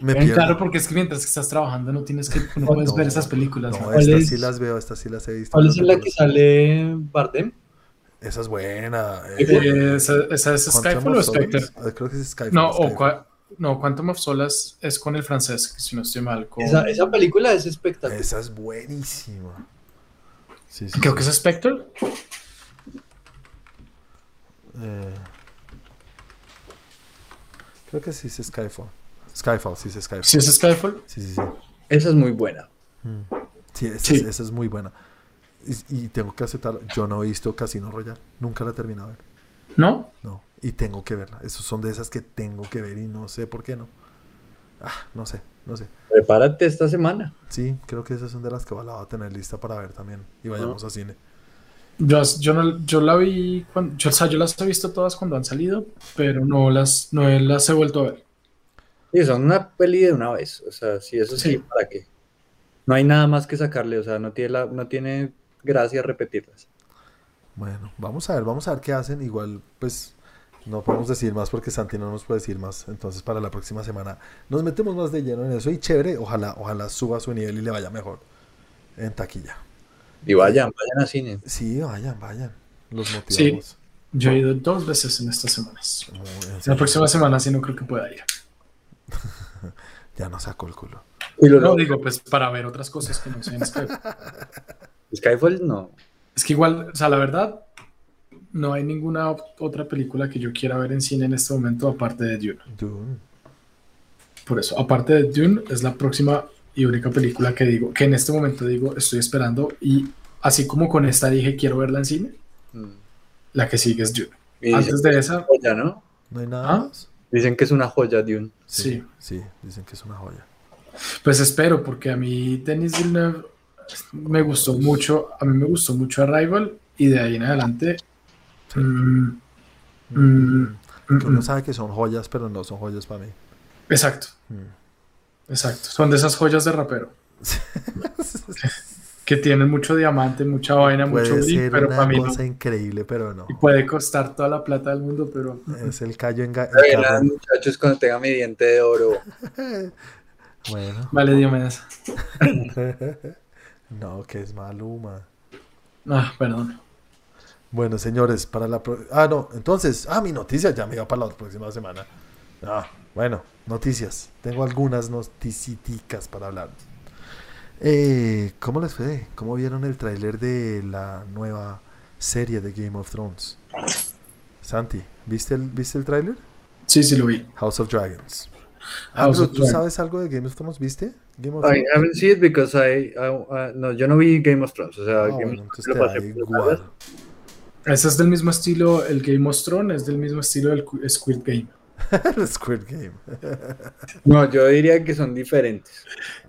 [0.00, 0.34] Me pierdo.
[0.34, 3.06] claro, porque es que mientras que estás trabajando no tienes que, no puedes No, ver
[3.06, 3.72] esas películas.
[3.72, 3.84] No, ¿no?
[3.86, 4.28] ¿Cuál estas es?
[4.28, 5.52] sí las veo, estas sí las he visto.
[5.52, 7.52] ¿Cuál es la que sale Bardem?
[8.20, 9.22] Esa es buena.
[9.38, 9.46] eh.
[9.48, 11.60] Eh, ¿Esa, esa es Skyfall o Spectre?
[11.60, 12.54] Eh, Creo que es Skyfall.
[12.54, 12.96] No, o Skyfall.
[12.96, 13.24] cua-
[13.58, 16.48] no, Quantum of Solace es con el francés, si no estoy mal.
[16.48, 18.20] con- Esa, esa película es espectacular.
[18.20, 19.66] Esa es buenísima.
[20.68, 21.16] Sí, sí, Creo sí.
[21.24, 21.86] que es Spectre.
[24.80, 25.14] Eh,
[27.90, 28.88] creo que sí es Skyfall.
[29.34, 30.24] Skyfall, sí es Skyfall.
[30.24, 31.40] Si es Skyfall, Sí, sí, sí.
[31.88, 32.68] Esa es muy buena.
[33.02, 33.20] Mm.
[33.72, 34.16] Sí, esa, Sí.
[34.16, 34.92] Es, esa es muy buena.
[35.66, 36.80] Y, y tengo que aceptarlo.
[36.94, 38.18] Yo no he visto Casino Royale.
[38.40, 39.24] Nunca la he terminado de ver.
[39.76, 40.10] ¿no?
[40.22, 40.42] No.
[40.62, 41.38] Y tengo que verla.
[41.42, 43.88] Esos son de esas que tengo que ver y no sé por qué no.
[44.80, 45.86] Ah, no sé, no sé.
[46.10, 47.34] Prepárate esta semana.
[47.48, 49.92] Sí, creo que esas son de las que la voy a tener lista para ver
[49.92, 50.24] también.
[50.42, 51.14] Y vayamos a cine.
[51.98, 55.16] Yo, yo, no, yo la vi, cuando, yo, o sea, yo las he visto todas
[55.16, 58.24] cuando han salido, pero no las, no las he vuelto a ver.
[59.12, 60.62] Sí, son una peli de una vez.
[60.68, 61.58] O sea, sí, eso sí, Sí.
[61.58, 62.06] ¿para qué?
[62.86, 63.98] No hay nada más que sacarle.
[63.98, 65.32] O sea, no tiene, la, no tiene
[65.62, 66.68] gracia repetirlas.
[67.54, 69.22] Bueno, vamos a ver, vamos a ver qué hacen.
[69.22, 70.14] Igual, pues,
[70.66, 72.86] no podemos decir más porque Santi no nos puede decir más.
[72.88, 74.18] Entonces, para la próxima semana
[74.48, 75.70] nos metemos más de lleno en eso.
[75.70, 78.20] Y chévere, ojalá, ojalá suba su nivel y le vaya mejor
[78.96, 79.56] en taquilla.
[80.24, 81.38] Y vayan, vayan a cine.
[81.44, 82.52] Sí, vayan, vayan.
[82.90, 83.76] Los motivamos.
[84.12, 86.06] Yo he ido dos veces en estas semanas.
[86.12, 86.18] En
[86.54, 86.76] La serio.
[86.78, 88.22] próxima semana sí no creo que pueda ir.
[90.16, 91.02] Ya no sacó el culo.
[91.42, 93.98] Y lo- No digo, pues para ver otras cosas que no sean Skyfall.
[95.14, 95.90] Skyfall no.
[96.34, 97.60] Es que igual, o sea, la verdad,
[98.52, 101.88] no hay ninguna ot- otra película que yo quiera ver en cine en este momento
[101.88, 102.60] aparte de Dune.
[102.78, 103.18] Dune.
[104.46, 106.46] Por eso, aparte de Dune, es la próxima
[106.76, 110.06] y única película que digo, que en este momento digo, estoy esperando y
[110.42, 112.30] así como con esta dije quiero verla en cine,
[112.72, 112.84] Mm.
[113.54, 114.28] la que sigue es Dune.
[114.60, 116.02] Y Antes de esa, es joya, ¿no?
[116.30, 116.76] ¿No hay nada ¿Ah?
[116.88, 117.08] más?
[117.32, 118.52] Dicen que es una joya de un.
[118.66, 120.44] sí, Sí, dicen que es una joya.
[121.24, 123.44] pues espero, porque a mí Denis Villeneuve
[124.12, 127.96] me gustó mucho, a mí me gustó mucho Arrival y de ahí en adelante...
[128.74, 129.28] mm,
[130.10, 133.30] mm, mm, Que uno sabe que son joyas, pero no son joyas para mí.
[133.88, 134.85] exacto, Mm.
[135.48, 135.88] Exacto.
[135.88, 137.10] Son de esas joyas de rapero.
[139.24, 142.24] que tienen mucho diamante, mucha vaina, mucho Puede bling, ser pero para una mí no.
[142.26, 143.46] cosa increíble, pero no.
[143.48, 147.98] Y puede costar toda la plata del mundo, pero Es el callo en muchachos, cuando
[147.98, 149.20] tenga mi diente de oro.
[150.68, 151.80] Bueno, vale, Diomedes.
[153.90, 155.22] no, que es Maluma.
[156.08, 156.80] Ah, perdón.
[157.70, 158.82] Bueno, señores, para la...
[158.82, 162.04] pro- Ah, no, entonces, ah, mi noticia ya me iba para la próxima semana.
[162.64, 164.30] Ah, bueno, noticias.
[164.42, 166.70] Tengo algunas noticiticas para hablar.
[167.80, 169.26] Eh, ¿Cómo les fue?
[169.34, 171.80] ¿Cómo vieron el tráiler de la nueva
[172.18, 173.58] serie de Game of Thrones?
[174.62, 176.34] Santi, ¿viste el, ¿viste el tráiler?
[176.86, 177.46] Sí, sí lo vi.
[177.56, 178.48] House of Dragons.
[179.12, 179.72] House Andrew, of ¿Tú Dragons.
[179.72, 180.78] sabes algo de Game of Thrones?
[180.78, 181.12] ¿Viste?
[181.38, 181.84] Game of I Thrones?
[181.94, 184.96] haven't seen it because I, I- uh, no, yo no vi Game of Thrones.
[184.98, 186.90] O sea, Ah, Game bueno, of entonces Thrones te lo da pasé por igual.
[187.84, 191.08] Ese es del mismo estilo, el Game of Thrones es del mismo estilo del Qu-
[191.08, 191.66] Squid Game.
[192.36, 193.12] el Squid Game.
[194.24, 196.04] No, yo diría que son diferentes.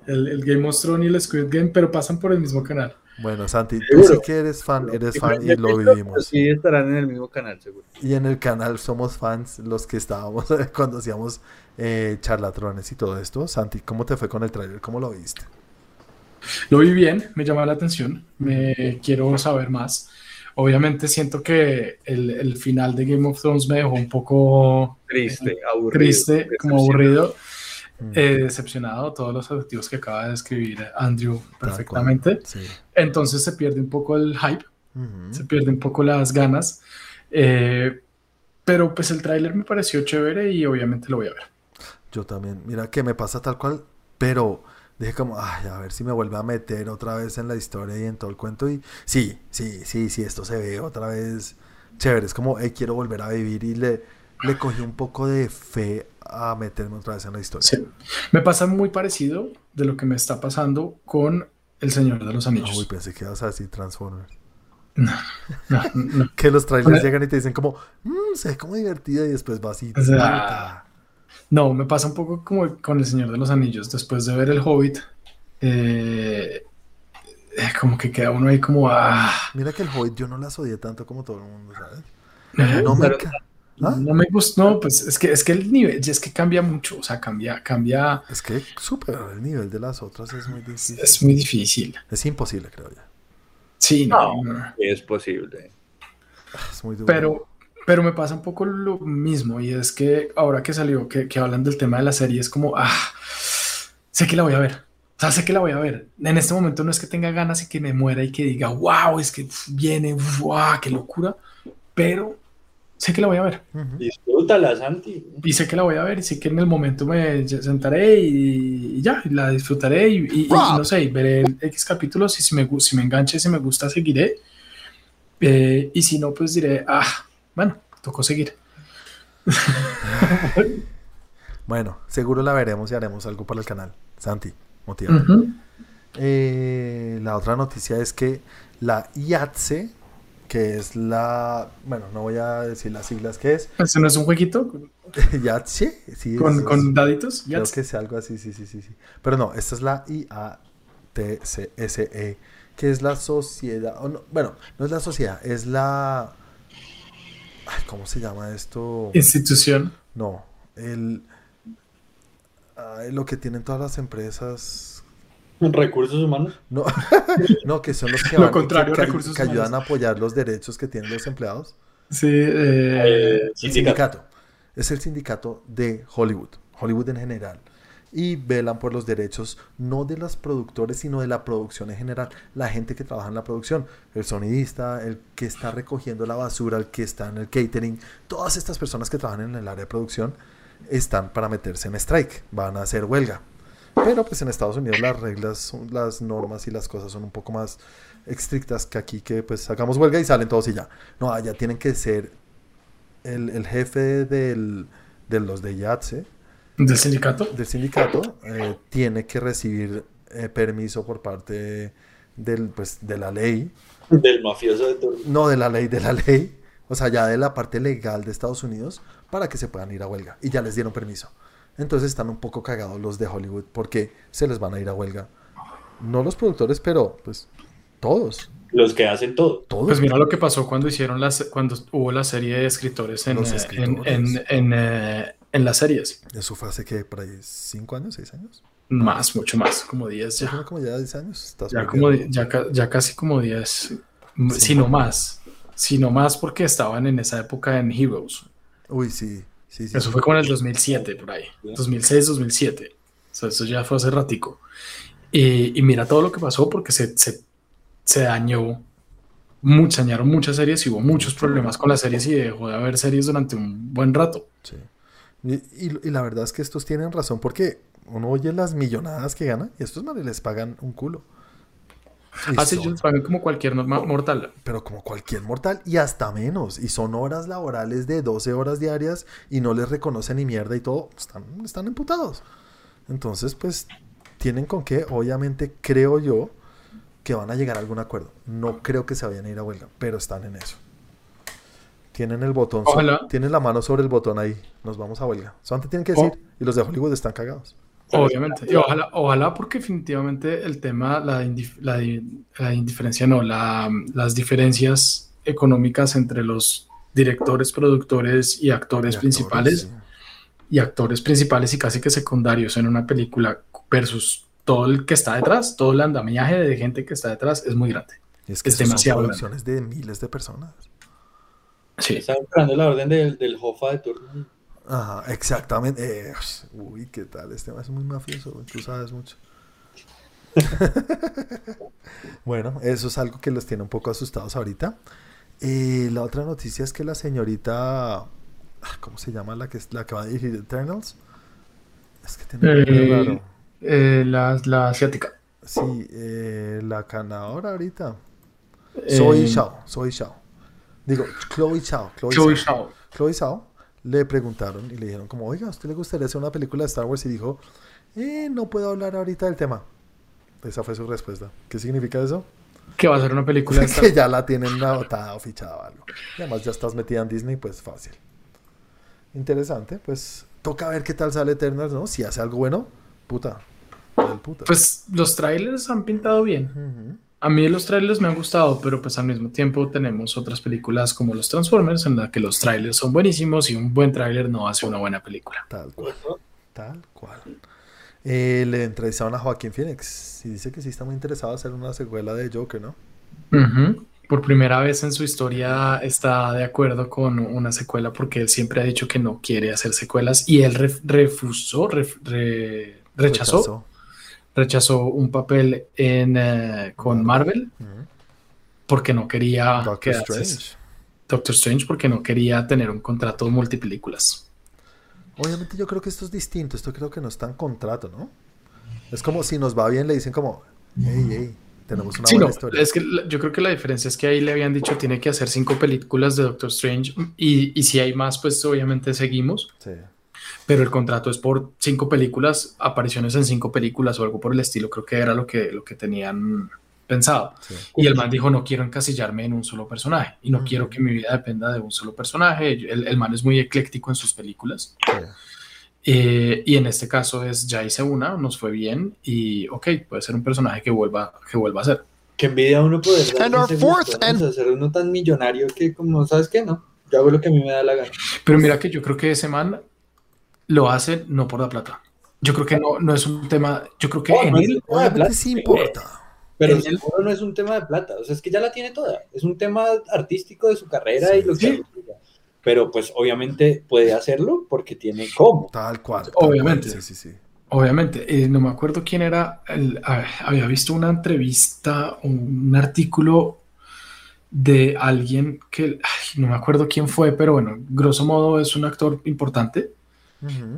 [0.05, 2.95] El, el Game of Thrones y el Squid Game, pero pasan por el mismo canal.
[3.19, 6.27] Bueno, Santi, tú sí que eres fan, eres fan y lo vivimos.
[6.27, 7.83] Sí, estarán en el mismo canal, seguro.
[7.99, 10.45] Y en el canal somos fans los que estábamos
[10.75, 11.41] cuando hacíamos
[11.77, 13.47] eh, charlatrones y todo esto.
[13.47, 14.79] Santi, ¿cómo te fue con el trailer?
[14.81, 15.41] ¿Cómo lo viste?
[16.69, 20.09] Lo vi bien, me llama la atención, me quiero saber más.
[20.59, 25.55] Obviamente siento que el, el final de Game of Thrones me dejó un poco Triste,
[25.73, 25.99] aburrido.
[25.99, 27.35] triste, como aburrido,
[27.99, 32.39] Mm, eh, decepcionado, todos los adjetivos que acaba de describir Andrew tal perfectamente.
[32.43, 32.59] Sí.
[32.93, 34.63] Entonces se pierde un poco el hype,
[34.95, 35.33] Ujú.
[35.33, 36.81] se pierde un poco las ganas.
[37.31, 37.99] eh,
[38.63, 41.43] pero pues el tráiler me pareció chévere y obviamente lo voy a ver.
[42.11, 42.61] Yo también.
[42.67, 43.83] Mira que me pasa tal cual,
[44.19, 44.63] pero
[44.99, 47.97] dije como, ay, a ver si me vuelve a meter otra vez en la historia
[47.97, 48.69] y en todo el cuento.
[48.69, 51.55] Y sí, sí, sí, sí, esto se ve otra vez
[51.97, 52.25] chévere.
[52.25, 54.03] Es como, hey, quiero volver a vivir y le,
[54.43, 57.67] le cogí un poco de fe a meterme otra vez en la historia.
[57.69, 57.87] Sí.
[58.31, 61.47] Me pasa muy parecido de lo que me está pasando con
[61.79, 62.77] El Señor de los Anillos.
[62.77, 64.33] uy, pensé que ibas a decir Transformers.
[64.95, 65.11] No,
[65.69, 66.31] no, no.
[66.35, 69.61] Que los trailers llegan y te dicen como, mmm, se ve como divertida y después
[69.61, 69.93] vas y...
[69.95, 70.86] O sea,
[71.49, 73.91] No, me pasa un poco como con El Señor de los Anillos.
[73.91, 74.99] Después de ver El Hobbit,
[75.61, 76.63] eh,
[77.57, 80.57] eh, como que queda uno ahí como, ah, Mira que el Hobbit yo no las
[80.59, 82.83] odié tanto como todo el mundo, ¿sabes?
[82.83, 83.17] No me pero
[83.81, 83.95] ¿Ah?
[83.95, 86.97] no me gusta, no, pues es que, es que el nivel, es que cambia mucho,
[86.97, 90.99] o sea, cambia, cambia, Es que superar el nivel de las otras es muy difícil.
[90.99, 91.95] es muy difícil.
[92.09, 93.01] Es imposible, creo yo.
[93.77, 94.53] Sí, no, No.
[94.53, 94.73] no.
[94.79, 95.71] Es posible.
[96.71, 97.05] Es muy duro.
[97.05, 97.47] Pero,
[97.87, 101.39] pero me pasa un poco lo mismo y es que ahora que salió, que, que
[101.39, 102.91] hablan del tema de la serie, es como, ah,
[104.11, 104.73] sé que la voy a ver.
[105.17, 106.09] O sea, sé que la voy a ver.
[106.21, 108.67] En este momento no es que tenga ganas y que me muera y que diga,
[108.69, 111.37] wow, es que viene, wow, qué locura,
[111.95, 112.37] pero
[112.97, 113.61] sé que la voy a ver.
[113.97, 115.25] Disfrútala, Santi.
[115.43, 118.19] Y sé que la voy a ver y sé que en el momento me sentaré
[118.19, 121.85] y, y ya, y la disfrutaré y, y- y no sé, y veré el X
[121.85, 124.35] capítulos y si me, si me enganche, si me gusta, seguiré.
[125.39, 127.05] Eh, y si no, pues diré, ah,
[127.57, 128.55] bueno, tocó seguir.
[131.65, 133.93] Bueno, seguro la veremos y haremos algo para el canal.
[134.17, 134.53] Santi,
[134.85, 135.21] motiva.
[136.15, 138.39] Eh, la otra noticia es que
[138.79, 139.89] la IATSE,
[140.47, 141.67] que es la.
[141.85, 143.67] Bueno, no voy a decir las siglas que es.
[143.79, 144.89] ¿Ese no es un jueguito con,
[145.43, 147.43] IATSE, sí, con, es- con daditos?
[147.45, 147.71] creo Yats.
[147.73, 148.95] que es algo así, sí, sí, sí, sí.
[149.21, 152.37] Pero no, esta es la IATSE, E,
[152.77, 153.99] que es la sociedad.
[154.07, 156.31] no, bueno, no es la sociedad, es la.
[157.67, 159.11] Ay, ¿Cómo se llama esto?
[159.13, 159.93] Institución.
[160.15, 160.45] No,
[160.75, 161.21] el.
[162.75, 165.03] ay, lo que tienen todas las empresas.
[165.59, 166.59] Recursos humanos.
[166.69, 166.85] No,
[167.65, 170.19] no, que son los que, Lo van- contrario, que, que- recursos que ayudan a apoyar
[170.19, 171.75] los derechos que tienen los empleados.
[172.11, 173.73] Sí, eh, Eh, El sindicato.
[173.73, 174.23] sindicato.
[174.75, 176.49] Es el sindicato de Hollywood,
[176.79, 177.59] Hollywood en general.
[178.11, 182.29] Y velan por los derechos no de los productores, sino de la producción en general.
[182.55, 183.85] La gente que trabaja en la producción,
[184.15, 188.55] el sonidista, el que está recogiendo la basura, el que está en el catering, todas
[188.57, 190.33] estas personas que trabajan en el área de producción
[190.89, 193.41] están para meterse en strike, van a hacer huelga.
[193.95, 197.51] Pero pues en Estados Unidos las reglas, las normas y las cosas son un poco
[197.51, 197.79] más
[198.25, 200.87] estrictas que aquí, que pues sacamos huelga y salen todos y ya.
[201.19, 202.31] No, allá tienen que ser
[203.23, 204.87] el, el jefe del,
[205.29, 206.25] de los de YATSE,
[206.77, 207.45] del sindicato.
[207.45, 211.93] del sindicato, eh, tiene que recibir eh, permiso por parte
[212.35, 213.71] del, pues, de la ley,
[214.09, 215.19] Del mafioso de turno.
[215.25, 216.55] no de la ley, de la ley,
[216.87, 219.01] o sea, ya de la parte legal de Estados Unidos,
[219.31, 220.37] para que se puedan ir a huelga.
[220.41, 221.29] Y ya les dieron permiso.
[221.77, 224.93] Entonces están un poco cagados los de Hollywood porque se les van a ir a
[224.93, 225.27] huelga.
[226.01, 227.47] No los productores, pero pues
[227.99, 228.49] todos.
[228.71, 229.65] Los que hacen todo.
[229.67, 229.85] Todos.
[229.85, 233.35] Pues mira lo que pasó cuando hicieron las, cuando hubo la serie de escritores en,
[233.37, 234.07] Los eh, en, escritores.
[234.13, 236.21] en, en, eh, en las series.
[236.33, 238.63] Eso fue hace que por ahí cinco años, seis años.
[238.89, 240.63] Más, mucho más, como 10 Sí, ya.
[240.63, 241.45] como ya 10 años.
[241.45, 243.99] Estás Ya, como, ya, ca- ya casi como 10, Sí.
[244.59, 245.41] si no más.
[245.75, 248.43] Si no más porque estaban en esa época en Heroes.
[248.87, 249.43] Uy, sí.
[249.67, 249.97] Sí, sí.
[249.97, 251.43] Eso fue como en el 2007, por ahí.
[251.63, 252.95] 2006, 2007.
[253.31, 254.59] O sea, eso ya fue hace ratico.
[255.31, 257.41] Y, y mira todo lo que pasó porque se, se,
[258.05, 258.81] se dañó,
[259.61, 262.97] mucho, dañaron muchas series y hubo muchos problemas con las series y dejó de haber
[262.97, 264.47] series durante un buen rato.
[264.63, 264.77] Sí.
[265.43, 269.35] Y, y- y la verdad es que estos tienen razón porque uno oye las millonadas
[269.35, 271.21] que ganan y estos manes les pagan un culo.
[272.55, 274.53] Así son- ellos pagan como cualquier mortal.
[274.63, 276.77] pero como cualquier mortal y hasta menos.
[276.77, 280.79] Y son horas laborales de 12 horas diarias y no les reconocen ni mierda y
[280.79, 281.09] todo.
[281.17, 282.43] Están, están emputados.
[283.09, 283.87] Entonces, pues,
[284.37, 285.05] tienen con qué.
[285.09, 286.51] Obviamente, creo yo
[287.23, 288.31] que van a llegar a algún acuerdo.
[288.45, 290.77] No creo que se vayan a ir a huelga, pero están en eso.
[292.17, 293.27] Tienen el botón, Ojalá.
[293.29, 294.55] tienen la mano sobre el botón ahí.
[294.83, 295.53] Nos vamos a huelga.
[295.61, 296.43] Solamente tienen que O- decir.
[296.59, 297.75] Y los de Hollywood están cagados.
[298.11, 298.65] Obviamente.
[298.67, 303.87] Y ojalá, ojalá porque definitivamente el tema, la, indif- la, di- la indiferencia, no, la,
[304.15, 309.89] las diferencias económicas entre los directores, productores y actores Y actores, principales sí.
[310.71, 313.61] y actores principales y casi que secundarios en una película
[313.91, 317.75] versus todo el que está detrás, todo el andamiaje de gente que está detrás es
[317.75, 318.15] muy grande.
[318.47, 319.37] Y es que Es esas son demasiado grande.
[319.39, 320.71] producciones de miles de personas.
[321.97, 322.17] Sí.
[322.17, 324.45] Están esperando la orden del, del Jofa de turno.
[324.87, 326.29] Ajá, exactamente.
[326.29, 326.33] Eh,
[326.73, 327.51] uy, ¿qué tal?
[327.51, 329.35] Este tema es muy mafioso, güey, tú sabes mucho.
[332.45, 334.97] bueno, eso es algo que los tiene un poco asustados ahorita.
[335.61, 338.27] Eh, la otra noticia es que la señorita, ah,
[338.99, 341.15] ¿cómo se llama la que, la que va a dirigir Eternals?
[342.25, 343.41] Es que tiene Eh, raro.
[343.81, 345.33] eh, la, la asiática.
[345.63, 348.15] Sí, eh, la ganadora ahorita.
[348.95, 350.35] Eh, Soy Shao, Soy Shao.
[351.07, 351.25] Digo,
[351.55, 352.11] Chloe Shao.
[352.17, 352.55] Chloe, Chloe.
[352.55, 352.91] Zhao.
[353.15, 353.65] Chloe Zhao
[354.03, 356.87] le preguntaron y le dijeron como, oiga, ¿a usted le gustaría hacer una película de
[356.87, 357.25] Star Wars?
[357.25, 357.59] Y dijo,
[358.15, 359.81] eh, no puedo hablar ahorita del tema.
[360.63, 361.49] Esa fue su respuesta.
[361.69, 362.43] ¿Qué significa eso?
[362.97, 365.77] Que va a ser una película de Star que ya la tienen anotada o fichada
[365.77, 366.05] o algo.
[366.37, 368.13] Y además ya estás metida en Disney, pues fácil.
[369.33, 372.05] Interesante, pues toca ver qué tal sale Eternals, ¿no?
[372.05, 372.87] Si hace algo bueno,
[373.27, 373.61] puta.
[374.65, 376.65] Pues los trailers han pintado bien.
[376.71, 377.17] Ujú.
[377.39, 381.13] A mí los trailers me han gustado, pero pues al mismo tiempo tenemos otras películas
[381.13, 384.67] como los Transformers en la que los trailers son buenísimos y un buen trailer no
[384.67, 385.59] hace una buena película.
[385.69, 386.13] Tal cual.
[386.73, 387.39] Tal cual.
[388.23, 391.71] Eh, le entrevistaron a Joaquín Phoenix y dice que sí está muy interesado en hacer
[391.71, 392.95] una secuela de Joker, ¿no?
[394.27, 398.81] Por primera vez en su historia está de acuerdo con una secuela porque él siempre
[398.81, 403.85] ha dicho que no quiere hacer secuelas y él ref- refusó, ref- re- rechazó, rechazó
[405.11, 407.69] un papel en, eh, con Marvel
[408.85, 410.75] porque no quería Doctor quedarse- Strange.
[411.27, 414.49] Doctor Strange porque no quería tener un contrato de multipelículas.
[415.37, 418.29] Obviamente yo creo que esto es distinto, esto creo que no está en contrato, ¿no?
[419.11, 420.63] Es como si nos va bien, le dicen como,
[420.99, 421.55] hey, hey,
[421.85, 422.81] tenemos una Sí, buena no, historia.
[422.81, 425.29] es que yo creo que la diferencia es que ahí le habían dicho tiene que
[425.29, 429.91] hacer cinco películas de Doctor Strange y, y si hay más, pues obviamente seguimos, Sí.
[430.67, 434.59] Pero el contrato es por cinco películas, apariciones en cinco películas o algo por el
[434.59, 436.69] estilo, creo que era lo que, lo que tenían
[437.07, 437.53] pensado.
[437.61, 437.73] sí.
[437.95, 440.67] Y el man dijo, no quiero encasillarme en un solo personaje y no Ujú.
[440.67, 442.73] quiero que mi vida dependa de un solo personaje.
[442.73, 444.95] El, el man es muy ecléctico en sus películas.
[445.05, 445.13] sí.
[446.09, 450.21] Eh, y en este caso es, ya hice una, nos fue bien y ok, puede
[450.21, 452.03] ser un personaje que vuelva, que vuelva a ser.
[452.37, 456.63] Que envidia uno poder ser uno tan millonario que como, ¿sabes qué?
[456.63, 458.09] No, yo hago lo que a mí me da la gana.
[458.45, 459.81] Pero mira que yo creo que ese man
[460.67, 462.01] lo hace no por la plata.
[462.41, 464.65] Yo creo que no, no es un tema, yo creo que No, en no es
[464.69, 466.01] él, un tema de Obviamente plata, sí importa.
[466.57, 468.59] Pero en él- seguro no es un tema de plata, o sea, es que ya
[468.59, 469.21] la tiene toda.
[469.33, 471.37] Es un tema artístico de su carrera Sí.
[471.39, 471.81] y lo que Sí.
[472.63, 475.69] Pero pues obviamente puede hacerlo porque tiene cómo.
[475.71, 476.23] Tal cual.
[476.25, 476.89] tal Obviamente.
[476.89, 477.35] cual, Sí, sí, sí.
[477.69, 483.59] obviamente, eh, no me acuerdo quién era, el- a- había visto una entrevista, un artículo
[484.51, 488.85] de alguien que, ay, no me acuerdo quién fue, pero bueno, grosso modo es un
[488.85, 489.91] actor importante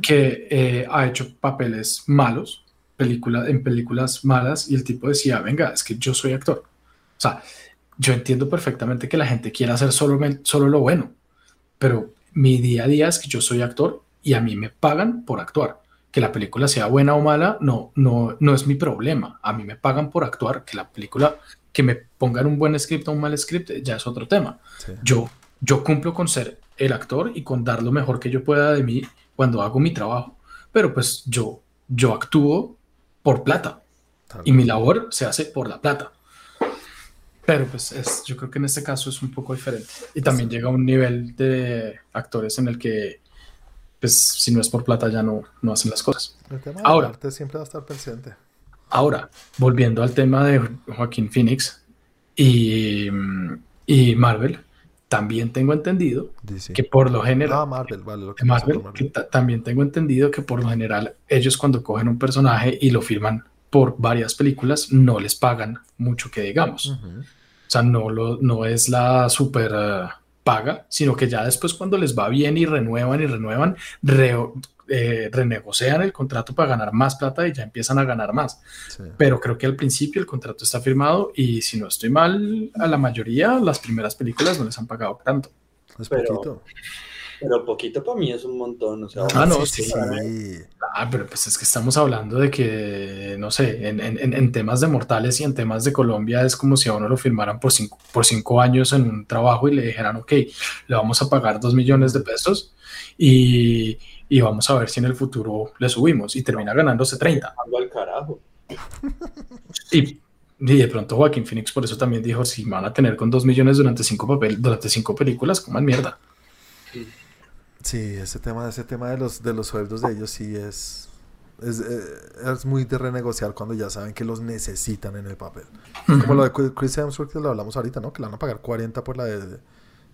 [0.00, 2.64] Que eh, ha hecho papeles malos,
[2.96, 6.64] película, en películas malas, y el tipo decía, venga, es que yo soy actor.
[6.64, 7.42] O sea,
[7.98, 11.12] yo entiendo perfectamente que la gente quiera hacer solo, solo lo bueno,
[11.78, 15.24] pero mi día a día es que yo soy actor y a mí me pagan
[15.24, 15.80] por actuar.
[16.10, 19.38] Que la película sea buena o mala, no, no, no es mi problema.
[19.42, 21.36] A mí me pagan por actuar, que la película,
[21.72, 24.92] que me pongan un buen script o un mal script, ya es otro tema Sí.
[25.04, 25.30] yo,
[25.60, 28.82] yo cumplo con ser el actor y con dar lo mejor que yo pueda de
[28.82, 29.02] mí
[29.40, 30.36] cuando hago mi trabajo,
[30.70, 32.76] pero pues yo, yo actúo
[33.22, 33.80] por plata
[34.44, 36.12] y mi labor se hace por la plata.
[37.46, 39.88] Pero pues es, yo creo que en este caso es un poco diferente.
[40.14, 43.22] Y también llega a un nivel de actores en el que,
[43.98, 46.36] pues si no es por plata ya no, no hacen las cosas.
[46.50, 47.06] El tema Ahora.
[47.06, 48.34] del arte siempre va a estar presente.
[48.90, 51.80] Ahora, volviendo al tema de Joaquín Phoenix
[52.36, 53.08] y,
[53.86, 54.60] y Marvel,
[55.10, 56.72] también tengo entendido DC.
[56.72, 57.58] que por lo general...
[57.62, 58.24] Ah, Marvel, vale.
[58.24, 62.06] Lo que Marvel, que ta- también tengo entendido que por lo general ellos cuando cogen
[62.08, 66.86] un personaje y lo firman por varias películas no les pagan mucho que digamos.
[66.90, 67.24] O
[67.66, 70.08] sea, no, lo, no es la super eh,
[70.44, 74.36] paga, sino que ya después cuando les va bien y renuevan y renuevan, re-
[74.88, 78.60] eh, renegocian el contrato para ganar más plata y ya empiezan a ganar más.
[78.88, 79.04] Sí.
[79.16, 82.86] Pero creo que al principio el contrato está firmado y si no estoy mal, a
[82.88, 85.50] la mayoría las primeras películas no les han pagado tanto.
[85.98, 86.62] Es Pero- poquito.
[87.40, 89.82] Pero poquito para mí es un montón, o sea, Ah, no, sí.
[89.84, 89.90] sí.
[89.90, 90.58] sí.
[90.94, 94.80] Ah, pero pues es que estamos hablando de que, no sé, en, en- en- temas
[94.80, 97.72] de mortales y en temas de Colombia es como si a uno lo firmaran por
[97.72, 101.60] cinco, por cinco años en un trabajo y le dijeran, ok, le vamos a pagar
[101.60, 102.74] dos millones de pesos
[103.16, 103.96] y,
[104.28, 107.54] y vamos a ver si en el futuro le subimos y termina ganándose 30.
[107.64, 108.40] ando al carajo.
[109.92, 110.18] Y,
[110.60, 113.44] y de pronto Joaquín Phoenix por eso también dijo, si van a tener con dos
[113.44, 116.18] millones durante cinco, papel, durante cinco películas, coman mierda.
[116.92, 117.06] Sí,
[117.82, 121.08] ese tema, ese tema de los, de los sueldos de ellos sí es,
[121.62, 122.00] es, eh,
[122.52, 125.64] es muy de renegociar cuando ya saben que los necesitan en el papel.
[126.06, 128.12] Como lo de Chris- Hemsworth que lo hablamos ahorita, ¿no?
[128.12, 129.58] Que le van a pagar 40 por la de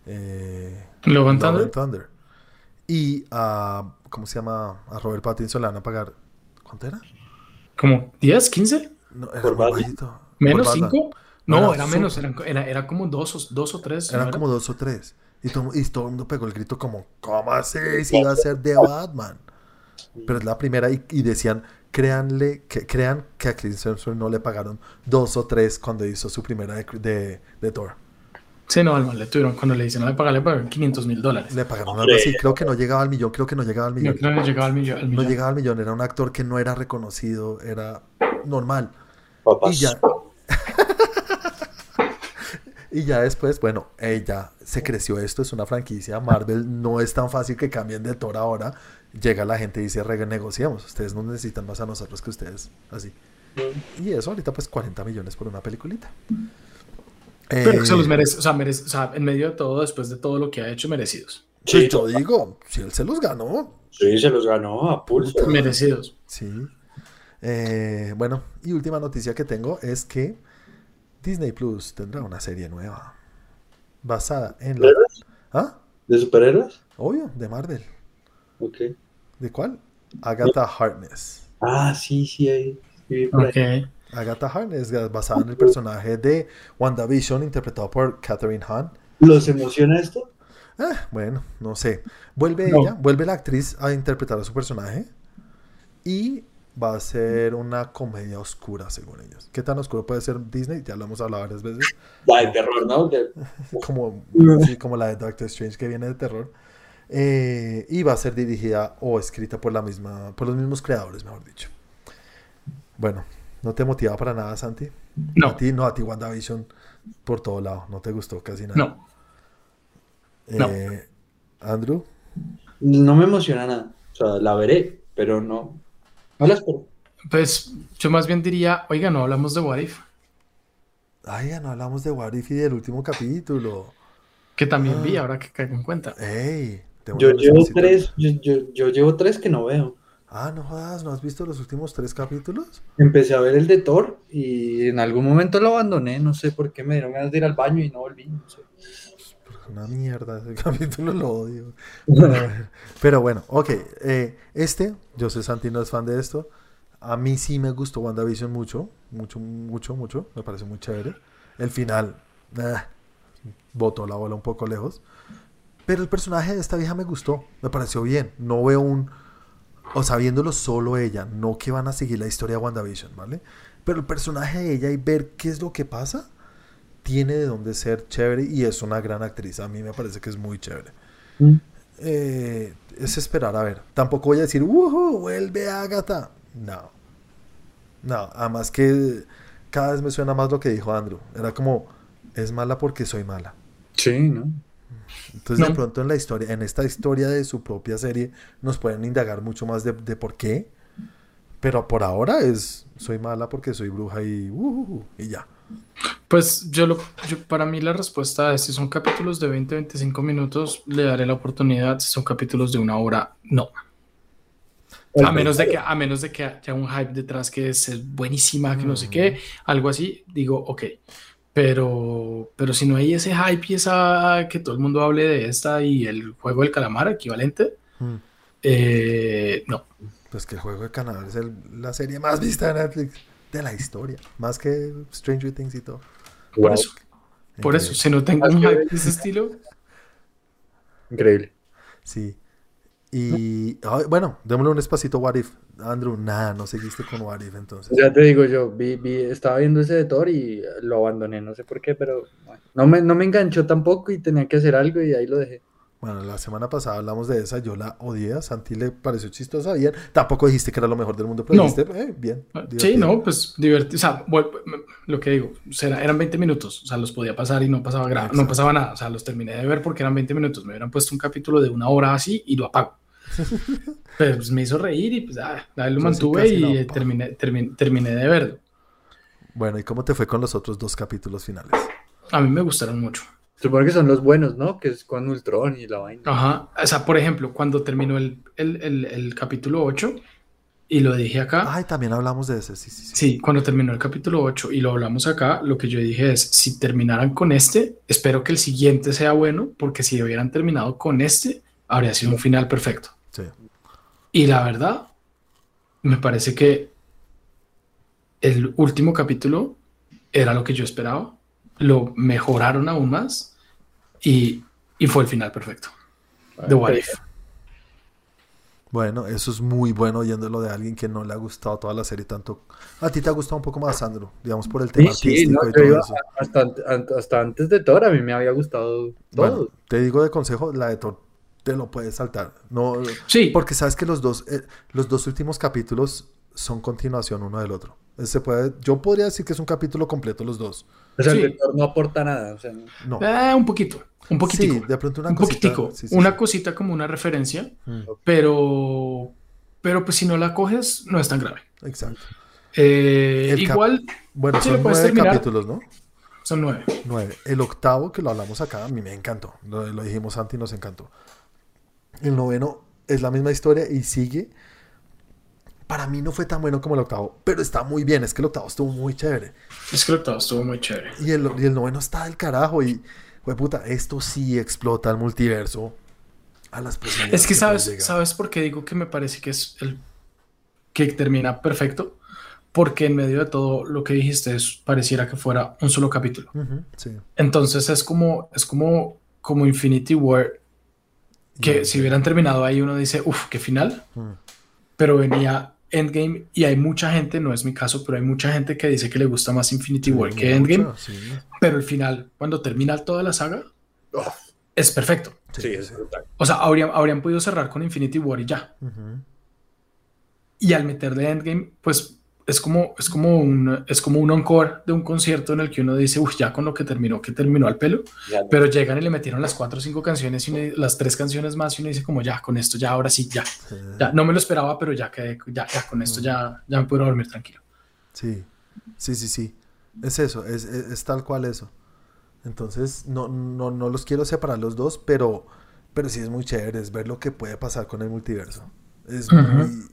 [0.07, 1.63] eh, Love Thunder.
[1.63, 2.09] and Thunder.
[2.87, 4.81] Y a, ¿cómo se llama?
[4.89, 6.13] A Robert Pattinson le van a pagar,
[6.63, 7.01] ¿cuánto era?
[7.77, 8.93] ¿Como 10, 15?
[9.13, 9.81] No, era ¿Por muy Batman?
[9.83, 10.21] bajito.
[10.39, 10.91] ¿Menos Por Batman.
[10.93, 11.11] 5?
[11.47, 14.11] No, Era era su- menos, eran- era, era como dos o, dos o tres.
[14.11, 14.33] ¿no Eran era?
[14.39, 15.15] como dos o tres.
[15.47, 17.79] Y todo, y todo el mundo pegó el grito como, ¿cómo así?
[18.05, 19.39] Si iba a ser de Batman.
[20.27, 24.29] Pero es la primera y, y decían, créanle, que, crean que a Chris Hemsworth no
[24.29, 27.95] le pagaron dos o tres cuando hizo su primera de, de, de Thor.
[28.69, 31.55] Sí, no, le tuvieron, cuando le dicen no le pagan, le pagan 500 mil dólares.
[31.55, 33.95] Le pagaron algo así, creo que no llegaba al millón, creo que no llegaba al
[33.95, 34.17] Yo millón.
[34.17, 34.99] creo que llegaba al millón.
[34.99, 38.03] al No llegaba al millón, era un actor que no era reconocido, era
[38.45, 38.91] normal.
[39.45, 39.73] Papás.
[39.75, 39.99] Y ya.
[42.97, 46.19] Y ya después, bueno, ella se creció esto, es una franquicia.
[46.19, 48.73] Marvel no es tan fácil que cambien de Thor ahora.
[49.21, 50.87] Llega la gente y dice, renegociamos.
[50.87, 52.71] Ustedes no necesitan más a nosotros que ustedes.
[52.91, 53.13] Así.
[54.03, 56.11] Y eso ahorita pues 40 millones por una peliculita.
[57.51, 60.09] Pero se los Eh, merece, o sea, merece, o sea, en medio de todo, después
[60.09, 61.47] de todo lo que ha hecho, merecidos.
[61.71, 65.47] pues yo digo, si él se los ganó, Sí, se los ganó a pulso.
[65.49, 66.17] Merecidos.
[66.27, 66.51] Sí.
[67.43, 70.39] Eh, bueno, y última noticia que tengo es que
[71.27, 73.15] Disney Plus tendrá una serie nueva.
[74.03, 74.89] Basada en la...
[74.89, 75.25] ¿Superhéroes?
[75.53, 75.79] ¿Ah?
[76.07, 76.81] ¿De superhéroes?
[76.97, 77.83] Obvio, de Marvel.
[78.61, 78.77] Ok.
[79.41, 79.81] ¿De cuál?
[80.23, 81.49] Agatha Harkness.
[81.61, 82.81] Ah, sí, sí, ahí.
[83.09, 83.29] sí.
[84.13, 86.47] Agatha Harkness, basada en el personaje de
[86.79, 88.91] WandaVision, interpretado por Catherine Hahn.
[89.19, 90.31] ¿Los emociona esto?
[90.79, 92.05] Ah, bueno, no sé.
[92.37, 92.83] Vuelve No.
[92.83, 95.07] ella, vuelve la actriz a interpretar a su personaje
[96.05, 96.45] y
[96.81, 99.49] va a ser una comedia oscura, según ellos.
[99.53, 100.83] ¿Qué tan oscuro puede ser Disney?
[100.85, 101.95] Ya lo hemos hablado varias veces.
[102.27, 103.09] La de terror, ¿no?
[103.09, 103.33] De-
[103.87, 104.25] Como,
[104.65, 106.53] sí, como la de Doctor Strange que viene de terror.
[107.09, 111.25] Eh, y va a ser dirigida o escrita por la misma, por los mismos creadores,
[111.25, 111.69] mejor dicho.
[112.99, 113.25] Bueno,
[113.63, 114.89] ¿no te motiva para nada, Santi?
[115.35, 115.49] No.
[115.51, 116.67] A ti, no, a ti WandaVision
[117.25, 117.85] por todo lado.
[117.89, 118.75] No te gustó casi nada.
[118.77, 119.07] No.
[120.49, 120.67] no.
[120.69, 121.09] Eh,
[121.61, 122.05] Andrew.
[122.81, 123.93] No me emociona nada.
[124.13, 125.79] O sea, la veré, pero no.
[126.39, 126.85] La espero.
[127.31, 129.99] Pues yo más bien diría, oiga, no hablamos de What If,
[131.29, 133.93] Ay, ya no hablamos de What If y del último capítulo.
[134.55, 135.23] que también vi Ah.
[135.23, 136.15] ahora que caigo en cuenta.
[136.19, 136.81] Ey,
[137.19, 139.97] Yo llevo tres, yo, yo- yo llevo tres que no veo.
[140.29, 142.83] Ah, no jodas, ¿no has visto los últimos tres capítulos?
[142.99, 146.19] Empecé a ver el de Thor y en algún momento lo abandoné.
[146.21, 148.27] No sé por qué me dieron ganas de ir al baño y no volví.
[148.27, 148.59] no sé.
[149.71, 151.73] Una mierda, ese capítulo lo odio.
[153.01, 153.71] Pero, bueno, ok.
[154.01, 156.49] eh, este, yo sé Santi no es fan de esto.
[157.01, 158.89] A mí sí me gustó WandaVision mucho.
[159.11, 160.29] Mucho, mucho, mucho.
[160.35, 161.15] Me parece muy chévere.
[161.59, 162.17] El final,
[162.59, 162.87] ah,
[163.73, 165.03] botó la bola un poco lejos.
[165.85, 167.45] Pero el personaje de esta vieja me gustó.
[167.63, 168.33] Me pareció bien.
[168.39, 169.11] No veo un.
[169.95, 171.27] O sea, viéndolo solo ella.
[171.27, 173.41] No que van a seguir la historia de WandaVision, ¿vale?
[173.85, 176.31] Pero el personaje de ella y ver qué es lo que pasa
[177.07, 179.61] tiene de dónde ser chévere y es una gran actriz.
[179.61, 180.91] A mí me parece que es muy chévere.
[181.99, 183.81] Eh, es esperar a ver.
[183.95, 185.21] Tampoco voy a decir, ¡Woohoo!
[185.21, 186.33] ¡Vuelve Agatha!
[186.53, 186.91] No.
[188.03, 189.23] No, además que
[189.71, 191.21] cada vez me suena más lo que dijo Andrew.
[191.37, 191.87] Era como,
[192.35, 193.55] es mala porque soy mala.
[193.95, 194.51] Sí, ¿no?
[195.33, 199.05] Entonces, de pronto en la historia, en esta historia de su propia serie, nos pueden
[199.05, 200.69] indagar mucho más de, de por qué.
[201.61, 205.47] Pero por ahora es, soy mala porque soy bruja y, uh, y ya.
[206.29, 206.99] Pues yo lo,
[207.29, 211.25] yo- para mí la respuesta es si son capítulos de 20, 25 minutos, le daré
[211.27, 211.99] la oportunidad.
[212.01, 213.71] Si son capítulos de una hora, no.
[215.25, 218.77] A menos de que, a menos de que haya un hype detrás que es, buenísima,
[218.77, 220.83] que no sé qué, algo así, digo, ok.
[221.55, 225.47] Pero, pero si no hay ese hype y esa que todo el mundo hable de
[225.49, 228.15] esta y el juego del calamar equivalente, Mm.
[228.63, 229.85] eh, no.
[230.31, 233.15] Pues que el juego de Canadá es el- la serie más vista de Netflix
[233.57, 234.17] de la historia.
[234.39, 236.01] Más que Stranger Things y todo.
[236.55, 236.75] Por Wow.
[236.75, 236.91] eso,
[237.61, 238.03] por eso, Increíble.
[238.03, 239.51] si no tengo un hype de ese estilo,
[241.11, 241.53] Increíble.
[242.03, 242.37] Sí.
[243.13, 245.51] Y ay, bueno, démosle un espacito What If.
[245.79, 247.97] Andrew, nada, no seguiste con What If entonces.
[247.97, 251.55] Ya te digo yo, vi, vi- estaba viendo ese de Thor y lo abandoné, no
[251.55, 254.75] sé por qué, pero bueno, no me, no me enganchó tampoco y tenía que hacer
[254.75, 255.63] algo y ahí lo dejé.
[256.07, 259.73] Bueno, la semana pasada hablamos de esa, yo la odié, a Santi le pareció chistosa,
[259.73, 259.93] bien.
[260.13, 261.69] Tampoco dijiste que era lo mejor del mundo, pero No.
[261.69, 262.45] dijiste, eh, bien.
[262.55, 263.97] Ah, Sí, no, pues divertido.
[263.97, 264.51] O sea, vuel-
[265.07, 266.85] lo que digo, será- eran 20 minutos.
[266.85, 268.93] O sea, los podía pasar y no pasaba, gra- no pasaba nada.
[268.93, 270.65] O sea, los terminé de ver porque eran 20 minutos.
[270.65, 272.95] Me hubieran puesto un capítulo de una hora así y lo apago.
[274.17, 277.31] Pero pues me hizo reír y pues ah, ahí lo Yo mantuve y eh, terminé,
[277.31, 278.59] terminé, terminé de verlo.
[279.55, 281.73] Bueno, ¿y cómo te fue con los otros dos capítulos finales?
[282.31, 283.23] A mí me gustaron mucho.
[283.57, 284.79] Supongo que son los buenos, ¿no?
[284.79, 286.23] Que es con Ultron y la vaina.
[286.27, 286.69] Ajá.
[286.83, 290.15] O sea, por ejemplo, cuando terminó el, el, el, el capítulo 8,
[290.89, 293.17] y lo dije acá, Ay, también hablamos de ese, sí, sí, sí.
[293.17, 296.43] Sí, cuando terminó el capítulo 8 y lo hablamos acá, lo que yo dije es,
[296.43, 301.21] si terminaran con este, espero que el siguiente sea bueno, porque si hubieran terminado con
[301.21, 303.11] este, habría sido un final perfecto.
[303.31, 303.43] Sí.
[304.31, 305.09] Y la verdad,
[306.03, 306.91] me parece que
[308.41, 309.77] el último capítulo
[310.33, 311.36] era lo que yo esperaba,
[311.79, 313.57] lo mejoraron aún más
[314.23, 314.65] y,
[314.99, 315.89] y fue el final perfecto.
[316.69, 317.09] The What If.
[318.93, 322.05] Bueno, eso es muy bueno oyéndolo de alguien que no le ha gustado toda la
[322.05, 322.63] serie tanto.
[323.01, 325.47] A ti te ha gustado un poco más, Sandro, digamos por el tema Sí, sí,
[325.49, 326.15] no, artístico y todo eso.
[326.39, 329.67] hasta, an- hasta antes de Thor a mí me había gustado todo.
[329.67, 331.21] Bueno, te digo de consejo, la de Thor
[331.65, 332.55] te lo puedes saltar.
[332.71, 332.95] No,
[333.27, 334.63] Sí, porque sabes que los dos, eh,
[334.93, 337.97] los dos últimos capítulos son continuación uno del otro.
[338.19, 340.87] Se puede, yo podría decir que es un capítulo completo los dos.
[341.19, 341.39] O sea, Sí.
[341.39, 342.55] el lector no aporta nada.
[342.55, 342.73] O sea,
[343.07, 343.21] no-.
[343.23, 344.75] Eh, un poquito, un poquitico.
[344.75, 345.69] Sí, de pronto una un cosita.
[345.71, 345.95] poquitico.
[345.95, 346.37] sí, sí, una sí.
[346.37, 349.33] cosita como una referencia, Mm, pero,
[349.83, 351.61] pero pues si no la coges, no es tan grave.
[351.83, 352.21] Exacto.
[352.75, 354.03] Eh, igual
[354.35, 355.29] Bueno, son nueve terminar.
[355.33, 355.81] capítulos, ¿no?
[356.43, 356.85] son nueve.
[357.07, 357.37] Nueve.
[357.45, 359.55] El octavo, que lo hablamos acá, a mí me encantó.
[359.69, 361.11] Lo, lo dijimos antes y nos encantó.
[362.23, 364.49] El noveno es la misma historia y sigue.
[365.87, 368.25] Para mí no fue tan bueno como el octavo, pero está muy bien.
[368.25, 369.53] Es que el octavo estuvo muy chévere.
[369.93, 371.13] Es que el octavo estuvo muy chévere.
[371.21, 372.83] Y el, y el noveno está del carajo.
[372.83, 373.03] Y,
[373.45, 375.95] güey, puta, esto sí explota el multiverso
[376.73, 377.41] a las posibilidades.
[377.41, 377.97] Es que sabes.
[378.05, 379.99] ¿sabes por qué digo que me parece que es el
[380.93, 382.19] que termina perfecto?
[382.73, 386.51] Porque en medio de todo lo que dijiste es, pareciera que fuera un solo capítulo.
[386.97, 387.17] Sí.
[387.37, 390.61] Entonces es como, es como, como Infinity War,
[391.61, 394.33] que si hubieran terminado ahí uno dice, uff, qué final, Mm,
[394.97, 398.77] pero venía Endgame y hay mucha gente, no es mi caso, pero hay mucha gente
[398.77, 401.13] que dice que le gusta más Infinity War sí, que Endgame, mucho, sí.
[401.61, 403.65] pero el final, cuando termina toda la saga,
[404.75, 405.33] es perfecto.
[405.53, 405.93] Sí, es.
[406.37, 408.77] O sea, habrían, habrían podido cerrar con Infinity War y ya.
[410.59, 412.16] Y al meterle Endgame, pues
[412.47, 415.81] es como, es como un, es como un encore de un concierto en el que
[415.81, 418.03] uno dice, uff, ya con lo que terminó, que terminó al pelo.
[418.31, 421.17] Ya, Pero llegan y le metieron las cuatro o cinco canciones y uno- las tres
[421.17, 423.43] canciones más y uno dice como ya, con esto ya, ahora sí, ya,
[423.99, 426.87] ya, no me lo esperaba, pero ya quedé, ya, ya con esto ya, ya me
[426.87, 427.61] puedo dormir tranquilo.
[428.13, 428.45] Sí,
[428.97, 429.57] sí, sí, sí.
[430.03, 431.71] Es eso, es, es- es tal cual eso.
[432.45, 435.47] Entonces, no, no, no los quiero separar los dos, pero,
[435.95, 438.63] pero sí es muy chévere, es ver lo que puede pasar con el multiverso.
[439.09, 439.89] Es muy...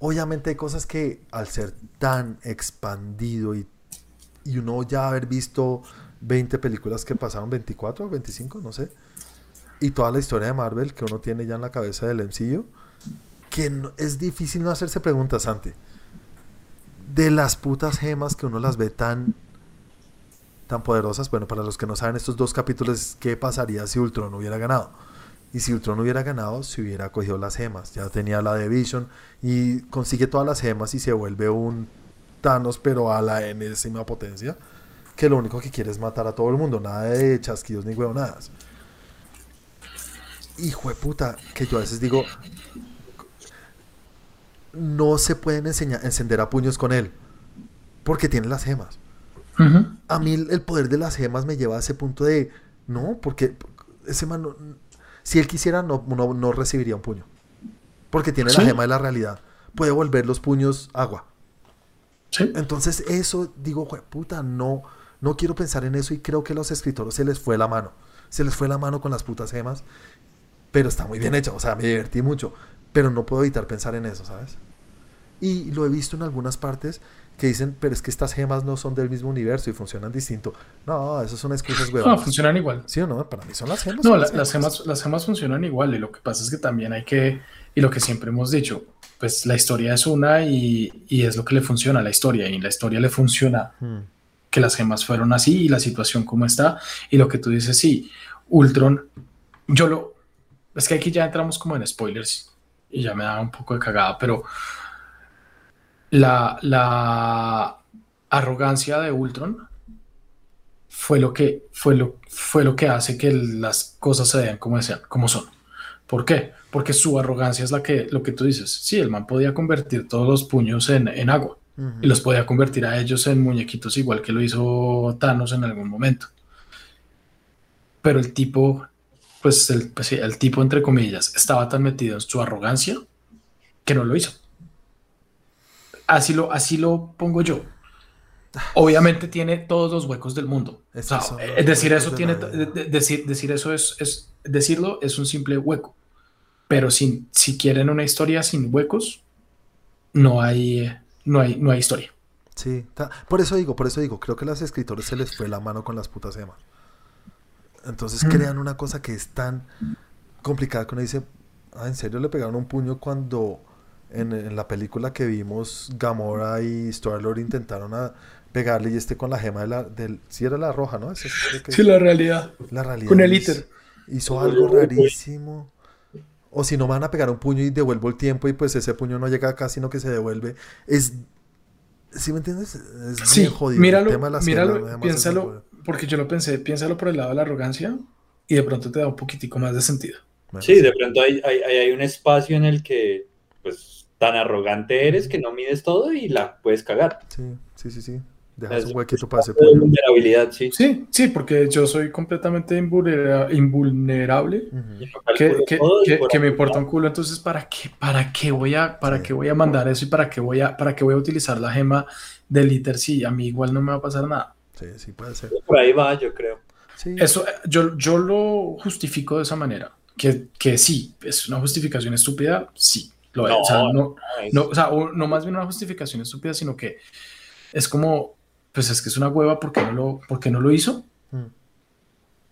[0.00, 3.66] Obviamente hay cosas que al ser tan expandido y,
[4.44, 5.82] y uno ya haber visto
[6.20, 8.90] 20 películas que pasaron, 24, 25, no sé,
[9.80, 12.66] y toda la historia de Marvel que uno tiene ya en la cabeza del MCU,
[13.50, 15.72] que es difícil no hacerse preguntas, Santi
[17.14, 19.34] de las putas gemas que uno las ve tan
[20.66, 21.30] tan poderosas.
[21.30, 24.90] Bueno, para los que no saben estos dos capítulos, ¿qué pasaría si Ultron hubiera ganado?
[25.52, 27.94] Y si Ultron hubiera ganado, si hubiera cogido las gemas.
[27.94, 29.08] Ya tenía la de Vision
[29.42, 31.88] y consigue todas las gemas y se vuelve un
[32.40, 34.56] Thanos, pero a la enésima potencia.
[35.16, 36.80] Que lo único que quiere es matar a todo el mundo.
[36.80, 38.50] Nada de chasquidos ni huevonadas.
[40.58, 42.24] Hijo de puta, que yo a veces digo,
[44.72, 47.10] no se pueden enseñar, encender a puños con él.
[48.04, 48.98] Porque tiene las gemas.
[50.06, 52.50] A mí el poder de las gemas me lleva a ese punto de,
[52.86, 53.56] no, porque
[54.06, 54.46] ese man,
[55.28, 57.24] si él quisiera, no, no, no recibiría un puño.
[58.08, 59.40] Porque tiene la gema de la realidad.
[59.74, 61.26] Puede volver los puños agua.
[62.30, 62.50] Sí.
[62.56, 64.82] Entonces eso, digo, "Jue- puta, no,
[65.20, 67.68] no quiero pensar en eso y creo que a los escritores se les fue la
[67.68, 67.92] mano.
[68.30, 69.84] Se les fue la mano con las putas gemas.
[70.72, 72.54] Pero está muy bien hecho, o sea, me divertí mucho.
[72.94, 74.56] Pero no puedo evitar pensar en eso, ¿sabes?
[75.42, 77.02] Y lo he visto en algunas partes
[77.38, 80.52] que dicen, pero es que estas gemas no son del mismo universo y funcionan distinto.
[80.86, 82.18] No, eso son excusas, No, huevón.
[82.18, 82.82] funcionan igual.
[82.86, 83.28] ¿Sí o no?
[83.30, 84.04] Para mí son las gemas.
[84.04, 86.92] No, la- las gemas, las gemas funcionan igual y lo que pasa es que también
[86.92, 87.40] hay que,
[87.74, 88.84] y lo que siempre hemos dicho,
[89.18, 92.48] pues la historia es una y, y es lo que le funciona a la historia
[92.48, 93.98] y la historia le funciona Hmm.
[94.50, 96.78] que las gemas fueron así y la situación como está
[97.10, 98.10] y lo que tú dices, sí,
[98.48, 99.06] Ultron,
[99.66, 100.14] yo lo,
[100.74, 102.50] es que aquí ya entramos como en spoilers
[102.90, 104.42] y ya me da un poco de cagada, pero
[106.10, 107.78] la, la
[108.30, 109.68] arrogancia de Ultron
[110.88, 114.80] fue lo que fue lo, fue lo que hace que las cosas se den como,
[114.82, 115.44] sean, como son.
[116.06, 116.52] ¿Por qué?
[116.70, 118.70] Porque su arrogancia es la que, lo que tú dices.
[118.70, 121.58] Sí, el man podía convertir todos los puños en, en agua
[122.02, 125.88] y los podía convertir a ellos en muñequitos igual que lo hizo Thanos en algún
[125.88, 126.26] momento.
[128.02, 128.86] Pero el tipo,
[129.40, 132.98] pues el, pues sí, el tipo entre comillas, estaba tan metido en su arrogancia
[133.84, 134.32] que no lo hizo.
[136.08, 137.62] Así lo, así lo pongo yo.
[138.74, 140.82] Obviamente tiene todos los huecos del mundo.
[140.94, 144.98] Es O sea, eh, decir eso de tiene, de- decir, decir eso es, es decirlo
[145.02, 145.94] es un simple hueco.
[146.66, 149.22] Pero sin, si quieren una historia sin huecos,
[150.14, 152.10] no hay, eh, no hay, no hay historia.
[152.54, 152.84] Sí,
[153.28, 155.60] por eso digo, por eso digo, creo que a los escritores se les fue la
[155.60, 156.56] mano con las putas gemas.
[157.84, 158.28] Entonces Mm.
[158.30, 159.66] crean una cosa que es tan
[160.42, 161.22] complicada que uno dice,
[161.76, 163.60] ah, ¿en serio le pegaron un puño cuando
[164.10, 168.14] en, en la película que vimos Gamora y Star-Lord intentaron a
[168.52, 171.12] pegarle y este con la gema de la, del, sí era la roja, ¿no?
[171.12, 171.28] Ese
[171.62, 172.52] que- la realidad.
[172.70, 173.68] la realidad con el hizo- íter.
[174.08, 175.70] Hizo algo rarísimo.
[176.50, 178.74] O si no me van a pegar un puño y devuelvo el tiempo y pues
[178.74, 180.54] ese puño no llega acá, sino que se devuelve.
[180.86, 181.12] Es.
[182.10, 182.74] ¿Sí me entiendes?
[182.74, 183.76] Es Sí, bien jodido.
[183.76, 185.64] El míralo, tema de las míralo, piénsalo, muy jodido.
[185.84, 187.98] porque yo lo pensé, piénsalo por el lado de la arrogancia
[188.46, 190.18] y de pronto te da un poquitico más de sentido.
[190.50, 193.26] Bueno, Sí, de pronto hay, hay, hay hay un espacio en el que,
[193.62, 197.20] pues, tan arrogante eres que no mides todo y la puedes cagar.
[197.28, 197.42] Sí,
[197.74, 198.20] sí, sí, sí.
[198.56, 200.70] Dejas un huequito para vulnerabilidad, sí.
[200.72, 204.64] Sí, sí, porque yo soy completamente invulnera- invulnerable.
[204.72, 204.98] No
[206.28, 209.22] Que, me importa un culo, entonces ¿para qué, para qué voy a, para Sí.
[209.22, 211.60] qué voy a mandar eso y para qué voy a, para qué voy a utilizar
[211.60, 212.04] la gema
[212.48, 214.54] del ITER si a mí igual no me va a pasar nada?
[214.74, 215.50] Sí, sí, puede ser.
[215.64, 216.58] Por ahí va, yo creo.
[216.96, 217.14] Sí.
[217.16, 222.12] Eso eh, yo, yo lo justifico de esa manera, que, que sí, es una justificación
[222.12, 223.52] estúpida, sí, lo es.
[223.54, 226.22] No, o sea, no, No, es- no, o sea, o- no más bien una justificación
[226.22, 226.98] estúpida, sino que
[227.72, 228.34] es como,
[228.72, 231.44] pues es que es una hueva porque no lo, porque no lo hizo, Mm.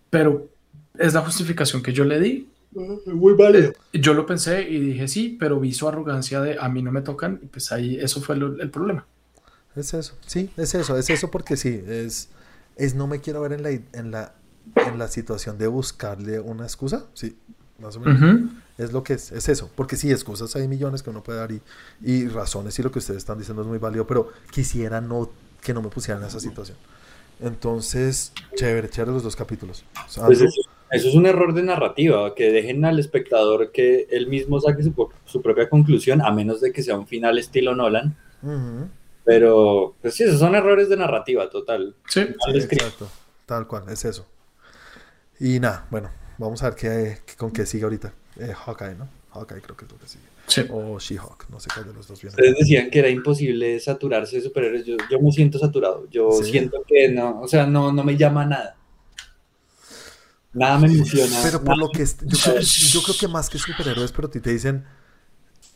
[0.09, 0.49] pero
[0.97, 2.49] es la justificación que yo le di.
[3.05, 3.73] Muy válido.
[3.93, 7.01] Yo lo pensé y dije sí, pero vi su arrogancia de a mí no me
[7.01, 9.05] tocan y pues ahí eso fue lo- el problema.
[9.75, 12.29] Es eso, sí, es eso, es eso porque sí, es,
[12.75, 14.33] es no me quiero ver en la, en la,
[14.75, 17.37] en la situación de buscarle una excusa, sí,
[17.79, 18.49] más o menos.
[18.77, 21.51] Es lo que es, es eso, porque sí, excusas hay millones que uno puede dar
[21.51, 21.61] y,
[22.03, 25.29] y razones y lo que ustedes están diciendo es muy válido, pero quisiera no
[25.61, 26.77] que no me pusieran en esa situación.
[27.39, 29.83] Entonces, chévere, chévere los dos capítulos.
[30.25, 34.59] Pues eso, eso es un error de narrativa, que dejen al espectador que él mismo
[34.59, 34.93] saque su,
[35.25, 38.15] su propia conclusión, a menos de que sea un final estilo Nolan.
[39.23, 41.95] Pero, pues sí, esos son errores de narrativa, total.
[42.07, 43.09] Sí, sí, exacto,
[43.45, 44.25] tal cual, es eso.
[45.39, 48.13] Y nada, bueno, vamos a ver qué, qué- con qué sigue ahorita.
[48.39, 49.07] Eh, Hawkeye, ¿no?
[49.33, 50.23] Hawkeye creo que es lo que sigue.
[50.47, 50.61] sí.
[50.71, 52.31] O She-Hulk, no sé cuál de los dos viene.
[52.35, 54.85] Ustedes decían que era imposible saturarse de superhéroes.
[54.85, 56.07] Yo, yo me siento saturado.
[56.09, 56.51] Yo Sí.
[56.51, 58.75] siento que no, o sea, no, no me llama nada.
[60.53, 61.37] Nada me emociona.
[61.43, 62.59] Pero por nada lo que es- yo, creo,
[62.91, 64.85] yo creo que más que superhéroes, pero a ti te dicen,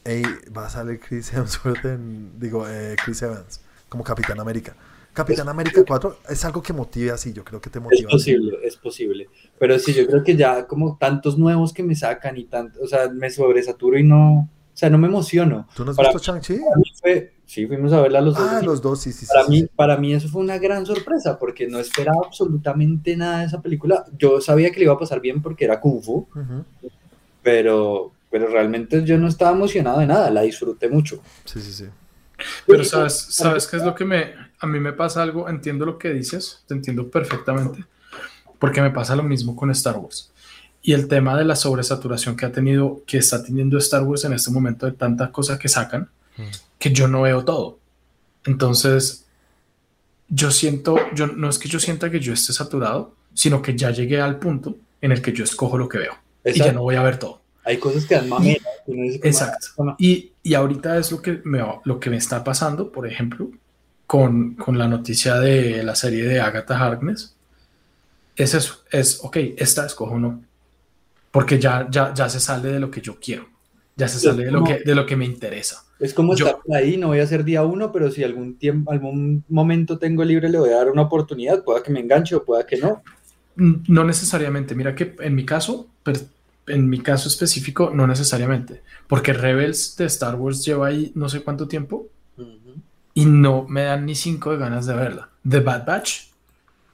[0.05, 0.23] hey,
[0.55, 4.75] va a salir Chris Hemsworth en, digo, eh, Chris Evans, como Capitán América.
[5.13, 8.07] Capitán América 4 es algo que motive así, yo creo que te Es motiva.
[8.07, 8.11] así.
[8.15, 9.27] posible, es posible.
[9.59, 12.87] Pero sí, yo creo que ya como tantos nuevos que me sacan y tanto, o
[12.87, 15.67] sea, me sobresaturo y no, o sea, no me emociono.
[15.75, 16.59] ¿Tú no has Para- visto Shang-Chi?
[17.45, 18.47] Sí, fuimos a verla los dos.
[18.49, 18.65] Ah, así.
[18.65, 19.25] los dos, sí, sí.
[19.25, 19.69] Para sí, mí, sí.
[19.75, 24.05] para mí eso fue una gran sorpresa porque no esperaba absolutamente nada de esa película.
[24.17, 26.63] Yo sabía que le iba a pasar bien porque era Kung Fu, Ujú.
[27.43, 31.19] pero, pero realmente yo no estaba emocionado de nada, la disfruté mucho.
[31.45, 31.85] Sí, sí, sí.
[32.71, 35.97] Pero sabes, sabes qué es lo que me, a mí me pasa algo, entiendo lo
[35.97, 37.85] que dices, te entiendo perfectamente,
[38.59, 40.31] porque me pasa lo mismo con Star Wars.
[40.83, 44.33] Y el tema de la sobresaturación que ha tenido, que está teniendo Star Wars en
[44.33, 46.43] este momento de tantas cosas que sacan, Mm.
[46.79, 47.77] que yo no veo todo.
[48.45, 49.25] Entonces,
[50.29, 53.91] yo siento, yo no es que yo sienta que yo esté saturado, sino que ya
[53.91, 56.13] llegué al punto en el que yo escojo lo que veo
[56.45, 56.73] y ya Exacto.
[56.73, 57.41] no voy a ver todo.
[57.65, 58.29] Hay cosas que dan
[59.23, 59.67] Exacto.
[59.77, 59.95] "Ah, no".
[59.99, 63.51] Y, y ahorita es lo que, me, lo que me está pasando, por ejemplo,
[64.07, 67.35] con, con la noticia de la serie de Agatha Harkness.
[68.35, 70.41] Es eso, es, ok, esta escojo no.
[71.31, 73.47] Porque ya, ya, ya se sale de lo que yo quiero.
[73.95, 75.83] Ya se sale de lo, que, de lo que me interesa.
[75.99, 78.91] Es como Yo- estar ahí, no voy a hacer día uno, pero si algún tiempo,
[78.91, 82.43] algún momento tengo libre, le voy a dar una oportunidad, pueda que me enganche o
[82.43, 83.03] pueda que no.
[83.55, 84.73] No necesariamente.
[84.75, 85.87] Mira que en mi caso,
[86.67, 88.81] en mi caso específico, no necesariamente.
[89.07, 92.07] Porque Rebels de Star Wars lleva ahí no sé cuánto tiempo
[93.13, 95.29] y no me dan ni cinco de ganas de verla.
[95.47, 96.27] The Bad Batch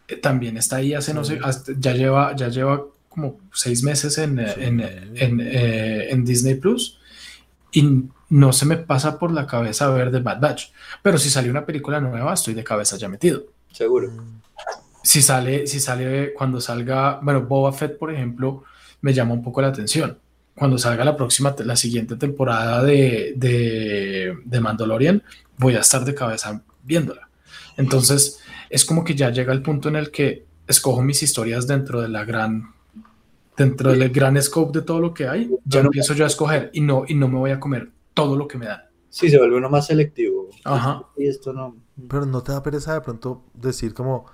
[0.07, 1.39] eh, también está ahí hace no sé, Sí.
[1.43, 4.53] hasta- ya lleva, ya lleva como seis meses en, Sí.
[4.57, 4.79] en,
[5.15, 6.97] en, eh, en Disney Plus
[7.71, 10.65] y no se me pasa por la cabeza ver The Bad Batch.
[11.03, 13.43] Pero si sale una película nueva, estoy de cabeza ya metido.
[13.71, 14.11] Seguro.
[15.03, 18.63] Si sale, si sale cuando salga, bueno, Boba Fett, por ejemplo,
[19.01, 20.17] me llama un poco la atención.
[20.55, 25.21] Cuando salga la próxima, la siguiente temporada de, de, de Mandalorian,
[25.57, 27.29] voy a estar de cabeza viéndola.
[27.77, 32.01] Entonces, es como que ya llega el punto en el que escojo mis historias dentro
[32.01, 32.73] de la gran,
[33.55, 35.45] dentro del gran scope de todo lo que hay.
[35.65, 38.35] Ya Bueno, empiezo yo a escoger y no, y no me voy a comer todo
[38.35, 38.81] lo que me dan.
[39.09, 40.49] Sí, se vuelve uno más selectivo.
[40.63, 41.03] Ajá.
[41.15, 41.75] Y esto no.
[42.09, 44.25] Pero no te da pereza de pronto decir como,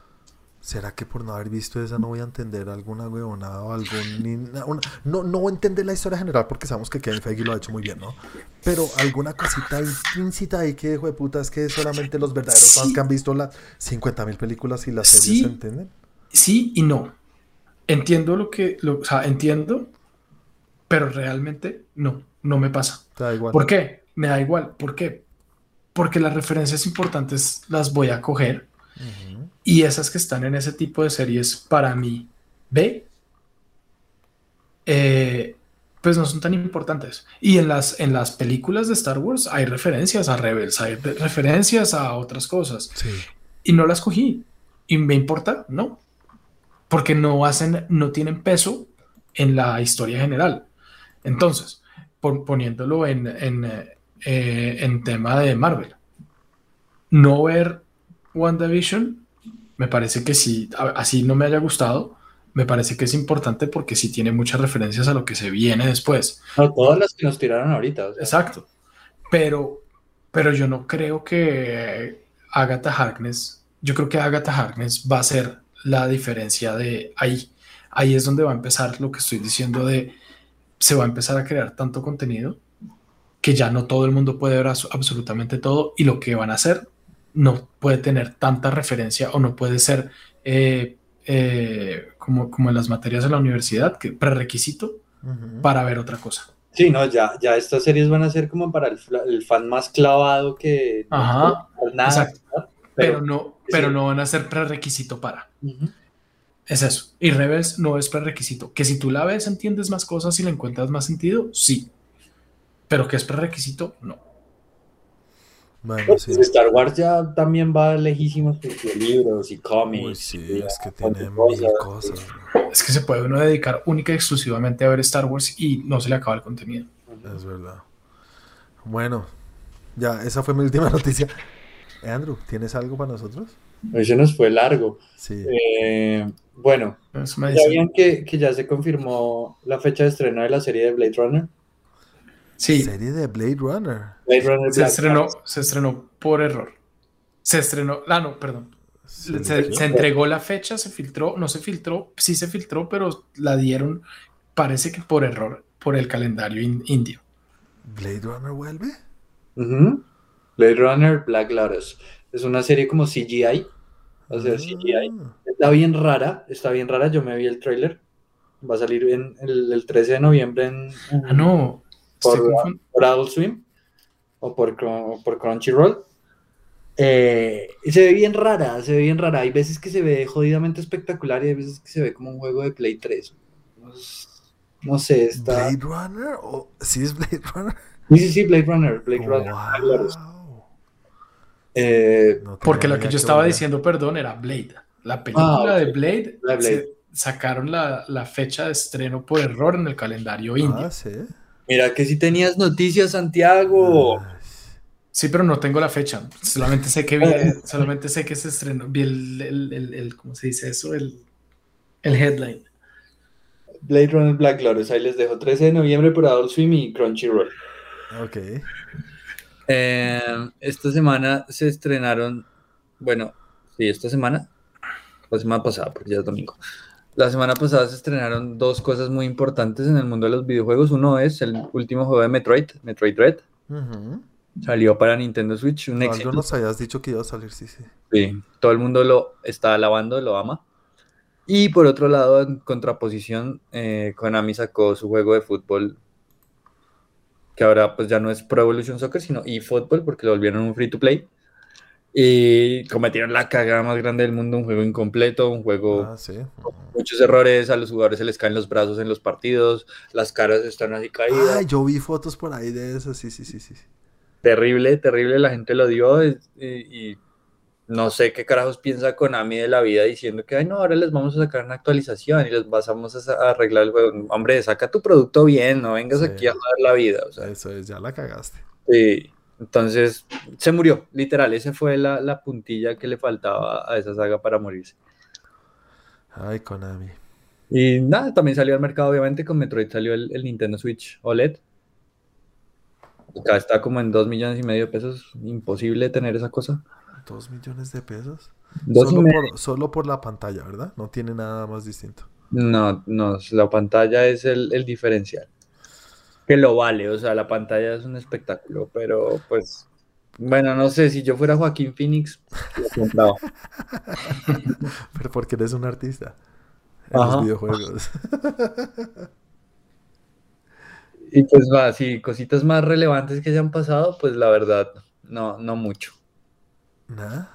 [0.66, 4.50] ¿será que por no haber visto esa no voy a entender alguna huevonada o algún...
[4.66, 7.52] una- no, no voy a entender la historia general porque sabemos que Kevin Feige lo
[7.52, 8.16] ha hecho muy bien, ¿no?
[8.64, 12.80] Pero alguna cosita implícita ahí que, hijo de puta, es que solamente los verdaderos Sí.
[12.80, 15.40] fans que han visto las 50 mil películas y las series Sí.
[15.42, 15.90] se entienden.
[16.32, 17.14] sí y no.
[17.86, 19.90] Entiendo lo que, lo, o sea, entiendo,
[20.88, 23.02] pero realmente no, no me pasa.
[23.18, 23.52] Te da igual.
[23.52, 24.04] ¿Por qué?
[24.16, 24.76] Me da igual.
[24.78, 25.26] ¿Por qué?
[25.92, 29.33] Porque las referencias importantes las voy a coger Ujú.
[29.64, 32.28] Y esas que están en ese tipo de series para mí,
[32.70, 33.06] B,
[34.86, 35.56] eh,
[36.02, 37.26] pues no son tan importantes.
[37.40, 41.14] Y en las, en las películas de Star Wars hay referencias a Rebels, hay re-
[41.14, 43.10] referencias a otras cosas Sí.
[43.64, 44.44] y no las cogí.
[44.88, 45.66] ¿Y me importa?
[45.70, 46.00] No.
[46.90, 48.86] Porque no hacen, no tienen peso
[49.34, 50.66] en la historia general.
[51.24, 51.82] Entonces,
[52.20, 53.64] pon- poniéndolo en, en,
[54.26, 55.96] eh, en tema de Marvel.
[57.10, 57.82] No ver
[58.34, 59.23] WandaVision,
[59.78, 62.18] me parece que sí, así no me haya gustado,
[62.54, 65.88] me parece que es importante porque sí tiene muchas referencias a lo que se viene
[65.88, 66.42] después.
[66.56, 68.10] todas las que nos tiraron ahorita.
[68.20, 68.68] Exacto.
[69.32, 69.82] Pero,
[70.32, 75.60] pero yo no creo que Agatha Harkness, yo creo que Agatha Harkness va a ser
[75.84, 77.52] la diferencia de ahí.
[77.90, 80.14] Ahí es donde va a empezar lo que estoy diciendo de
[80.80, 82.58] se va a empezar a crear tanto contenido
[83.42, 86.56] que ya no todo el mundo puede ver absolutamente todo y lo que van a
[86.56, 86.88] hacer
[87.34, 90.12] no puede tener tanta referencia o no puede ser
[90.44, 94.98] eh, eh, como, como en las materias de la universidad, que prerequisito
[95.62, 96.54] para ver otra cosa.
[96.74, 100.56] Sí, no, ya, ya estas series van a ser como para el, fan más clavado
[100.56, 102.30] que Ajá, nada.
[102.96, 105.50] Pero, no, pero no van a ser prerequisito para.
[106.66, 107.14] Es eso.
[107.20, 108.74] Y Rebels no es prerequisito.
[108.74, 111.90] Que si tú la ves, entiendes más cosas y le encuentras más sentido, sí.
[112.88, 114.33] Pero que es prerequisito, no.
[115.86, 120.20] Pues, Star Wars ya también va lejísimos de libros y cómics.
[120.20, 122.26] sí, es que tiene mil cosas.
[122.72, 126.00] Es que se puede uno dedicar única y exclusivamente a ver Star Wars y no
[126.00, 126.86] se le acaba el contenido.
[127.36, 127.84] Es verdad.
[128.86, 129.26] Bueno,
[129.96, 131.28] ya, esa fue mi última noticia.
[132.02, 133.50] Andrew, ¿tienes algo para nosotros?
[133.94, 135.00] Ese nos fue largo.
[135.18, 135.46] Sí.
[135.48, 136.96] Eh, bueno,
[137.26, 141.14] ¿sabían que, que ya se confirmó la fecha de estreno de la serie de Blade
[141.18, 141.48] Runner?
[142.56, 142.82] Sí.
[142.84, 144.02] Serie de Blade Runner.
[144.72, 146.74] se, estrenó, se estrenó por error.
[147.42, 148.00] Se estrenó.
[148.08, 148.76] Ah, no, perdón.
[149.06, 154.02] Se, entregó la fecha, se filtró, no se filtró, sí se filtró, pero la dieron,
[154.56, 157.20] parece que por error, por el calendario indio.
[157.84, 158.88] ¿Blade Runner vuelve?
[159.56, 162.00] Blade Runner Black Lotus.
[162.32, 163.68] Es una serie como CGI.
[164.30, 165.12] O sea, CGI.
[165.20, 165.36] Ah.
[165.46, 167.08] Está bien rara, está bien rara.
[167.08, 168.00] Yo me vi el trailer.
[168.68, 170.90] Va a salir en el, 13 de noviembre en,
[171.26, 171.83] Ah, no
[172.24, 173.64] por, Adult Swim
[174.40, 174.76] o por,
[175.24, 176.04] por Crunchyroll.
[176.96, 179.40] Eh, se ve bien rara, se ve bien rara.
[179.40, 182.40] Hay veces que se ve jodidamente espectacular y hay veces que se ve como un
[182.40, 183.36] juego de Play 3.
[184.84, 185.70] No, sé, está.
[185.70, 186.36] ¿Blade Runner?
[186.42, 187.76] ¿O ¿Sí es Blade Runner?
[188.10, 189.00] Sí, sí, sí, Blade Runner.
[189.00, 189.54] Blade Runner.
[191.76, 194.76] Eh, porque lo que yo estaba diciendo, perdón, era Blade.
[195.04, 196.40] La película ah, de Blade,
[197.12, 200.86] sacaron la, la, fecha de estreno por error en el calendario indio.
[200.86, 201.12] Ah, sí.
[201.74, 204.24] Mira que si tenías noticias, Santiago.
[205.10, 206.30] Sí, pero no tengo la fecha.
[206.40, 207.20] Solamente sé que
[207.66, 208.88] solamente sé que se estrenó.
[208.90, 210.94] Vi el, ¿cómo se dice eso?
[210.94, 211.20] El,
[212.04, 212.64] headline.
[213.82, 214.92] Blade Runner Black Lotus.
[214.92, 217.50] Ahí les dejo 13 de noviembre por Adult Swim y Crunchyroll.
[218.22, 218.38] Ok.
[219.68, 220.22] Eh,
[220.60, 222.46] esta semana se estrenaron,
[223.00, 223.34] bueno,
[223.78, 224.48] sí, esta semana,
[225.32, 226.56] la semana pasada, porque ya es domingo.
[227.16, 230.90] La semana pasada se estrenaron dos cosas muy importantes en el mundo de los videojuegos.
[230.92, 233.40] Uno es el último juego de Metroid, Metroid Red.
[234.62, 235.90] Salió para Nintendo Switch.
[235.90, 236.32] Un éxito.
[236.32, 237.84] nos habías dicho que iba a salir, sí, sí.
[238.12, 240.62] Sí, todo el mundo lo está alabando, lo ama.
[241.46, 245.98] Y por otro lado, en contraposición, eh, Konami sacó su juego de fútbol,
[247.56, 250.74] que ahora pues ya no es Pro Evolution Soccer, sino eFootball, porque lo volvieron un
[250.74, 251.28] free to play.
[252.16, 256.16] Y cometieron la cagada más grande del mundo, un juego incompleto, un juego ah,
[256.62, 260.32] con muchos errores, a los jugadores se les caen los brazos en los partidos, las
[260.32, 261.58] caras están así caídas.
[261.58, 263.74] Ay, yo vi fotos por ahí de eso, sí, sí, sí, sí.
[264.42, 267.18] Terrible, terrible, la gente lo dio y,
[267.88, 271.12] no sé qué carajos piensa Konami de la vida diciendo que, ay, no, ahora les
[271.12, 274.26] vamos a sacar una actualización y les vamos a arreglar el juego.
[274.30, 277.24] Hombre, saca tu producto bien, no vengas aquí a joder la vida.
[277.50, 278.60] Eso es, ya la cagaste.
[278.88, 279.33] Sí.
[279.60, 280.26] Entonces
[280.58, 284.96] se murió, literal, esa fue la, puntilla que le faltaba a esa saga para morirse.
[286.32, 287.10] Ay, Konami.
[287.70, 291.58] Y nada, también salió al mercado, obviamente, con Metroid salió el, Nintendo Switch OLED.
[293.40, 295.32] Acá está como en 2 millones y medio de pesos.
[295.44, 296.84] Imposible tener esa cosa.
[297.26, 298.52] ¿2 millones de pesos?
[298.92, 300.94] Solo por, solo por, la pantalla, ¿verdad?
[300.98, 302.24] No tiene nada más distinto.
[302.52, 305.48] No, no, la pantalla es el diferencial
[306.48, 309.88] que lo vale, o sea, la pantalla es un espectáculo, pero pues,
[310.38, 312.40] bueno, no sé, si yo fuera Joaquín Phoenix,
[313.14, 313.36] lo
[315.18, 316.36] pero porque eres un artista
[317.12, 318.10] en los videojuegos.
[321.32, 324.90] y pues va, sí, cositas más relevantes que hayan pasado, pues la verdad,
[325.24, 326.14] no, no mucho.
[327.08, 327.52] ¿Nada?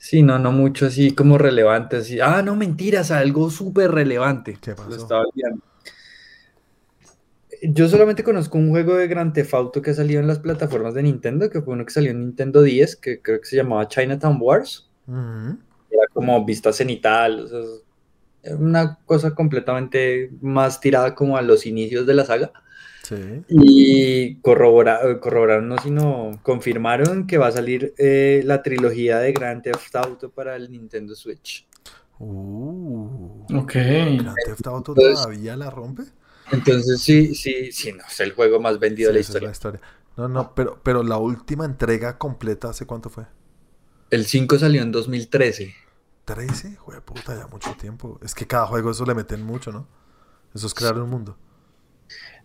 [0.00, 2.18] Sí, no, no mucho así como relevante, así.
[2.20, 4.56] Ah, no, mentiras, algo súper relevante.
[4.58, 4.88] ¿Qué pasó?
[4.88, 5.67] Lo estaba viendo
[7.62, 10.94] yo solamente conozco un juego de Grand Theft Auto que ha salido en las plataformas
[10.94, 13.88] de Nintendo, que fue uno que salió en Nintendo 10, que creo que se llamaba
[13.88, 14.88] Chinatown Wars.
[15.08, 22.06] Era como vista cenital, o sea, una cosa completamente más tirada como a los inicios
[22.06, 22.52] de la saga.
[23.02, 23.42] Sí.
[23.48, 29.62] Y corrobora- corroboraron, no, sino confirmaron que va a salir eh, la trilogía de Grand
[29.62, 31.66] Theft Auto para el Nintendo Switch.
[32.18, 33.44] Uh.
[33.54, 33.72] Ok.
[33.72, 36.02] Grand Theft Auto Entonces- todavía la rompe.
[36.52, 39.80] Entonces sí, sí, sí, no, es el juego más vendido Sí, de la es historia.
[40.16, 43.26] No, no, pero, pero la última entrega completa, ¿hace cuánto fue?
[44.10, 45.74] El 5 salió en 2013.
[46.24, 48.18] 13, Jue puta, ya mucho tiempo.
[48.22, 49.86] Es que cada juego eso le meten mucho, ¿no?
[50.54, 51.36] Eso es crear un mundo.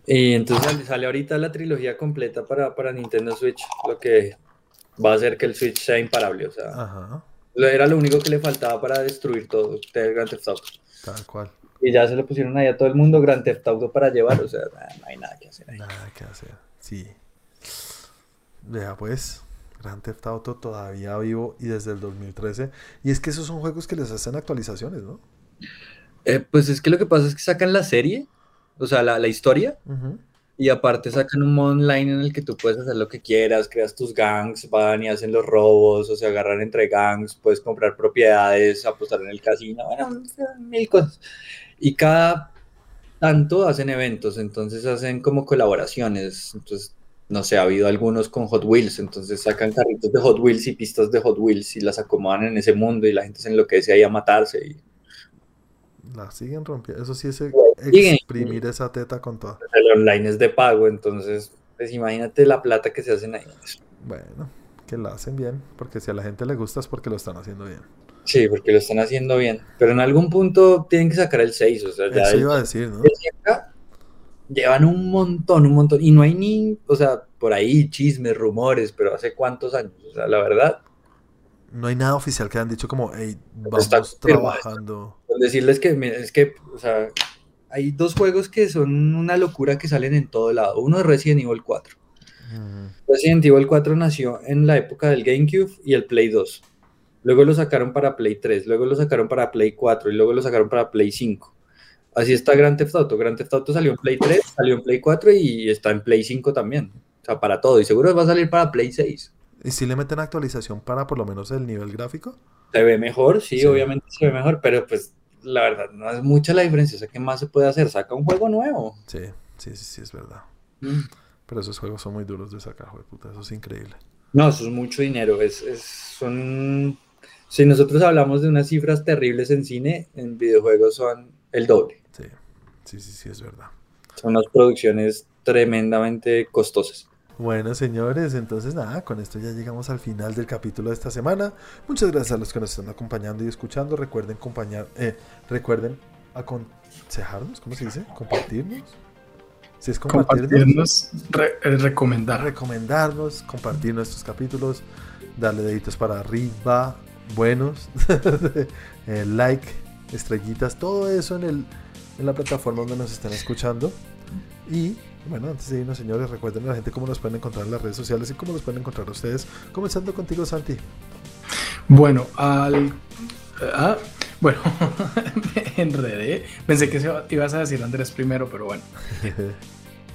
[0.06, 4.36] Y entonces sale, ahorita la trilogía completa para, para Nintendo Switch, lo que
[5.04, 6.46] va a hacer que el Switch sea imparable.
[6.46, 7.24] O sea, Ajá,
[7.56, 10.68] era lo único que le faltaba para destruir todo Grand Theft Auto.
[11.04, 11.50] tal cual.
[11.86, 14.40] Y ya se lo pusieron ahí a todo el mundo Grand Theft Auto para llevar,
[14.40, 15.78] o sea, no hay nada que hacer ahí.
[15.78, 16.48] Nada que hacer.
[16.78, 17.06] Sí.
[18.62, 19.42] Vea pues,
[19.82, 22.70] Grand Theft Auto todavía vivo y desde el 2013.
[23.02, 25.20] Y es que esos son juegos que les hacen actualizaciones, ¿no?
[26.24, 28.26] Eh, pues es que lo que pasa es que sacan la serie,
[28.78, 29.76] o sea, la, la historia,
[30.56, 33.68] y aparte sacan un modo online en el que tú puedes hacer lo que quieras,
[33.68, 37.96] creas tus gangs, van y hacen los robos, o sea, agarran entre gangs, puedes comprar
[37.96, 40.22] propiedades, apostar en el casino, bueno,
[40.60, 41.20] mil cosas.
[41.84, 42.50] Y cada
[43.20, 46.96] tanto hacen eventos, entonces hacen como colaboraciones, entonces,
[47.28, 50.76] no sé, ha habido algunos con Hot Wheels, entonces sacan carritos de Hot Wheels y
[50.76, 53.92] pistas de Hot Wheels y las acomodan en ese mundo y la gente se enloquece
[53.92, 54.76] ahí a matarse y
[56.16, 57.02] La siguen rompiendo.
[57.02, 57.52] Eso sí es e-
[57.82, 59.58] exprimir esa teta con toda.
[59.74, 63.44] el online es de pago, entonces, pues imagínate la plata que se hacen ahí.
[64.06, 64.48] Bueno,
[64.86, 67.36] que la hacen bien, porque si a la gente le gusta es porque lo están
[67.36, 67.80] haciendo bien.
[68.24, 69.60] Sí, porque lo están haciendo bien.
[69.78, 72.56] Pero en algún punto tienen que sacar el 6, o sea, ya Eso el- iba
[72.56, 73.02] a decir, ¿no?
[74.48, 76.02] llevan un montón, un montón.
[76.02, 80.14] Y no hay ni, o sea, por ahí chismes, rumores, pero hace cuántos años, o
[80.14, 80.78] sea, la verdad,
[81.72, 85.18] No hay nada oficial que han dicho como, hey, vamos Está trabajando.
[85.26, 85.88] con decirles que,
[86.20, 87.08] es que, o sea,
[87.68, 90.78] hay dos juegos que son una locura que salen en todo lado.
[90.78, 91.96] Uno es Resident Evil 4.
[92.52, 92.90] Ujú.
[93.08, 96.62] Resident Evil 4 nació en la época del GameCube y el Play 2.
[97.24, 100.40] Luego lo sacaron para Play 3, luego lo sacaron para Play 4 y luego lo
[100.42, 101.52] sacaron para Play 5.
[102.14, 103.16] Así está Grand Theft Auto.
[103.18, 106.22] Grand Theft Auto salió en Play 3, salió en Play 4 y está en Play
[106.22, 106.92] 5 también.
[107.22, 107.80] O sea, para todo.
[107.80, 109.32] Y seguro va a salir para Play 6.
[109.64, 112.38] ¿Y si le meten actualización para por lo menos el nivel gráfico?
[112.72, 113.66] Se ve mejor, sí, Sí.
[113.66, 116.96] obviamente se ve mejor, pero pues la verdad no es mucha la diferencia.
[116.96, 117.88] O sea, ¿qué más se puede hacer?
[117.88, 118.96] Saca un juego nuevo.
[119.06, 119.20] Sí,
[119.56, 120.42] sí, sí, sí, es verdad.
[120.80, 121.00] Mm.
[121.46, 123.94] Pero esos juegos son muy duros de sacar, de puta, eso es increíble.
[124.32, 125.40] No, eso es mucho dinero.
[125.40, 126.98] Es, es- son...
[127.48, 132.02] Si nosotros hablamos de unas cifras terribles en cine, en videojuegos son el doble.
[132.12, 132.24] Sí,
[132.84, 133.66] sí, sí, sí, es verdad.
[134.16, 137.08] Son unas producciones tremendamente costosas.
[137.36, 141.52] Bueno, señores, entonces nada, con esto ya llegamos al final del capítulo de esta semana.
[141.88, 143.96] Muchas gracias a los que nos están acompañando y escuchando.
[143.96, 145.16] Recuerden acompañar, eh,
[145.50, 145.98] recuerden
[146.32, 148.04] aconsejarnos, ¿cómo se dice?
[148.16, 148.82] Compartirnos.
[149.80, 152.42] Si es compartirnos, Compartirnos, re- eh, recomendar.
[152.42, 154.82] recomendarnos, compartir nuestros capítulos,
[155.36, 156.96] darle deditos para arriba,
[157.34, 157.88] buenos,
[159.06, 159.66] eh, like,
[160.12, 161.64] estrellitas, todo eso en, el,
[162.18, 163.92] en la plataforma donde nos están escuchando.
[164.70, 164.96] Y
[165.26, 167.80] bueno, antes de irnos, señores, recuerden a la gente cómo nos pueden encontrar en las
[167.80, 169.46] redes sociales y cómo los pueden encontrar ustedes.
[169.72, 170.76] Comenzando contigo, Santi.
[171.88, 172.92] Bueno, al.
[173.74, 173.96] ah,
[174.40, 174.58] bueno,
[175.54, 176.44] me enredé.
[176.66, 176.98] Pensé que
[177.30, 178.82] ibas a decir Andrés primero, pero bueno.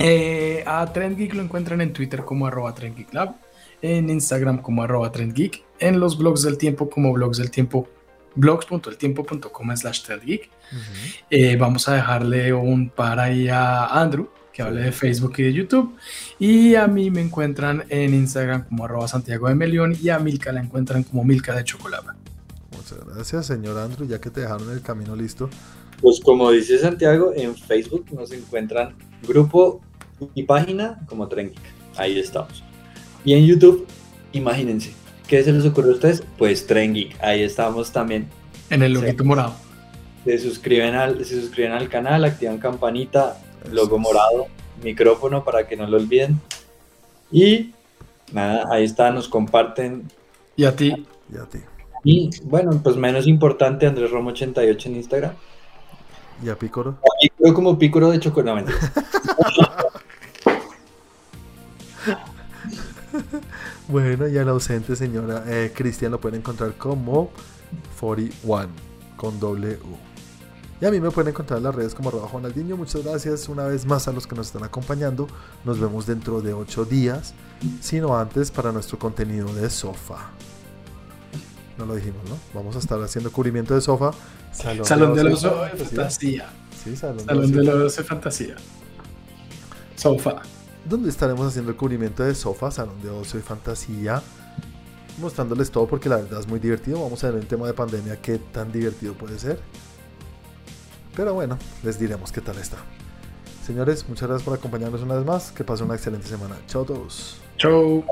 [0.02, 3.36] Eh, a Trend Geek lo encuentran en Twitter como arroba Trend Geek Lab,
[3.82, 7.88] en Instagram como arroba Trend Geek, en los blogs del tiempo como blogs del tiempo,
[8.36, 10.50] blogs.eltiempo.com slash Trend Geek.
[11.30, 15.54] Eh, vamos a dejarle un par ahí a Andrew, que hable de Facebook y de
[15.54, 15.96] YouTube.
[16.38, 20.52] Y a mí me encuentran en Instagram como arroba Santiago de Melión y a Milka
[20.52, 22.08] la encuentran como Milka de Chocolate.
[22.76, 25.50] Muchas gracias, señor Andrew, ya que te dejaron el camino listo.
[26.02, 28.96] Pues como dice Santiago, en Facebook nos encuentran
[29.28, 29.82] grupo
[30.34, 31.60] y página como Tren Geek.
[31.98, 32.64] Ahí estamos.
[33.26, 33.86] Y en YouTube,
[34.32, 34.94] imagínense,
[35.28, 36.24] ¿qué se les ocurre a ustedes?
[36.38, 37.22] Pues Tren Geek.
[37.22, 38.28] Ahí estamos también.
[38.70, 39.56] En el loguito morado.
[40.26, 43.38] Se suscriben al, se suscriben al canal, activan campanita,
[43.72, 44.02] logo es.
[44.02, 44.48] morado,
[44.84, 46.40] micrófono para que no lo olviden.
[47.32, 47.72] Y
[48.32, 50.04] nada, ahí está, nos comparten.
[50.56, 51.60] Y a ti, Y a ti.
[52.04, 55.32] Y bueno, pues menos importante, Andrés Romo 88 en Instagram.
[56.44, 56.98] Y a Pícoro.
[57.22, 58.72] Pícoro como pícoro de chocolate.
[63.88, 67.31] Bueno, y al ausente, señora eh, Cristian, lo pueden encontrar como
[67.99, 68.68] 41
[69.15, 69.98] con doble U.
[70.81, 72.77] Y a mí me pueden encontrar en las redes como arroba Juanaldiño.
[72.77, 75.27] Muchas gracias una vez más a los que nos están acompañando.
[75.65, 77.34] Nos vemos dentro de 8 días,
[77.81, 80.30] sino antes para nuestro contenido de sofá.
[81.77, 82.38] No lo dijimos, ¿no?
[82.53, 84.11] Vamos a estar haciendo cubrimiento de sofá.
[84.53, 86.49] Salón de los ocio de fantasía.
[86.81, 88.56] Sí, salón, Salón de de los de fantasía.
[89.95, 90.41] Sofa.
[90.86, 94.22] Donde estaremos haciendo el cubrimiento de sofá, salón de ocio y fantasía,
[95.20, 97.02] mostrándoles todo porque la verdad es muy divertido.
[97.02, 99.60] Vamos a ver en tema de pandemia qué tan divertido puede ser.
[101.16, 102.78] Pero bueno, les diremos qué tal está.
[103.66, 105.52] Señores, muchas gracias por acompañarnos una vez más.
[105.52, 106.56] Que pasen una excelente semana.
[106.68, 107.38] Chao a todos.
[107.58, 108.04] Chau.